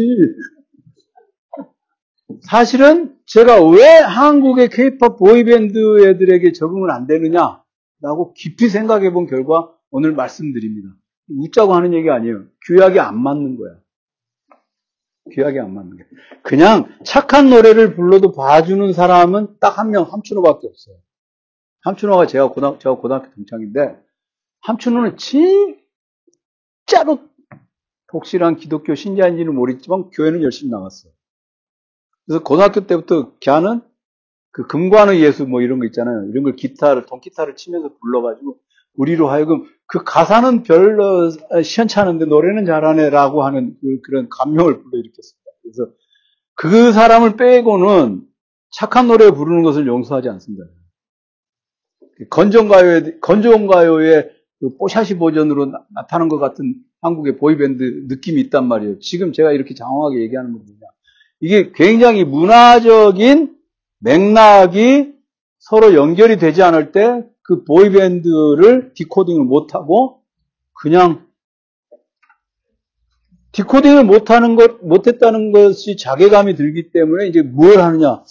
사실은 2.43 3.15
제가 3.25 3.63
왜 3.67 3.85
한국의 3.85 4.69
케이팝 4.69 5.17
보이밴드 5.17 6.07
애들에게 6.07 6.51
적응을 6.53 6.91
안 6.91 7.07
되느냐라고 7.07 8.33
깊이 8.35 8.69
생각해 8.69 9.11
본 9.11 9.27
결과 9.27 9.69
오늘 9.91 10.13
말씀드립니다. 10.13 10.89
웃자고 11.29 11.73
하는 11.73 11.93
얘기 11.93 12.09
아니에요. 12.09 12.45
규약이 12.67 12.99
안 12.99 13.21
맞는 13.21 13.57
거야. 13.57 13.75
규약이 15.33 15.59
안 15.59 15.73
맞는 15.73 15.97
게. 15.97 16.05
그냥 16.43 16.89
착한 17.05 17.49
노래를 17.49 17.95
불러도 17.95 18.31
봐주는 18.31 18.93
사람은 18.93 19.59
딱 19.59 19.77
한 19.77 19.91
명, 19.91 20.03
함춘호밖에 20.03 20.67
없어요. 20.67 20.95
함춘호가 21.81 22.27
제가 22.27 22.49
고등, 22.49 22.79
제가 22.79 22.95
고등학교 22.95 23.31
동창인데, 23.33 23.99
함춘호는 24.61 25.17
진짜로 25.17 25.79
독실한 28.07 28.57
기독교 28.57 28.95
신자인지는 28.95 29.53
모르겠지만, 29.55 30.09
교회는 30.09 30.41
열심히 30.43 30.71
나갔어요. 30.71 31.13
그래서 32.25 32.43
고등학교 32.43 32.85
때부터 32.87 33.37
걔는 33.39 33.81
그 34.51 34.67
금관의 34.67 35.21
예수 35.23 35.45
뭐 35.45 35.61
이런 35.61 35.79
거 35.79 35.85
있잖아요. 35.85 36.25
이런 36.29 36.43
걸 36.43 36.55
기타를, 36.55 37.05
통기타를 37.05 37.55
치면서 37.55 37.95
불러가지고, 38.01 38.59
우리로 38.95 39.29
하여금 39.29 39.65
그 39.89 40.03
가사는 40.03 40.63
별로 40.63 41.31
시원찮은데 41.63 42.25
노래는 42.25 42.65
잘하네라고 42.65 43.43
하는 43.43 43.75
그, 43.81 44.11
런 44.11 44.29
감명을 44.29 44.83
불러일으켰습니다. 44.83 45.51
그래서 45.63 45.91
그 46.53 46.91
사람을 46.91 47.35
빼고는 47.35 48.21
착한 48.71 49.07
노래 49.07 49.31
부르는 49.31 49.63
것을 49.63 49.87
용서하지 49.87 50.29
않습니다. 50.29 50.65
건전가요의, 52.29 53.19
건전가요의 53.19 54.29
그 54.59 54.77
뽀샤시 54.77 55.17
버전으로 55.17 55.65
나, 55.65 56.05
타난 56.07 56.29
것 56.29 56.37
같은 56.37 56.75
한국의 57.01 57.37
boy 57.37 57.66
band 57.66 58.05
느낌이 58.09 58.41
있단 58.41 58.67
말이에요. 58.67 58.99
지금 58.99 59.33
제가 59.33 59.53
이렇게 59.53 59.73
장황하게 59.73 60.21
얘기하는 60.21 60.51
건 60.51 60.65
뭐냐. 60.65 60.81
이게 61.39 61.71
굉장히 61.73 62.23
문화적인 62.25 63.55
맥락이 64.01 65.13
서로 65.57 65.95
연결이 65.95 66.37
되지 66.37 66.61
않을 66.61 66.91
때 66.91 67.23
그 67.49 67.63
boy 67.63 67.99
band를 67.99 68.93
decoding을 68.93 69.43
못하고 69.43 70.21
그냥 70.73 71.25
decoding을 73.53 74.03
못하는 74.03 74.55
것, 74.55 74.85
못했다는 74.85 75.51
것이 75.51 75.97
자괴감이 75.97 76.55
들기 76.55 76.91
때문에 76.91 77.25
이제 77.25 77.41
뭘 77.41 77.79
하느냐. 77.79 78.23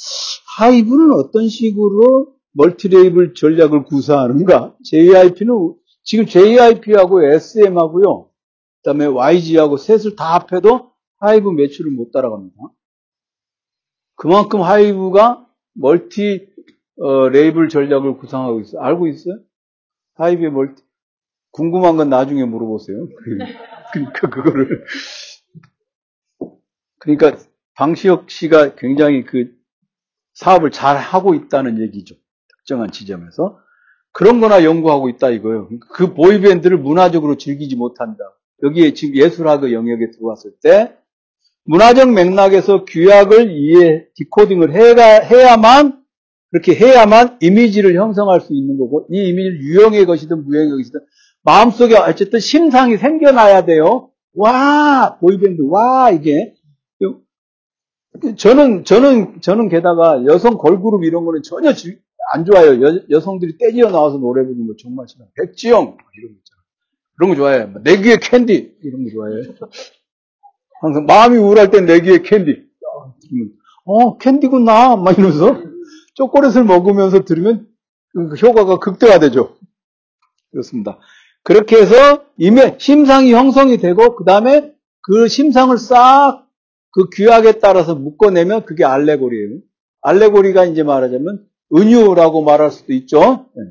HYBE는 0.57 1.15
어떤 1.15 1.49
식으로 1.49 2.33
multi-label 2.53 3.35
전략을 3.35 3.87
구사하는가? 3.87 4.77
JYP는, 4.85 5.75
지금 6.05 6.25
JYP하고 6.25 7.25
SM하고요. 7.25 8.29
그 8.29 8.83
다음에 8.85 9.07
YG하고 9.07 9.79
셋을 9.79 10.15
다 10.15 10.39
합해도 10.39 10.93
HYBE 11.17 11.51
매출을 11.51 11.91
못 11.91 12.13
따라갑니다. 12.13 12.57
그만큼 14.15 14.63
HYBE가 14.63 15.45
multi 15.75 16.47
어, 17.01 17.29
레이블 17.29 17.69
전략을 17.69 18.19
구상하고 18.19 18.61
있어요. 18.61 18.83
알고 18.83 19.07
있어요? 19.09 19.39
HYBE의 20.15 20.51
multi. 20.51 20.83
궁금한 21.53 21.97
건 21.97 22.09
나중에 22.09 22.45
물어보세요. 22.45 23.09
그러니까 23.93 24.29
그거를. 24.29 24.85
그러니까 26.99 27.39
방시혁 27.75 28.31
씨가 28.31 28.75
굉장히 28.75 29.25
그 29.25 29.53
사업을 30.35 30.71
잘 30.71 30.97
하고 30.97 31.35
있다는 31.35 31.81
얘기죠. 31.81 32.17
특정한 32.49 32.91
지점에서. 32.91 33.59
그런 34.13 34.41
거나 34.41 34.65
연구하고 34.65 35.09
있다 35.09 35.31
이거예요. 35.31 35.69
그 35.93 36.13
보이밴드를 36.15 36.77
문화적으로 36.79 37.37
즐기지 37.37 37.77
못한다. 37.77 38.19
여기에 38.63 38.95
지금 38.95 39.17
예술학의 39.17 39.73
영역에 39.73 40.11
들어왔을 40.11 40.53
때 40.61 40.97
문화적 41.65 42.13
맥락에서 42.13 42.85
규약을 42.85 43.51
이해, 43.53 44.07
디코딩을 44.15 44.73
해야, 44.73 45.21
해야만 45.21 45.98
그렇게 46.51 46.75
해야만 46.75 47.39
이미지를 47.41 47.95
형성할 47.95 48.41
수 48.41 48.55
있는 48.55 48.79
거고 48.79 49.07
이 49.11 49.29
이미지를 49.29 49.61
유형의 49.61 50.07
것이든 50.07 50.45
무형의 50.45 50.71
것이든 50.71 51.01
마음속에 51.43 51.97
어쨌든 51.97 52.41
심상이 52.41 52.97
생겨나야 52.97 53.65
돼요. 53.65 54.11
와 54.35 55.19
보이밴드 55.21 55.63
와 55.63 56.11
이게 56.11 56.55
저는 58.37 58.85
저는 58.85 59.41
저는 59.41 59.69
게다가 59.69 60.25
여성 60.25 60.59
걸그룹 60.59 61.05
이런 61.05 61.25
거는 61.25 61.43
전혀 61.43 61.73
안 62.33 62.45
좋아요. 62.45 62.81
여, 63.11 63.21
성들이 63.21 63.57
떼지어 63.59 63.91
나와서 63.91 64.19
노래 64.19 64.45
부르는 64.45 64.67
거 64.67 64.75
정말 64.83 65.07
싫어. 65.09 65.25
백지영 65.35 65.81
이런 65.81 66.33
거 66.33 66.39
있잖아. 66.39 66.63
그런 67.17 67.31
거 67.31 67.37
좋아해. 67.37 67.67
내 67.85 68.01
귀에 68.03 68.17
캔디 68.17 68.79
이런 68.83 69.05
거 69.05 69.11
좋아해. 69.11 69.43
항상 70.81 71.07
마음이 71.07 71.37
우울할 71.37 71.71
땐 71.71 71.87
내 71.87 72.01
귀에 72.01 72.19
캔디. 72.19 72.69
어 73.85 74.19
캔디구나 74.19 74.97
막 74.97 75.19
이러면서 75.19 75.63
초콜릿을 76.19 76.65
먹으면서 76.65 77.25
들으면 77.25 77.67
그 78.13 78.35
효과가 78.35 78.79
극대화되죠. 78.79 79.57
그렇습니다. 80.51 80.99
그렇게 81.43 81.77
해서 81.77 82.25
이미 82.37 82.61
심상이 82.79 83.33
형성이 83.33 83.79
되고 83.79 84.17
그 84.17 84.25
다음에 84.25 84.75
그 85.03 85.29
심상을 85.29 85.77
싹 85.79 86.49
그 86.99 87.09
규약에 87.15 87.61
따라서 87.61 87.95
묶어내면 87.95 88.65
그게 88.65 88.85
알레고리예요. 88.85 89.61
알레고리가 90.03 90.65
이제 90.65 90.83
말하자면 90.83 91.47
은유라고 91.77 92.43
말할 92.43 92.71
수도 92.71 92.93
있죠. 92.93 93.47
네, 93.55 93.63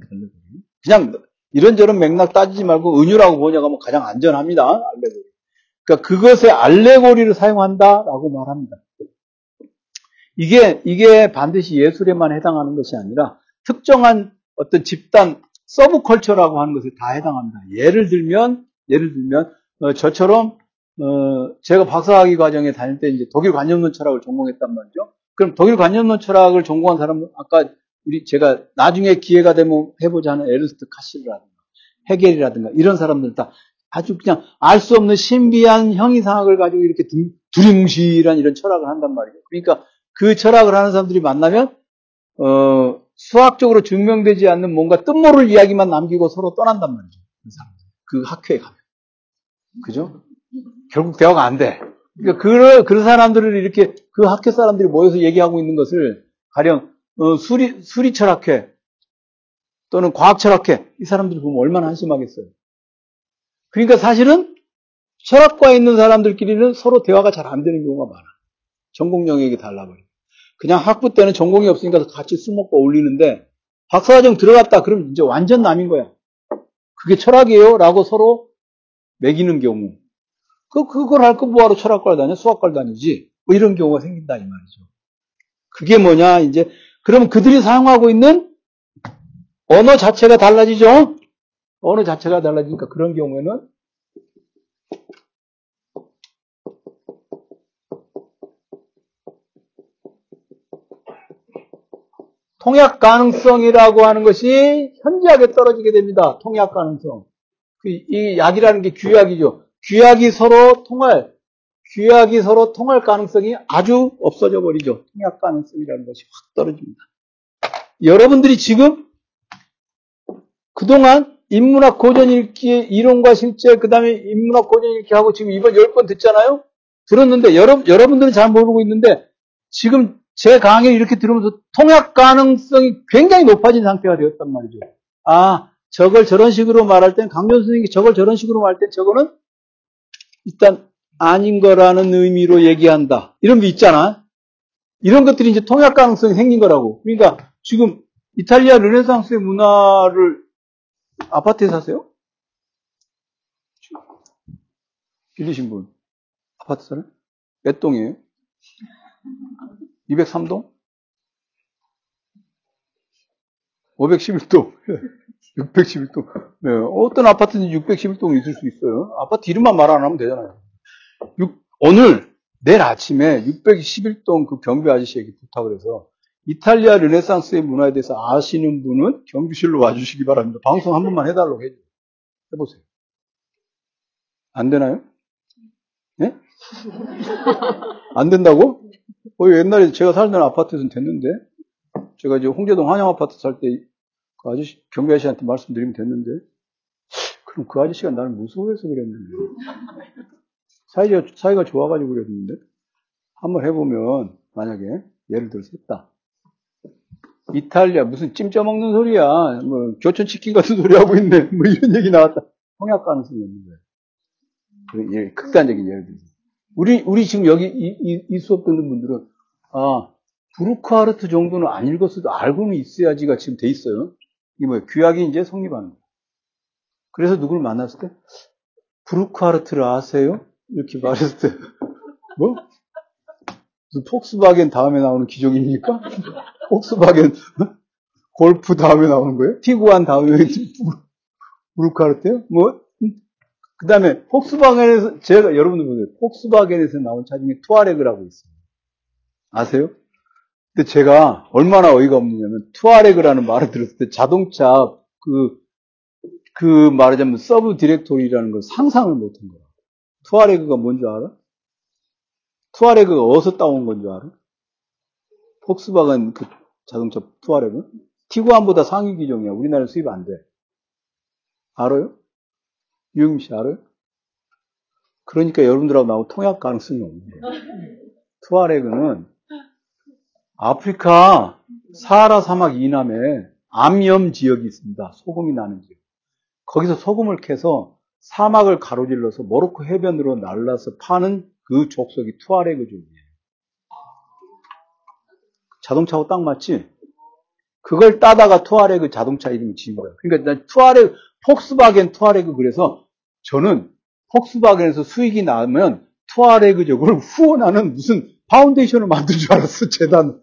그냥 0.83 1.11
이런저런 1.51 1.99
맥락 1.99 2.33
따지지 2.33 2.63
말고 2.63 3.01
은유라고 3.01 3.37
보냐고 3.37 3.65
하면 3.65 3.79
가장 3.83 4.05
안전합니다. 4.05 4.63
알레고리. 4.63 5.23
그러니까 5.83 6.07
그것에 6.07 6.49
알레고리를 6.49 7.33
사용한다라고 7.33 8.29
말합니다. 8.29 8.77
이게, 10.37 10.81
이게 10.85 11.31
반드시 11.31 11.75
예술에만 11.77 12.31
해당하는 12.31 12.75
것이 12.75 12.95
아니라 12.95 13.37
특정한 13.65 14.31
어떤 14.55 14.83
집단, 14.83 15.41
서브컬처라고 15.65 16.61
하는 16.61 16.73
것에 16.73 16.89
다 16.97 17.09
해당합니다. 17.09 17.59
예를 17.75 18.07
들면, 18.07 18.65
예를 18.89 19.13
들면, 19.13 19.51
어, 19.79 19.93
저처럼, 19.93 20.57
어, 20.99 21.55
제가 21.61 21.85
박사학위 21.85 22.37
과정에 22.37 22.71
다닐 22.71 22.99
때 22.99 23.09
이제 23.09 23.25
독일 23.33 23.51
관념론 23.51 23.93
철학을 23.93 24.21
전공했단 24.21 24.73
말이죠. 24.73 25.13
그럼 25.35 25.53
독일 25.55 25.75
관념론 25.75 26.19
철학을 26.19 26.63
전공한 26.63 26.97
사람은 26.97 27.29
아까 27.37 27.69
우리 28.05 28.25
제가 28.25 28.63
나중에 28.75 29.15
기회가 29.15 29.53
되면 29.53 29.91
해보자 30.01 30.31
하는 30.31 30.47
에르스트 30.47 30.85
카실라든가 30.89 31.51
헤겔이라든가 32.09 32.71
이런 32.75 32.95
사람들 32.95 33.35
다 33.35 33.51
아주 33.91 34.17
그냥 34.17 34.43
알 34.59 34.79
수 34.79 34.95
없는 34.95 35.15
신비한 35.15 35.93
형이상학을 35.93 36.57
가지고 36.57 36.83
이렇게 36.83 37.03
두리뭉실한 37.53 38.37
이런 38.37 38.55
철학을 38.55 38.87
한단 38.87 39.13
말이죠. 39.13 39.37
그러니까 39.49 39.85
그 40.19 40.35
철학을 40.35 40.73
하는 40.73 40.91
사람들이 40.91 41.19
만나면 41.21 41.75
어, 42.39 43.01
수학적으로 43.15 43.81
증명되지 43.81 44.47
않는 44.47 44.73
뭔가 44.73 45.03
뜻모를 45.03 45.49
이야기만 45.49 45.89
남기고 45.89 46.29
서로 46.29 46.53
떠난단 46.55 46.95
말이죠. 46.95 47.19
그 47.43 47.49
사람들. 47.51 47.77
그 48.05 48.21
학회에 48.23 48.59
가면. 48.59 48.77
그죠? 49.85 50.23
결국 50.93 51.17
대화가 51.17 51.43
안 51.43 51.57
돼. 51.57 51.79
그러니까 52.17 52.41
그, 52.41 52.83
그 52.83 53.03
사람들을 53.03 53.55
이렇게 53.57 53.93
그 54.13 54.25
학회 54.25 54.51
사람들이 54.51 54.87
모여서 54.87 55.19
얘기하고 55.19 55.59
있는 55.59 55.75
것을 55.75 56.25
가령 56.55 56.91
어, 57.19 57.37
수리, 57.37 57.81
수리 57.81 58.13
철학회 58.13 58.71
또는 59.89 60.11
과학 60.13 60.39
철학회 60.39 60.91
이 60.99 61.05
사람들이 61.05 61.39
보면 61.41 61.59
얼마나 61.59 61.87
한심하겠어요. 61.87 62.45
그러니까 63.69 63.97
사실은 63.97 64.55
철학과에 65.25 65.75
있는 65.75 65.97
사람들끼리는 65.97 66.73
서로 66.73 67.03
대화가 67.03 67.31
잘 67.31 67.47
안 67.47 67.63
되는 67.63 67.83
경우가 67.83 68.11
많아. 68.11 68.23
전공 68.93 69.27
영역이 69.27 69.57
달라버려. 69.57 70.06
그냥 70.57 70.79
학부 70.79 71.13
때는 71.13 71.33
전공이 71.33 71.67
없으니까 71.67 72.07
같이 72.07 72.35
술 72.37 72.55
먹고 72.55 72.77
어울리는데 72.79 73.47
박사과정 73.89 74.37
들어갔다 74.37 74.81
그러면 74.81 75.11
이제 75.11 75.21
완전 75.21 75.61
남인 75.61 75.87
거야. 75.87 76.11
그게 76.95 77.15
철학이에요? 77.15 77.77
라고 77.77 78.03
서로 78.03 78.49
매기는 79.19 79.59
경우. 79.59 79.93
그, 80.69 80.85
그걸 80.87 81.21
할 81.23 81.37
거 81.37 81.45
뭐하러 81.45 81.75
철학과를 81.75 82.17
다녀? 82.17 82.35
수학과를 82.35 82.73
다니지? 82.75 83.29
뭐 83.45 83.55
이런 83.55 83.75
경우가 83.75 84.01
생긴다, 84.01 84.35
이 84.35 84.39
말이죠. 84.39 84.81
그게 85.69 85.97
뭐냐, 85.97 86.39
이제, 86.39 86.69
그러면 87.03 87.29
그들이 87.29 87.61
사용하고 87.61 88.09
있는 88.09 88.53
언어 89.67 89.95
자체가 89.95 90.37
달라지죠? 90.37 91.15
언어 91.81 92.03
자체가 92.03 92.41
달라지니까 92.41 92.87
그런 92.89 93.15
경우에는 93.15 93.67
통약 102.67 102.99
가능성이라고 102.99 104.01
하는 104.05 104.23
것이 104.23 104.91
현저하게 105.01 105.51
떨어지게 105.51 105.93
됩니다. 105.93 106.37
통약 106.43 106.73
가능성. 106.73 107.23
그, 107.77 107.87
이 107.87 108.37
약이라는 108.37 108.81
게 108.81 108.89
규약이죠. 108.89 109.63
규약이 109.87 110.31
서로 110.31 110.83
통할, 110.83 111.33
규약이 111.93 112.41
서로 112.41 112.73
통할 112.73 112.99
가능성이 112.99 113.55
아주 113.69 114.11
없어져 114.21 114.59
버리죠. 114.59 115.05
통약 115.13 115.39
가능성이라는 115.39 116.05
것이 116.05 116.25
확 116.25 116.55
떨어집니다. 116.55 116.99
여러분들이 118.03 118.57
지금 118.57 119.05
그동안 120.73 121.37
인문학 121.49 121.99
고전 121.99 122.29
읽기 122.29 122.79
이론과 122.79 123.33
실제 123.33 123.77
그 123.77 123.87
다음에 123.87 124.11
인문학 124.11 124.67
고전 124.67 124.91
읽기 124.99 125.13
하고 125.13 125.31
지금 125.31 125.53
이번 125.53 125.73
열 125.77 125.93
번 125.93 126.05
듣잖아요. 126.05 126.65
들었는데 127.07 127.55
여러, 127.55 127.81
여러분들은 127.87 128.33
잘 128.33 128.51
모르고 128.51 128.81
있는데 128.81 129.25
지금 129.69 130.19
제 130.37 130.59
강의 130.59 130.93
이렇게 130.93 131.17
들으면서 131.17 131.57
통역 131.75 132.13
가능성이 132.13 132.97
굉장히 133.09 133.43
높아진 133.43 133.83
상태가 133.83 134.17
되었단 134.17 134.53
말이죠. 134.53 134.79
아, 135.25 135.71
저걸 135.89 136.27
저런 136.27 136.51
식으로 136.51 136.85
말할 136.85 137.15
땐, 137.15 137.27
강변 137.27 137.61
선생님이 137.61 137.89
저걸 137.89 138.13
저런 138.13 138.35
식으로 138.35 138.61
말할 138.61 138.79
땐 138.79 138.91
저거는 138.91 139.35
일단 140.45 140.87
아닌 141.17 141.59
거라는 141.59 142.13
의미로 142.13 142.61
얘기한다. 142.61 143.35
이런 143.41 143.59
게 143.59 143.67
있잖아. 143.67 144.23
이런 144.99 145.25
것들이 145.25 145.49
이제 145.49 145.61
통역 145.61 145.95
가능성이 145.95 146.35
생긴 146.35 146.59
거라고. 146.59 147.01
그러니까 147.01 147.51
지금 147.63 148.03
이탈리아 148.37 148.77
르네상스의 148.77 149.39
문화를 149.39 150.43
아파트에 151.31 151.67
사세요? 151.67 152.11
빌리신 155.33 155.71
분. 155.71 155.91
아파트 156.59 156.85
사는? 156.85 157.11
몇 157.63 157.79
동이에요? 157.79 158.15
203동? 160.09 160.69
511동. 163.99 164.73
611동. 165.57 166.25
네. 166.59 166.71
어떤 166.93 167.25
아파트는 167.27 167.67
611동이 167.69 168.39
있을 168.39 168.53
수 168.53 168.67
있어요. 168.67 169.15
아파트 169.19 169.49
이름만 169.49 169.75
말 169.75 169.89
안 169.89 170.03
하면 170.03 170.17
되잖아요. 170.17 170.61
6, 171.39 171.59
오늘, 171.79 172.31
내일 172.59 172.81
아침에 172.81 173.43
611동 173.43 174.45
그 174.47 174.59
경비 174.59 174.89
아저씨에게 174.89 175.31
부탁을 175.39 175.75
해서 175.75 176.07
이탈리아 176.45 176.97
르네상스의 176.97 177.61
문화에 177.63 177.91
대해서 177.91 178.15
아시는 178.17 178.83
분은 178.83 179.25
경비실로 179.27 179.79
와주시기 179.79 180.25
바랍니다. 180.25 180.59
방송 180.63 180.95
한 180.95 181.03
번만 181.03 181.27
해달라고 181.27 181.61
해줘. 181.63 181.75
해보세요. 182.53 182.81
안 184.53 184.69
되나요? 184.69 185.01
예? 186.21 186.35
안 188.15 188.29
된다고? 188.29 188.86
어, 189.39 189.49
옛날에 189.49 189.91
제가 189.91 190.13
살던 190.13 190.41
아파트에서는 190.41 190.89
됐는데, 190.89 191.27
제가 192.17 192.37
이제 192.37 192.47
홍제동 192.47 192.91
한양 192.91 193.07
아파트 193.07 193.37
살 193.39 193.59
때, 193.59 193.67
그 194.41 194.49
아저씨, 194.49 194.81
경비 194.91 195.13
아저씨한테 195.13 195.45
말씀드리면 195.45 195.93
됐는데, 195.93 196.45
그럼 197.45 197.67
그 197.67 197.79
아저씨가 197.79 198.11
나를 198.11 198.31
무서워해서 198.31 198.87
그랬는데, 198.87 199.31
사이가, 200.93 201.23
사이가 201.35 201.63
좋아가지고 201.63 202.09
그랬는데, 202.09 202.55
한번 203.35 203.65
해보면, 203.65 204.37
만약에, 204.53 204.85
예를 205.29 205.49
들어서 205.49 205.71
했다. 205.73 206.09
이탈리아, 207.53 208.03
무슨 208.03 208.33
찜 208.33 208.51
쪄먹는 208.51 208.91
소리야. 208.91 209.61
뭐, 209.63 209.95
교촌치킨 210.01 210.53
같은 210.53 210.75
소리 210.75 210.95
하고 210.95 211.15
있네. 211.15 211.43
뭐, 211.51 211.65
이런 211.65 211.95
얘기 211.95 212.09
나왔다. 212.09 212.41
통역 212.79 213.05
가능성이 213.05 213.41
없는 213.41 213.65
거예요. 213.65 213.77
그 214.91 215.15
예, 215.15 215.31
극단적인 215.31 215.87
예를 215.87 216.05
들어서. 216.05 216.25
우리, 216.77 217.01
우리 217.07 217.25
지금 217.25 217.47
여기 217.47 217.65
이, 217.65 217.97
이, 217.99 218.23
이 218.29 218.39
수업 218.39 218.63
듣는 218.63 218.87
분들은, 218.87 219.27
아, 219.73 220.09
브루크하르트 220.57 221.27
정도는 221.27 221.67
안 221.67 221.87
읽었어도 221.87 222.31
알고는 222.31 222.75
있어야지가 222.75 223.37
지금 223.37 223.57
돼 223.57 223.67
있어요. 223.67 224.13
이게 224.57 224.67
뭐예요? 224.67 224.85
규약이 224.85 225.25
이제 225.25 225.43
성립하는 225.43 225.89
거예요. 225.89 226.01
그래서 227.13 227.35
누구를 227.37 227.63
만났을 227.63 227.99
때, 227.99 228.11
브루크하르트를 229.05 229.83
아세요? 229.83 230.45
이렇게 230.69 230.99
말했을 231.01 231.39
때, 231.39 231.57
뭐? 232.37 232.53
무슨 233.91 234.03
폭스바겐 234.07 234.69
다음에 234.69 235.01
나오는 235.01 235.25
기종입니까? 235.25 236.01
폭스바겐, 236.69 237.33
골프 238.33 238.75
다음에 238.75 239.07
나오는 239.07 239.35
거예요? 239.35 239.61
티구안 239.61 240.05
다음에 240.05 240.37
브루크하르트요? 241.75 242.43
뭐? 242.51 242.81
그 243.77 243.85
다음에 243.87 244.25
폭스바겐에서 244.27 245.19
제가 245.19 245.55
여러분들 245.55 245.85
보세요. 245.85 246.05
폭스바겐에서 246.19 246.99
나온 246.99 247.25
차 247.25 247.37
중에 247.37 247.59
투아레그라고 247.67 248.23
있어요. 248.25 248.51
아세요? 249.51 249.89
근데 250.73 250.89
제가 250.89 251.49
얼마나 251.51 251.93
어이가 251.93 252.17
없느냐면 252.17 252.69
투아레그라는 252.73 253.45
말을 253.45 253.71
들었을 253.71 253.97
때 253.97 254.09
자동차 254.09 254.73
그, 255.21 255.59
그 256.53 256.89
말하자면 256.91 257.37
sub 257.37 257.77
directory라는 257.77 258.51
걸 258.51 258.61
상상을 258.63 259.13
못한 259.15 259.47
거야. 259.47 259.61
투아레그가 260.29 260.77
뭔 260.77 260.97
줄 260.97 261.07
알아? 261.07 261.35
투아레그가 262.73 263.21
어디서 263.23 263.57
따온 263.57 263.85
건 263.85 264.01
줄 264.01 264.09
알아? 264.11 264.31
폭스바겐 265.65 266.33
그 266.33 266.45
자동차 266.87 267.19
투아레그? 267.41 267.89
티구안보다 268.29 268.83
상위 268.83 269.15
기종이야. 269.17 269.51
우리나라에 269.51 269.87
수입 269.87 270.07
안 270.07 270.25
돼. 270.25 270.31
알아요? 271.75 272.15
알아요? 273.53 273.77
그러니까 275.25 275.63
여러분들하고 275.63 276.07
나하고 276.07 276.27
통역 276.27 276.59
가능성이 276.59 277.01
없는 277.03 277.29
거예요. 277.41 277.57
투아레그는 278.47 279.27
아프리카 280.57 281.61
사하라 282.01 282.41
사막 282.41 282.81
이남에 282.81 283.47
암염 283.69 284.31
지역이 284.31 284.65
있습니다. 284.65 285.11
소금이 285.15 285.53
나는 285.53 285.81
지역. 285.81 285.97
거기서 286.65 286.95
소금을 286.95 287.37
캐서 287.37 287.97
사막을 288.19 288.79
가로질러서 288.79 289.43
모로코 289.43 289.85
해변으로 289.85 290.37
날라서 290.37 290.97
파는 290.99 291.49
그 291.63 291.89
족속이 291.89 292.37
투아레그 292.39 292.85
족이에요. 292.85 293.27
자동차하고 295.83 296.27
딱 296.27 296.41
맞지? 296.41 296.89
그걸 297.81 298.19
따다가 298.19 298.63
투아레그 298.63 299.09
자동차 299.09 299.49
이름을 299.49 299.75
지은 299.75 299.95
거예요. 299.95 300.15
그러니까 300.21 300.51
난 300.51 300.65
투아레그, 300.67 301.15
폭스바겐 301.45 302.11
투아레그 302.11 302.55
그래서 302.55 303.06
저는 303.47 303.89
폭스바겐에서 304.33 305.03
수익이 305.03 305.43
나면 305.43 306.05
투아레그족을 306.33 307.15
후원하는 307.19 307.93
무슨 307.93 308.29
foundation을 308.47 309.07
만든 309.07 309.37
줄 309.37 309.53
알았어, 309.53 309.89
재단. 309.89 310.41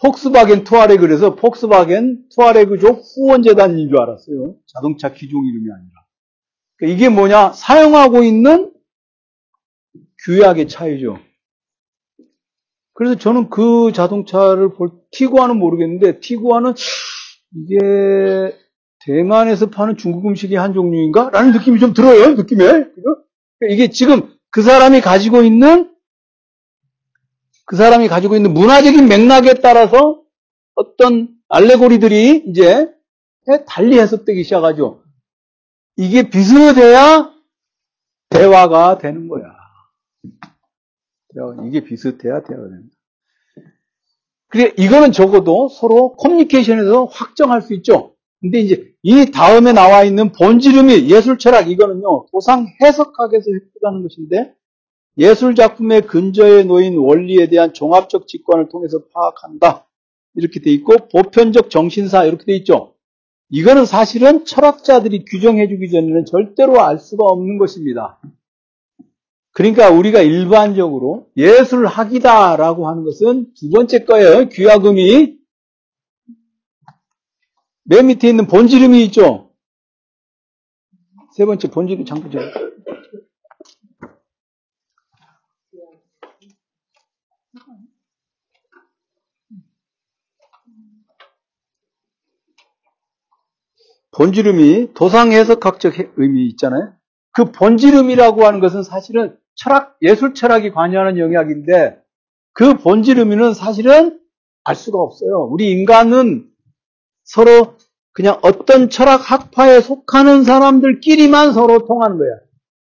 폭스바겐 0.00 0.64
투아레그래서 0.64 1.36
폭스바겐 1.36 2.28
투아레그족 2.34 3.02
후원재단인 3.14 3.88
줄 3.88 4.00
알았어요. 4.00 4.56
자동차 4.66 5.12
기종 5.12 5.44
이름이 5.44 5.70
아니라. 5.72 5.92
그러니까 6.76 6.96
이게 6.96 7.08
뭐냐? 7.08 7.52
사용하고 7.52 8.22
있는 8.24 8.72
규약의 10.24 10.68
차이죠. 10.68 11.18
그래서 12.94 13.16
저는 13.16 13.48
그 13.48 13.92
자동차를 13.92 14.74
볼, 14.74 14.90
티구아는 15.12 15.56
모르겠는데, 15.56 16.20
티구아는 16.20 16.74
이게 17.54 18.56
대만에서 19.04 19.70
파는 19.70 19.96
중국 19.96 20.26
음식의 20.26 20.56
한 20.56 20.74
종류인가? 20.74 21.30
라는 21.30 21.52
느낌이 21.52 21.80
좀 21.80 21.92
들어요, 21.92 22.34
느낌에. 22.34 22.64
그러니까 22.64 22.94
이게 23.68 23.90
지금 23.90 24.34
그 24.50 24.62
사람이 24.62 25.00
가지고 25.00 25.42
있는, 25.42 25.92
그 27.64 27.76
사람이 27.76 28.08
가지고 28.08 28.36
있는 28.36 28.54
문화적인 28.54 29.08
맥락에 29.08 29.54
따라서 29.54 30.22
어떤 30.74 31.28
알레고리들이 31.48 32.44
이제 32.46 32.94
달리 33.66 33.98
해석되기 33.98 34.44
시작하죠. 34.44 35.02
이게 35.96 36.28
비슷해야 36.30 37.32
대화가 38.30 38.98
되는 38.98 39.28
거야. 39.28 39.42
이게 41.66 41.80
비슷해야 41.82 42.42
대화가 42.42 42.68
됩니다. 42.68 42.96
그래, 44.48 44.72
이거는 44.76 45.12
적어도 45.12 45.68
서로 45.68 46.12
커뮤니케이션에서 46.12 47.06
확정할 47.06 47.62
수 47.62 47.74
있죠. 47.74 48.11
근데 48.42 48.58
이제 48.58 48.92
이 49.02 49.30
다음에 49.30 49.72
나와 49.72 50.02
있는 50.02 50.32
본지름이 50.32 51.08
예술 51.08 51.38
철학 51.38 51.70
이거는요 51.70 52.26
도상 52.32 52.66
해석학에서 52.82 53.52
획득하는 53.52 54.02
것인데 54.02 54.52
예술 55.16 55.54
작품의 55.54 56.02
근저에 56.02 56.64
놓인 56.64 56.98
원리에 56.98 57.48
대한 57.48 57.72
종합적 57.72 58.26
직관을 58.26 58.68
통해서 58.68 58.98
파악한다 59.14 59.86
이렇게 60.34 60.60
돼 60.60 60.70
있고 60.72 61.08
보편적 61.08 61.70
정신사 61.70 62.24
이렇게 62.24 62.44
돼 62.44 62.56
있죠. 62.56 62.94
이거는 63.50 63.84
사실은 63.84 64.44
철학자들이 64.44 65.24
규정해주기 65.26 65.90
전에는 65.90 66.24
절대로 66.24 66.80
알 66.80 66.98
수가 66.98 67.24
없는 67.24 67.58
것입니다. 67.58 68.18
그러니까 69.52 69.90
우리가 69.90 70.22
일반적으로 70.22 71.26
예술학이다라고 71.36 72.88
하는 72.88 73.04
것은 73.04 73.52
두 73.54 73.68
번째 73.70 74.04
거예요. 74.04 74.48
귀화금이 74.48 75.41
맨 77.84 78.06
밑에 78.06 78.28
있는 78.28 78.46
본지름이 78.46 79.04
있죠. 79.06 79.50
세 81.36 81.44
번째 81.44 81.70
본지름 81.70 82.04
장부죠. 82.04 82.38
본지름이 94.12 94.92
도상 94.92 95.32
해석학적 95.32 95.94
의미 96.16 96.46
있잖아요. 96.48 96.92
그 97.32 97.50
본지름이라고 97.50 98.44
하는 98.44 98.60
것은 98.60 98.82
사실은 98.82 99.38
철학, 99.54 99.96
예술 100.02 100.34
철학이 100.34 100.70
관여하는 100.70 101.18
영역인데 101.18 101.98
그 102.52 102.76
본지름이는 102.76 103.54
사실은 103.54 104.20
알 104.64 104.76
수가 104.76 104.98
없어요. 104.98 105.48
우리 105.50 105.70
인간은 105.70 106.51
서로 107.24 107.76
그냥 108.12 108.38
어떤 108.42 108.90
철학 108.90 109.18
학파에 109.30 109.80
속하는 109.80 110.44
사람들끼리만 110.44 111.52
서로 111.52 111.86
통하는 111.86 112.18
거야. 112.18 112.28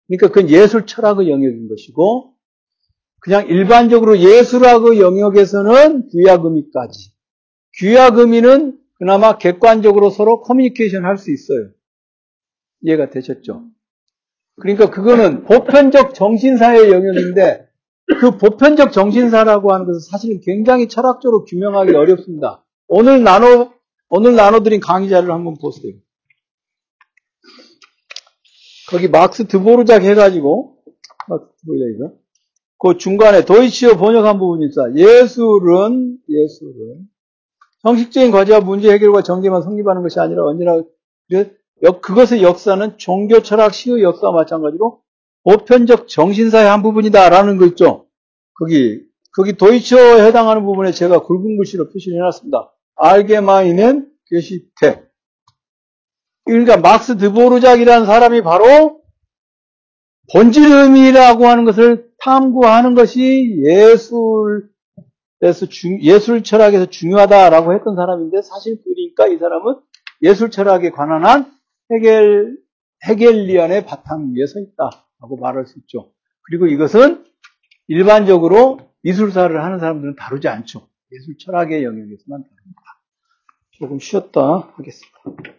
그러니까 0.07 0.27
그건 0.27 0.49
예술 0.49 0.85
철학의 0.85 1.29
영역인 1.29 1.67
것이고 1.67 2.33
그냥 3.21 3.47
일반적으로 3.47 4.17
예술학의 4.17 4.99
영역에서는 5.01 6.07
귀야금이까지. 6.07 7.11
귀야금이는 7.79 8.77
그나마 8.97 9.37
객관적으로 9.37 10.09
서로 10.09 10.41
커뮤니케이션 10.41 11.05
할 11.05 11.17
수 11.17 11.31
있어요. 11.31 11.69
이해가 12.81 13.09
되셨죠? 13.09 13.63
그러니까 14.61 14.89
그거는 14.89 15.43
보편적 15.43 16.13
정신사의 16.13 16.91
영역인데 16.91 17.67
그 18.19 18.37
보편적 18.37 18.91
정신사라고 18.91 19.73
하는 19.73 19.85
것은 19.85 19.99
사실은 19.99 20.39
굉장히 20.41 20.87
철학적으로 20.87 21.43
규명하기 21.45 21.93
어렵습니다. 21.95 22.65
오늘 22.87 23.23
나눠 23.23 23.73
오늘 24.09 24.35
나눠드린 24.35 24.79
강의 24.79 25.09
자료를 25.09 25.33
한번 25.33 25.55
보세요. 25.61 25.93
거기 28.89 29.07
막스 29.07 29.47
드보르작 29.47 30.03
해가지고 30.03 30.77
막스 31.27 31.47
드보르작이죠. 31.61 32.17
그 32.79 32.97
중간에 32.97 33.45
도이치어 33.45 33.97
번역한 33.97 34.39
부분이 34.39 34.65
있어. 34.67 34.95
예술은 34.95 36.17
예술은 36.27 37.07
형식적인 37.83 38.31
과제와 38.31 38.61
문제 38.61 38.91
해결과 38.91 39.21
정제만 39.21 39.61
성립하는 39.61 40.01
것이 40.01 40.19
아니라 40.19 40.45
언제나 40.45 40.81
그것의 42.01 42.41
역사는 42.41 42.97
종교 42.97 43.41
철학 43.43 43.73
시의 43.73 44.01
역사와 44.01 44.33
마찬가지로 44.33 45.01
보편적 45.43 46.07
정신사의 46.07 46.67
한 46.67 46.81
부분이다라는 46.81 47.57
거 47.57 47.65
있죠. 47.67 48.07
거기 48.55 49.03
거기 49.31 49.53
도이처에 49.53 50.25
해당하는 50.25 50.65
부분에 50.65 50.91
제가 50.91 51.21
굵은 51.21 51.57
글씨로 51.57 51.89
표시를 51.89 52.17
해놨습니다. 52.17 52.73
알게마인은 52.99 54.11
게시테. 54.29 55.03
그러니까 56.45 56.77
막스 56.77 57.17
드보르작이라는 57.17 58.05
사람이 58.05 58.41
바로 58.41 59.01
본질 60.33 60.63
의미라고 60.71 61.47
하는 61.47 61.65
것을 61.65 62.09
탐구하는 62.19 62.93
것이 62.95 63.61
예술에서 63.63 64.67
중, 65.69 66.01
예술 66.01 66.43
철학에서 66.43 66.87
중요하다라고 66.87 67.73
했던 67.73 67.95
사람인데 67.95 68.41
사실 68.41 68.77
그러니까 68.83 69.27
이 69.27 69.37
사람은 69.37 69.75
예술 70.21 70.51
철학에 70.51 70.91
관한 70.91 71.25
한 71.25 71.51
해겔 71.91 72.57
해겔리안의 73.05 73.85
바탕 73.85 74.33
위에 74.35 74.45
서 74.45 74.59
있다라고 74.59 75.37
말할 75.39 75.65
수 75.65 75.79
있죠. 75.79 76.11
그리고 76.43 76.67
이것은 76.67 77.23
일반적으로 77.87 78.79
미술사를 79.03 79.63
하는 79.63 79.79
사람들은 79.79 80.15
다루지 80.15 80.47
않죠. 80.47 80.87
예술 81.11 81.37
철학의 81.39 81.83
영역에서만 81.83 82.43
다룹니다. 82.43 82.88
조금 83.79 83.97
쉬었다 83.99 84.73
하겠습니다. 84.75 85.58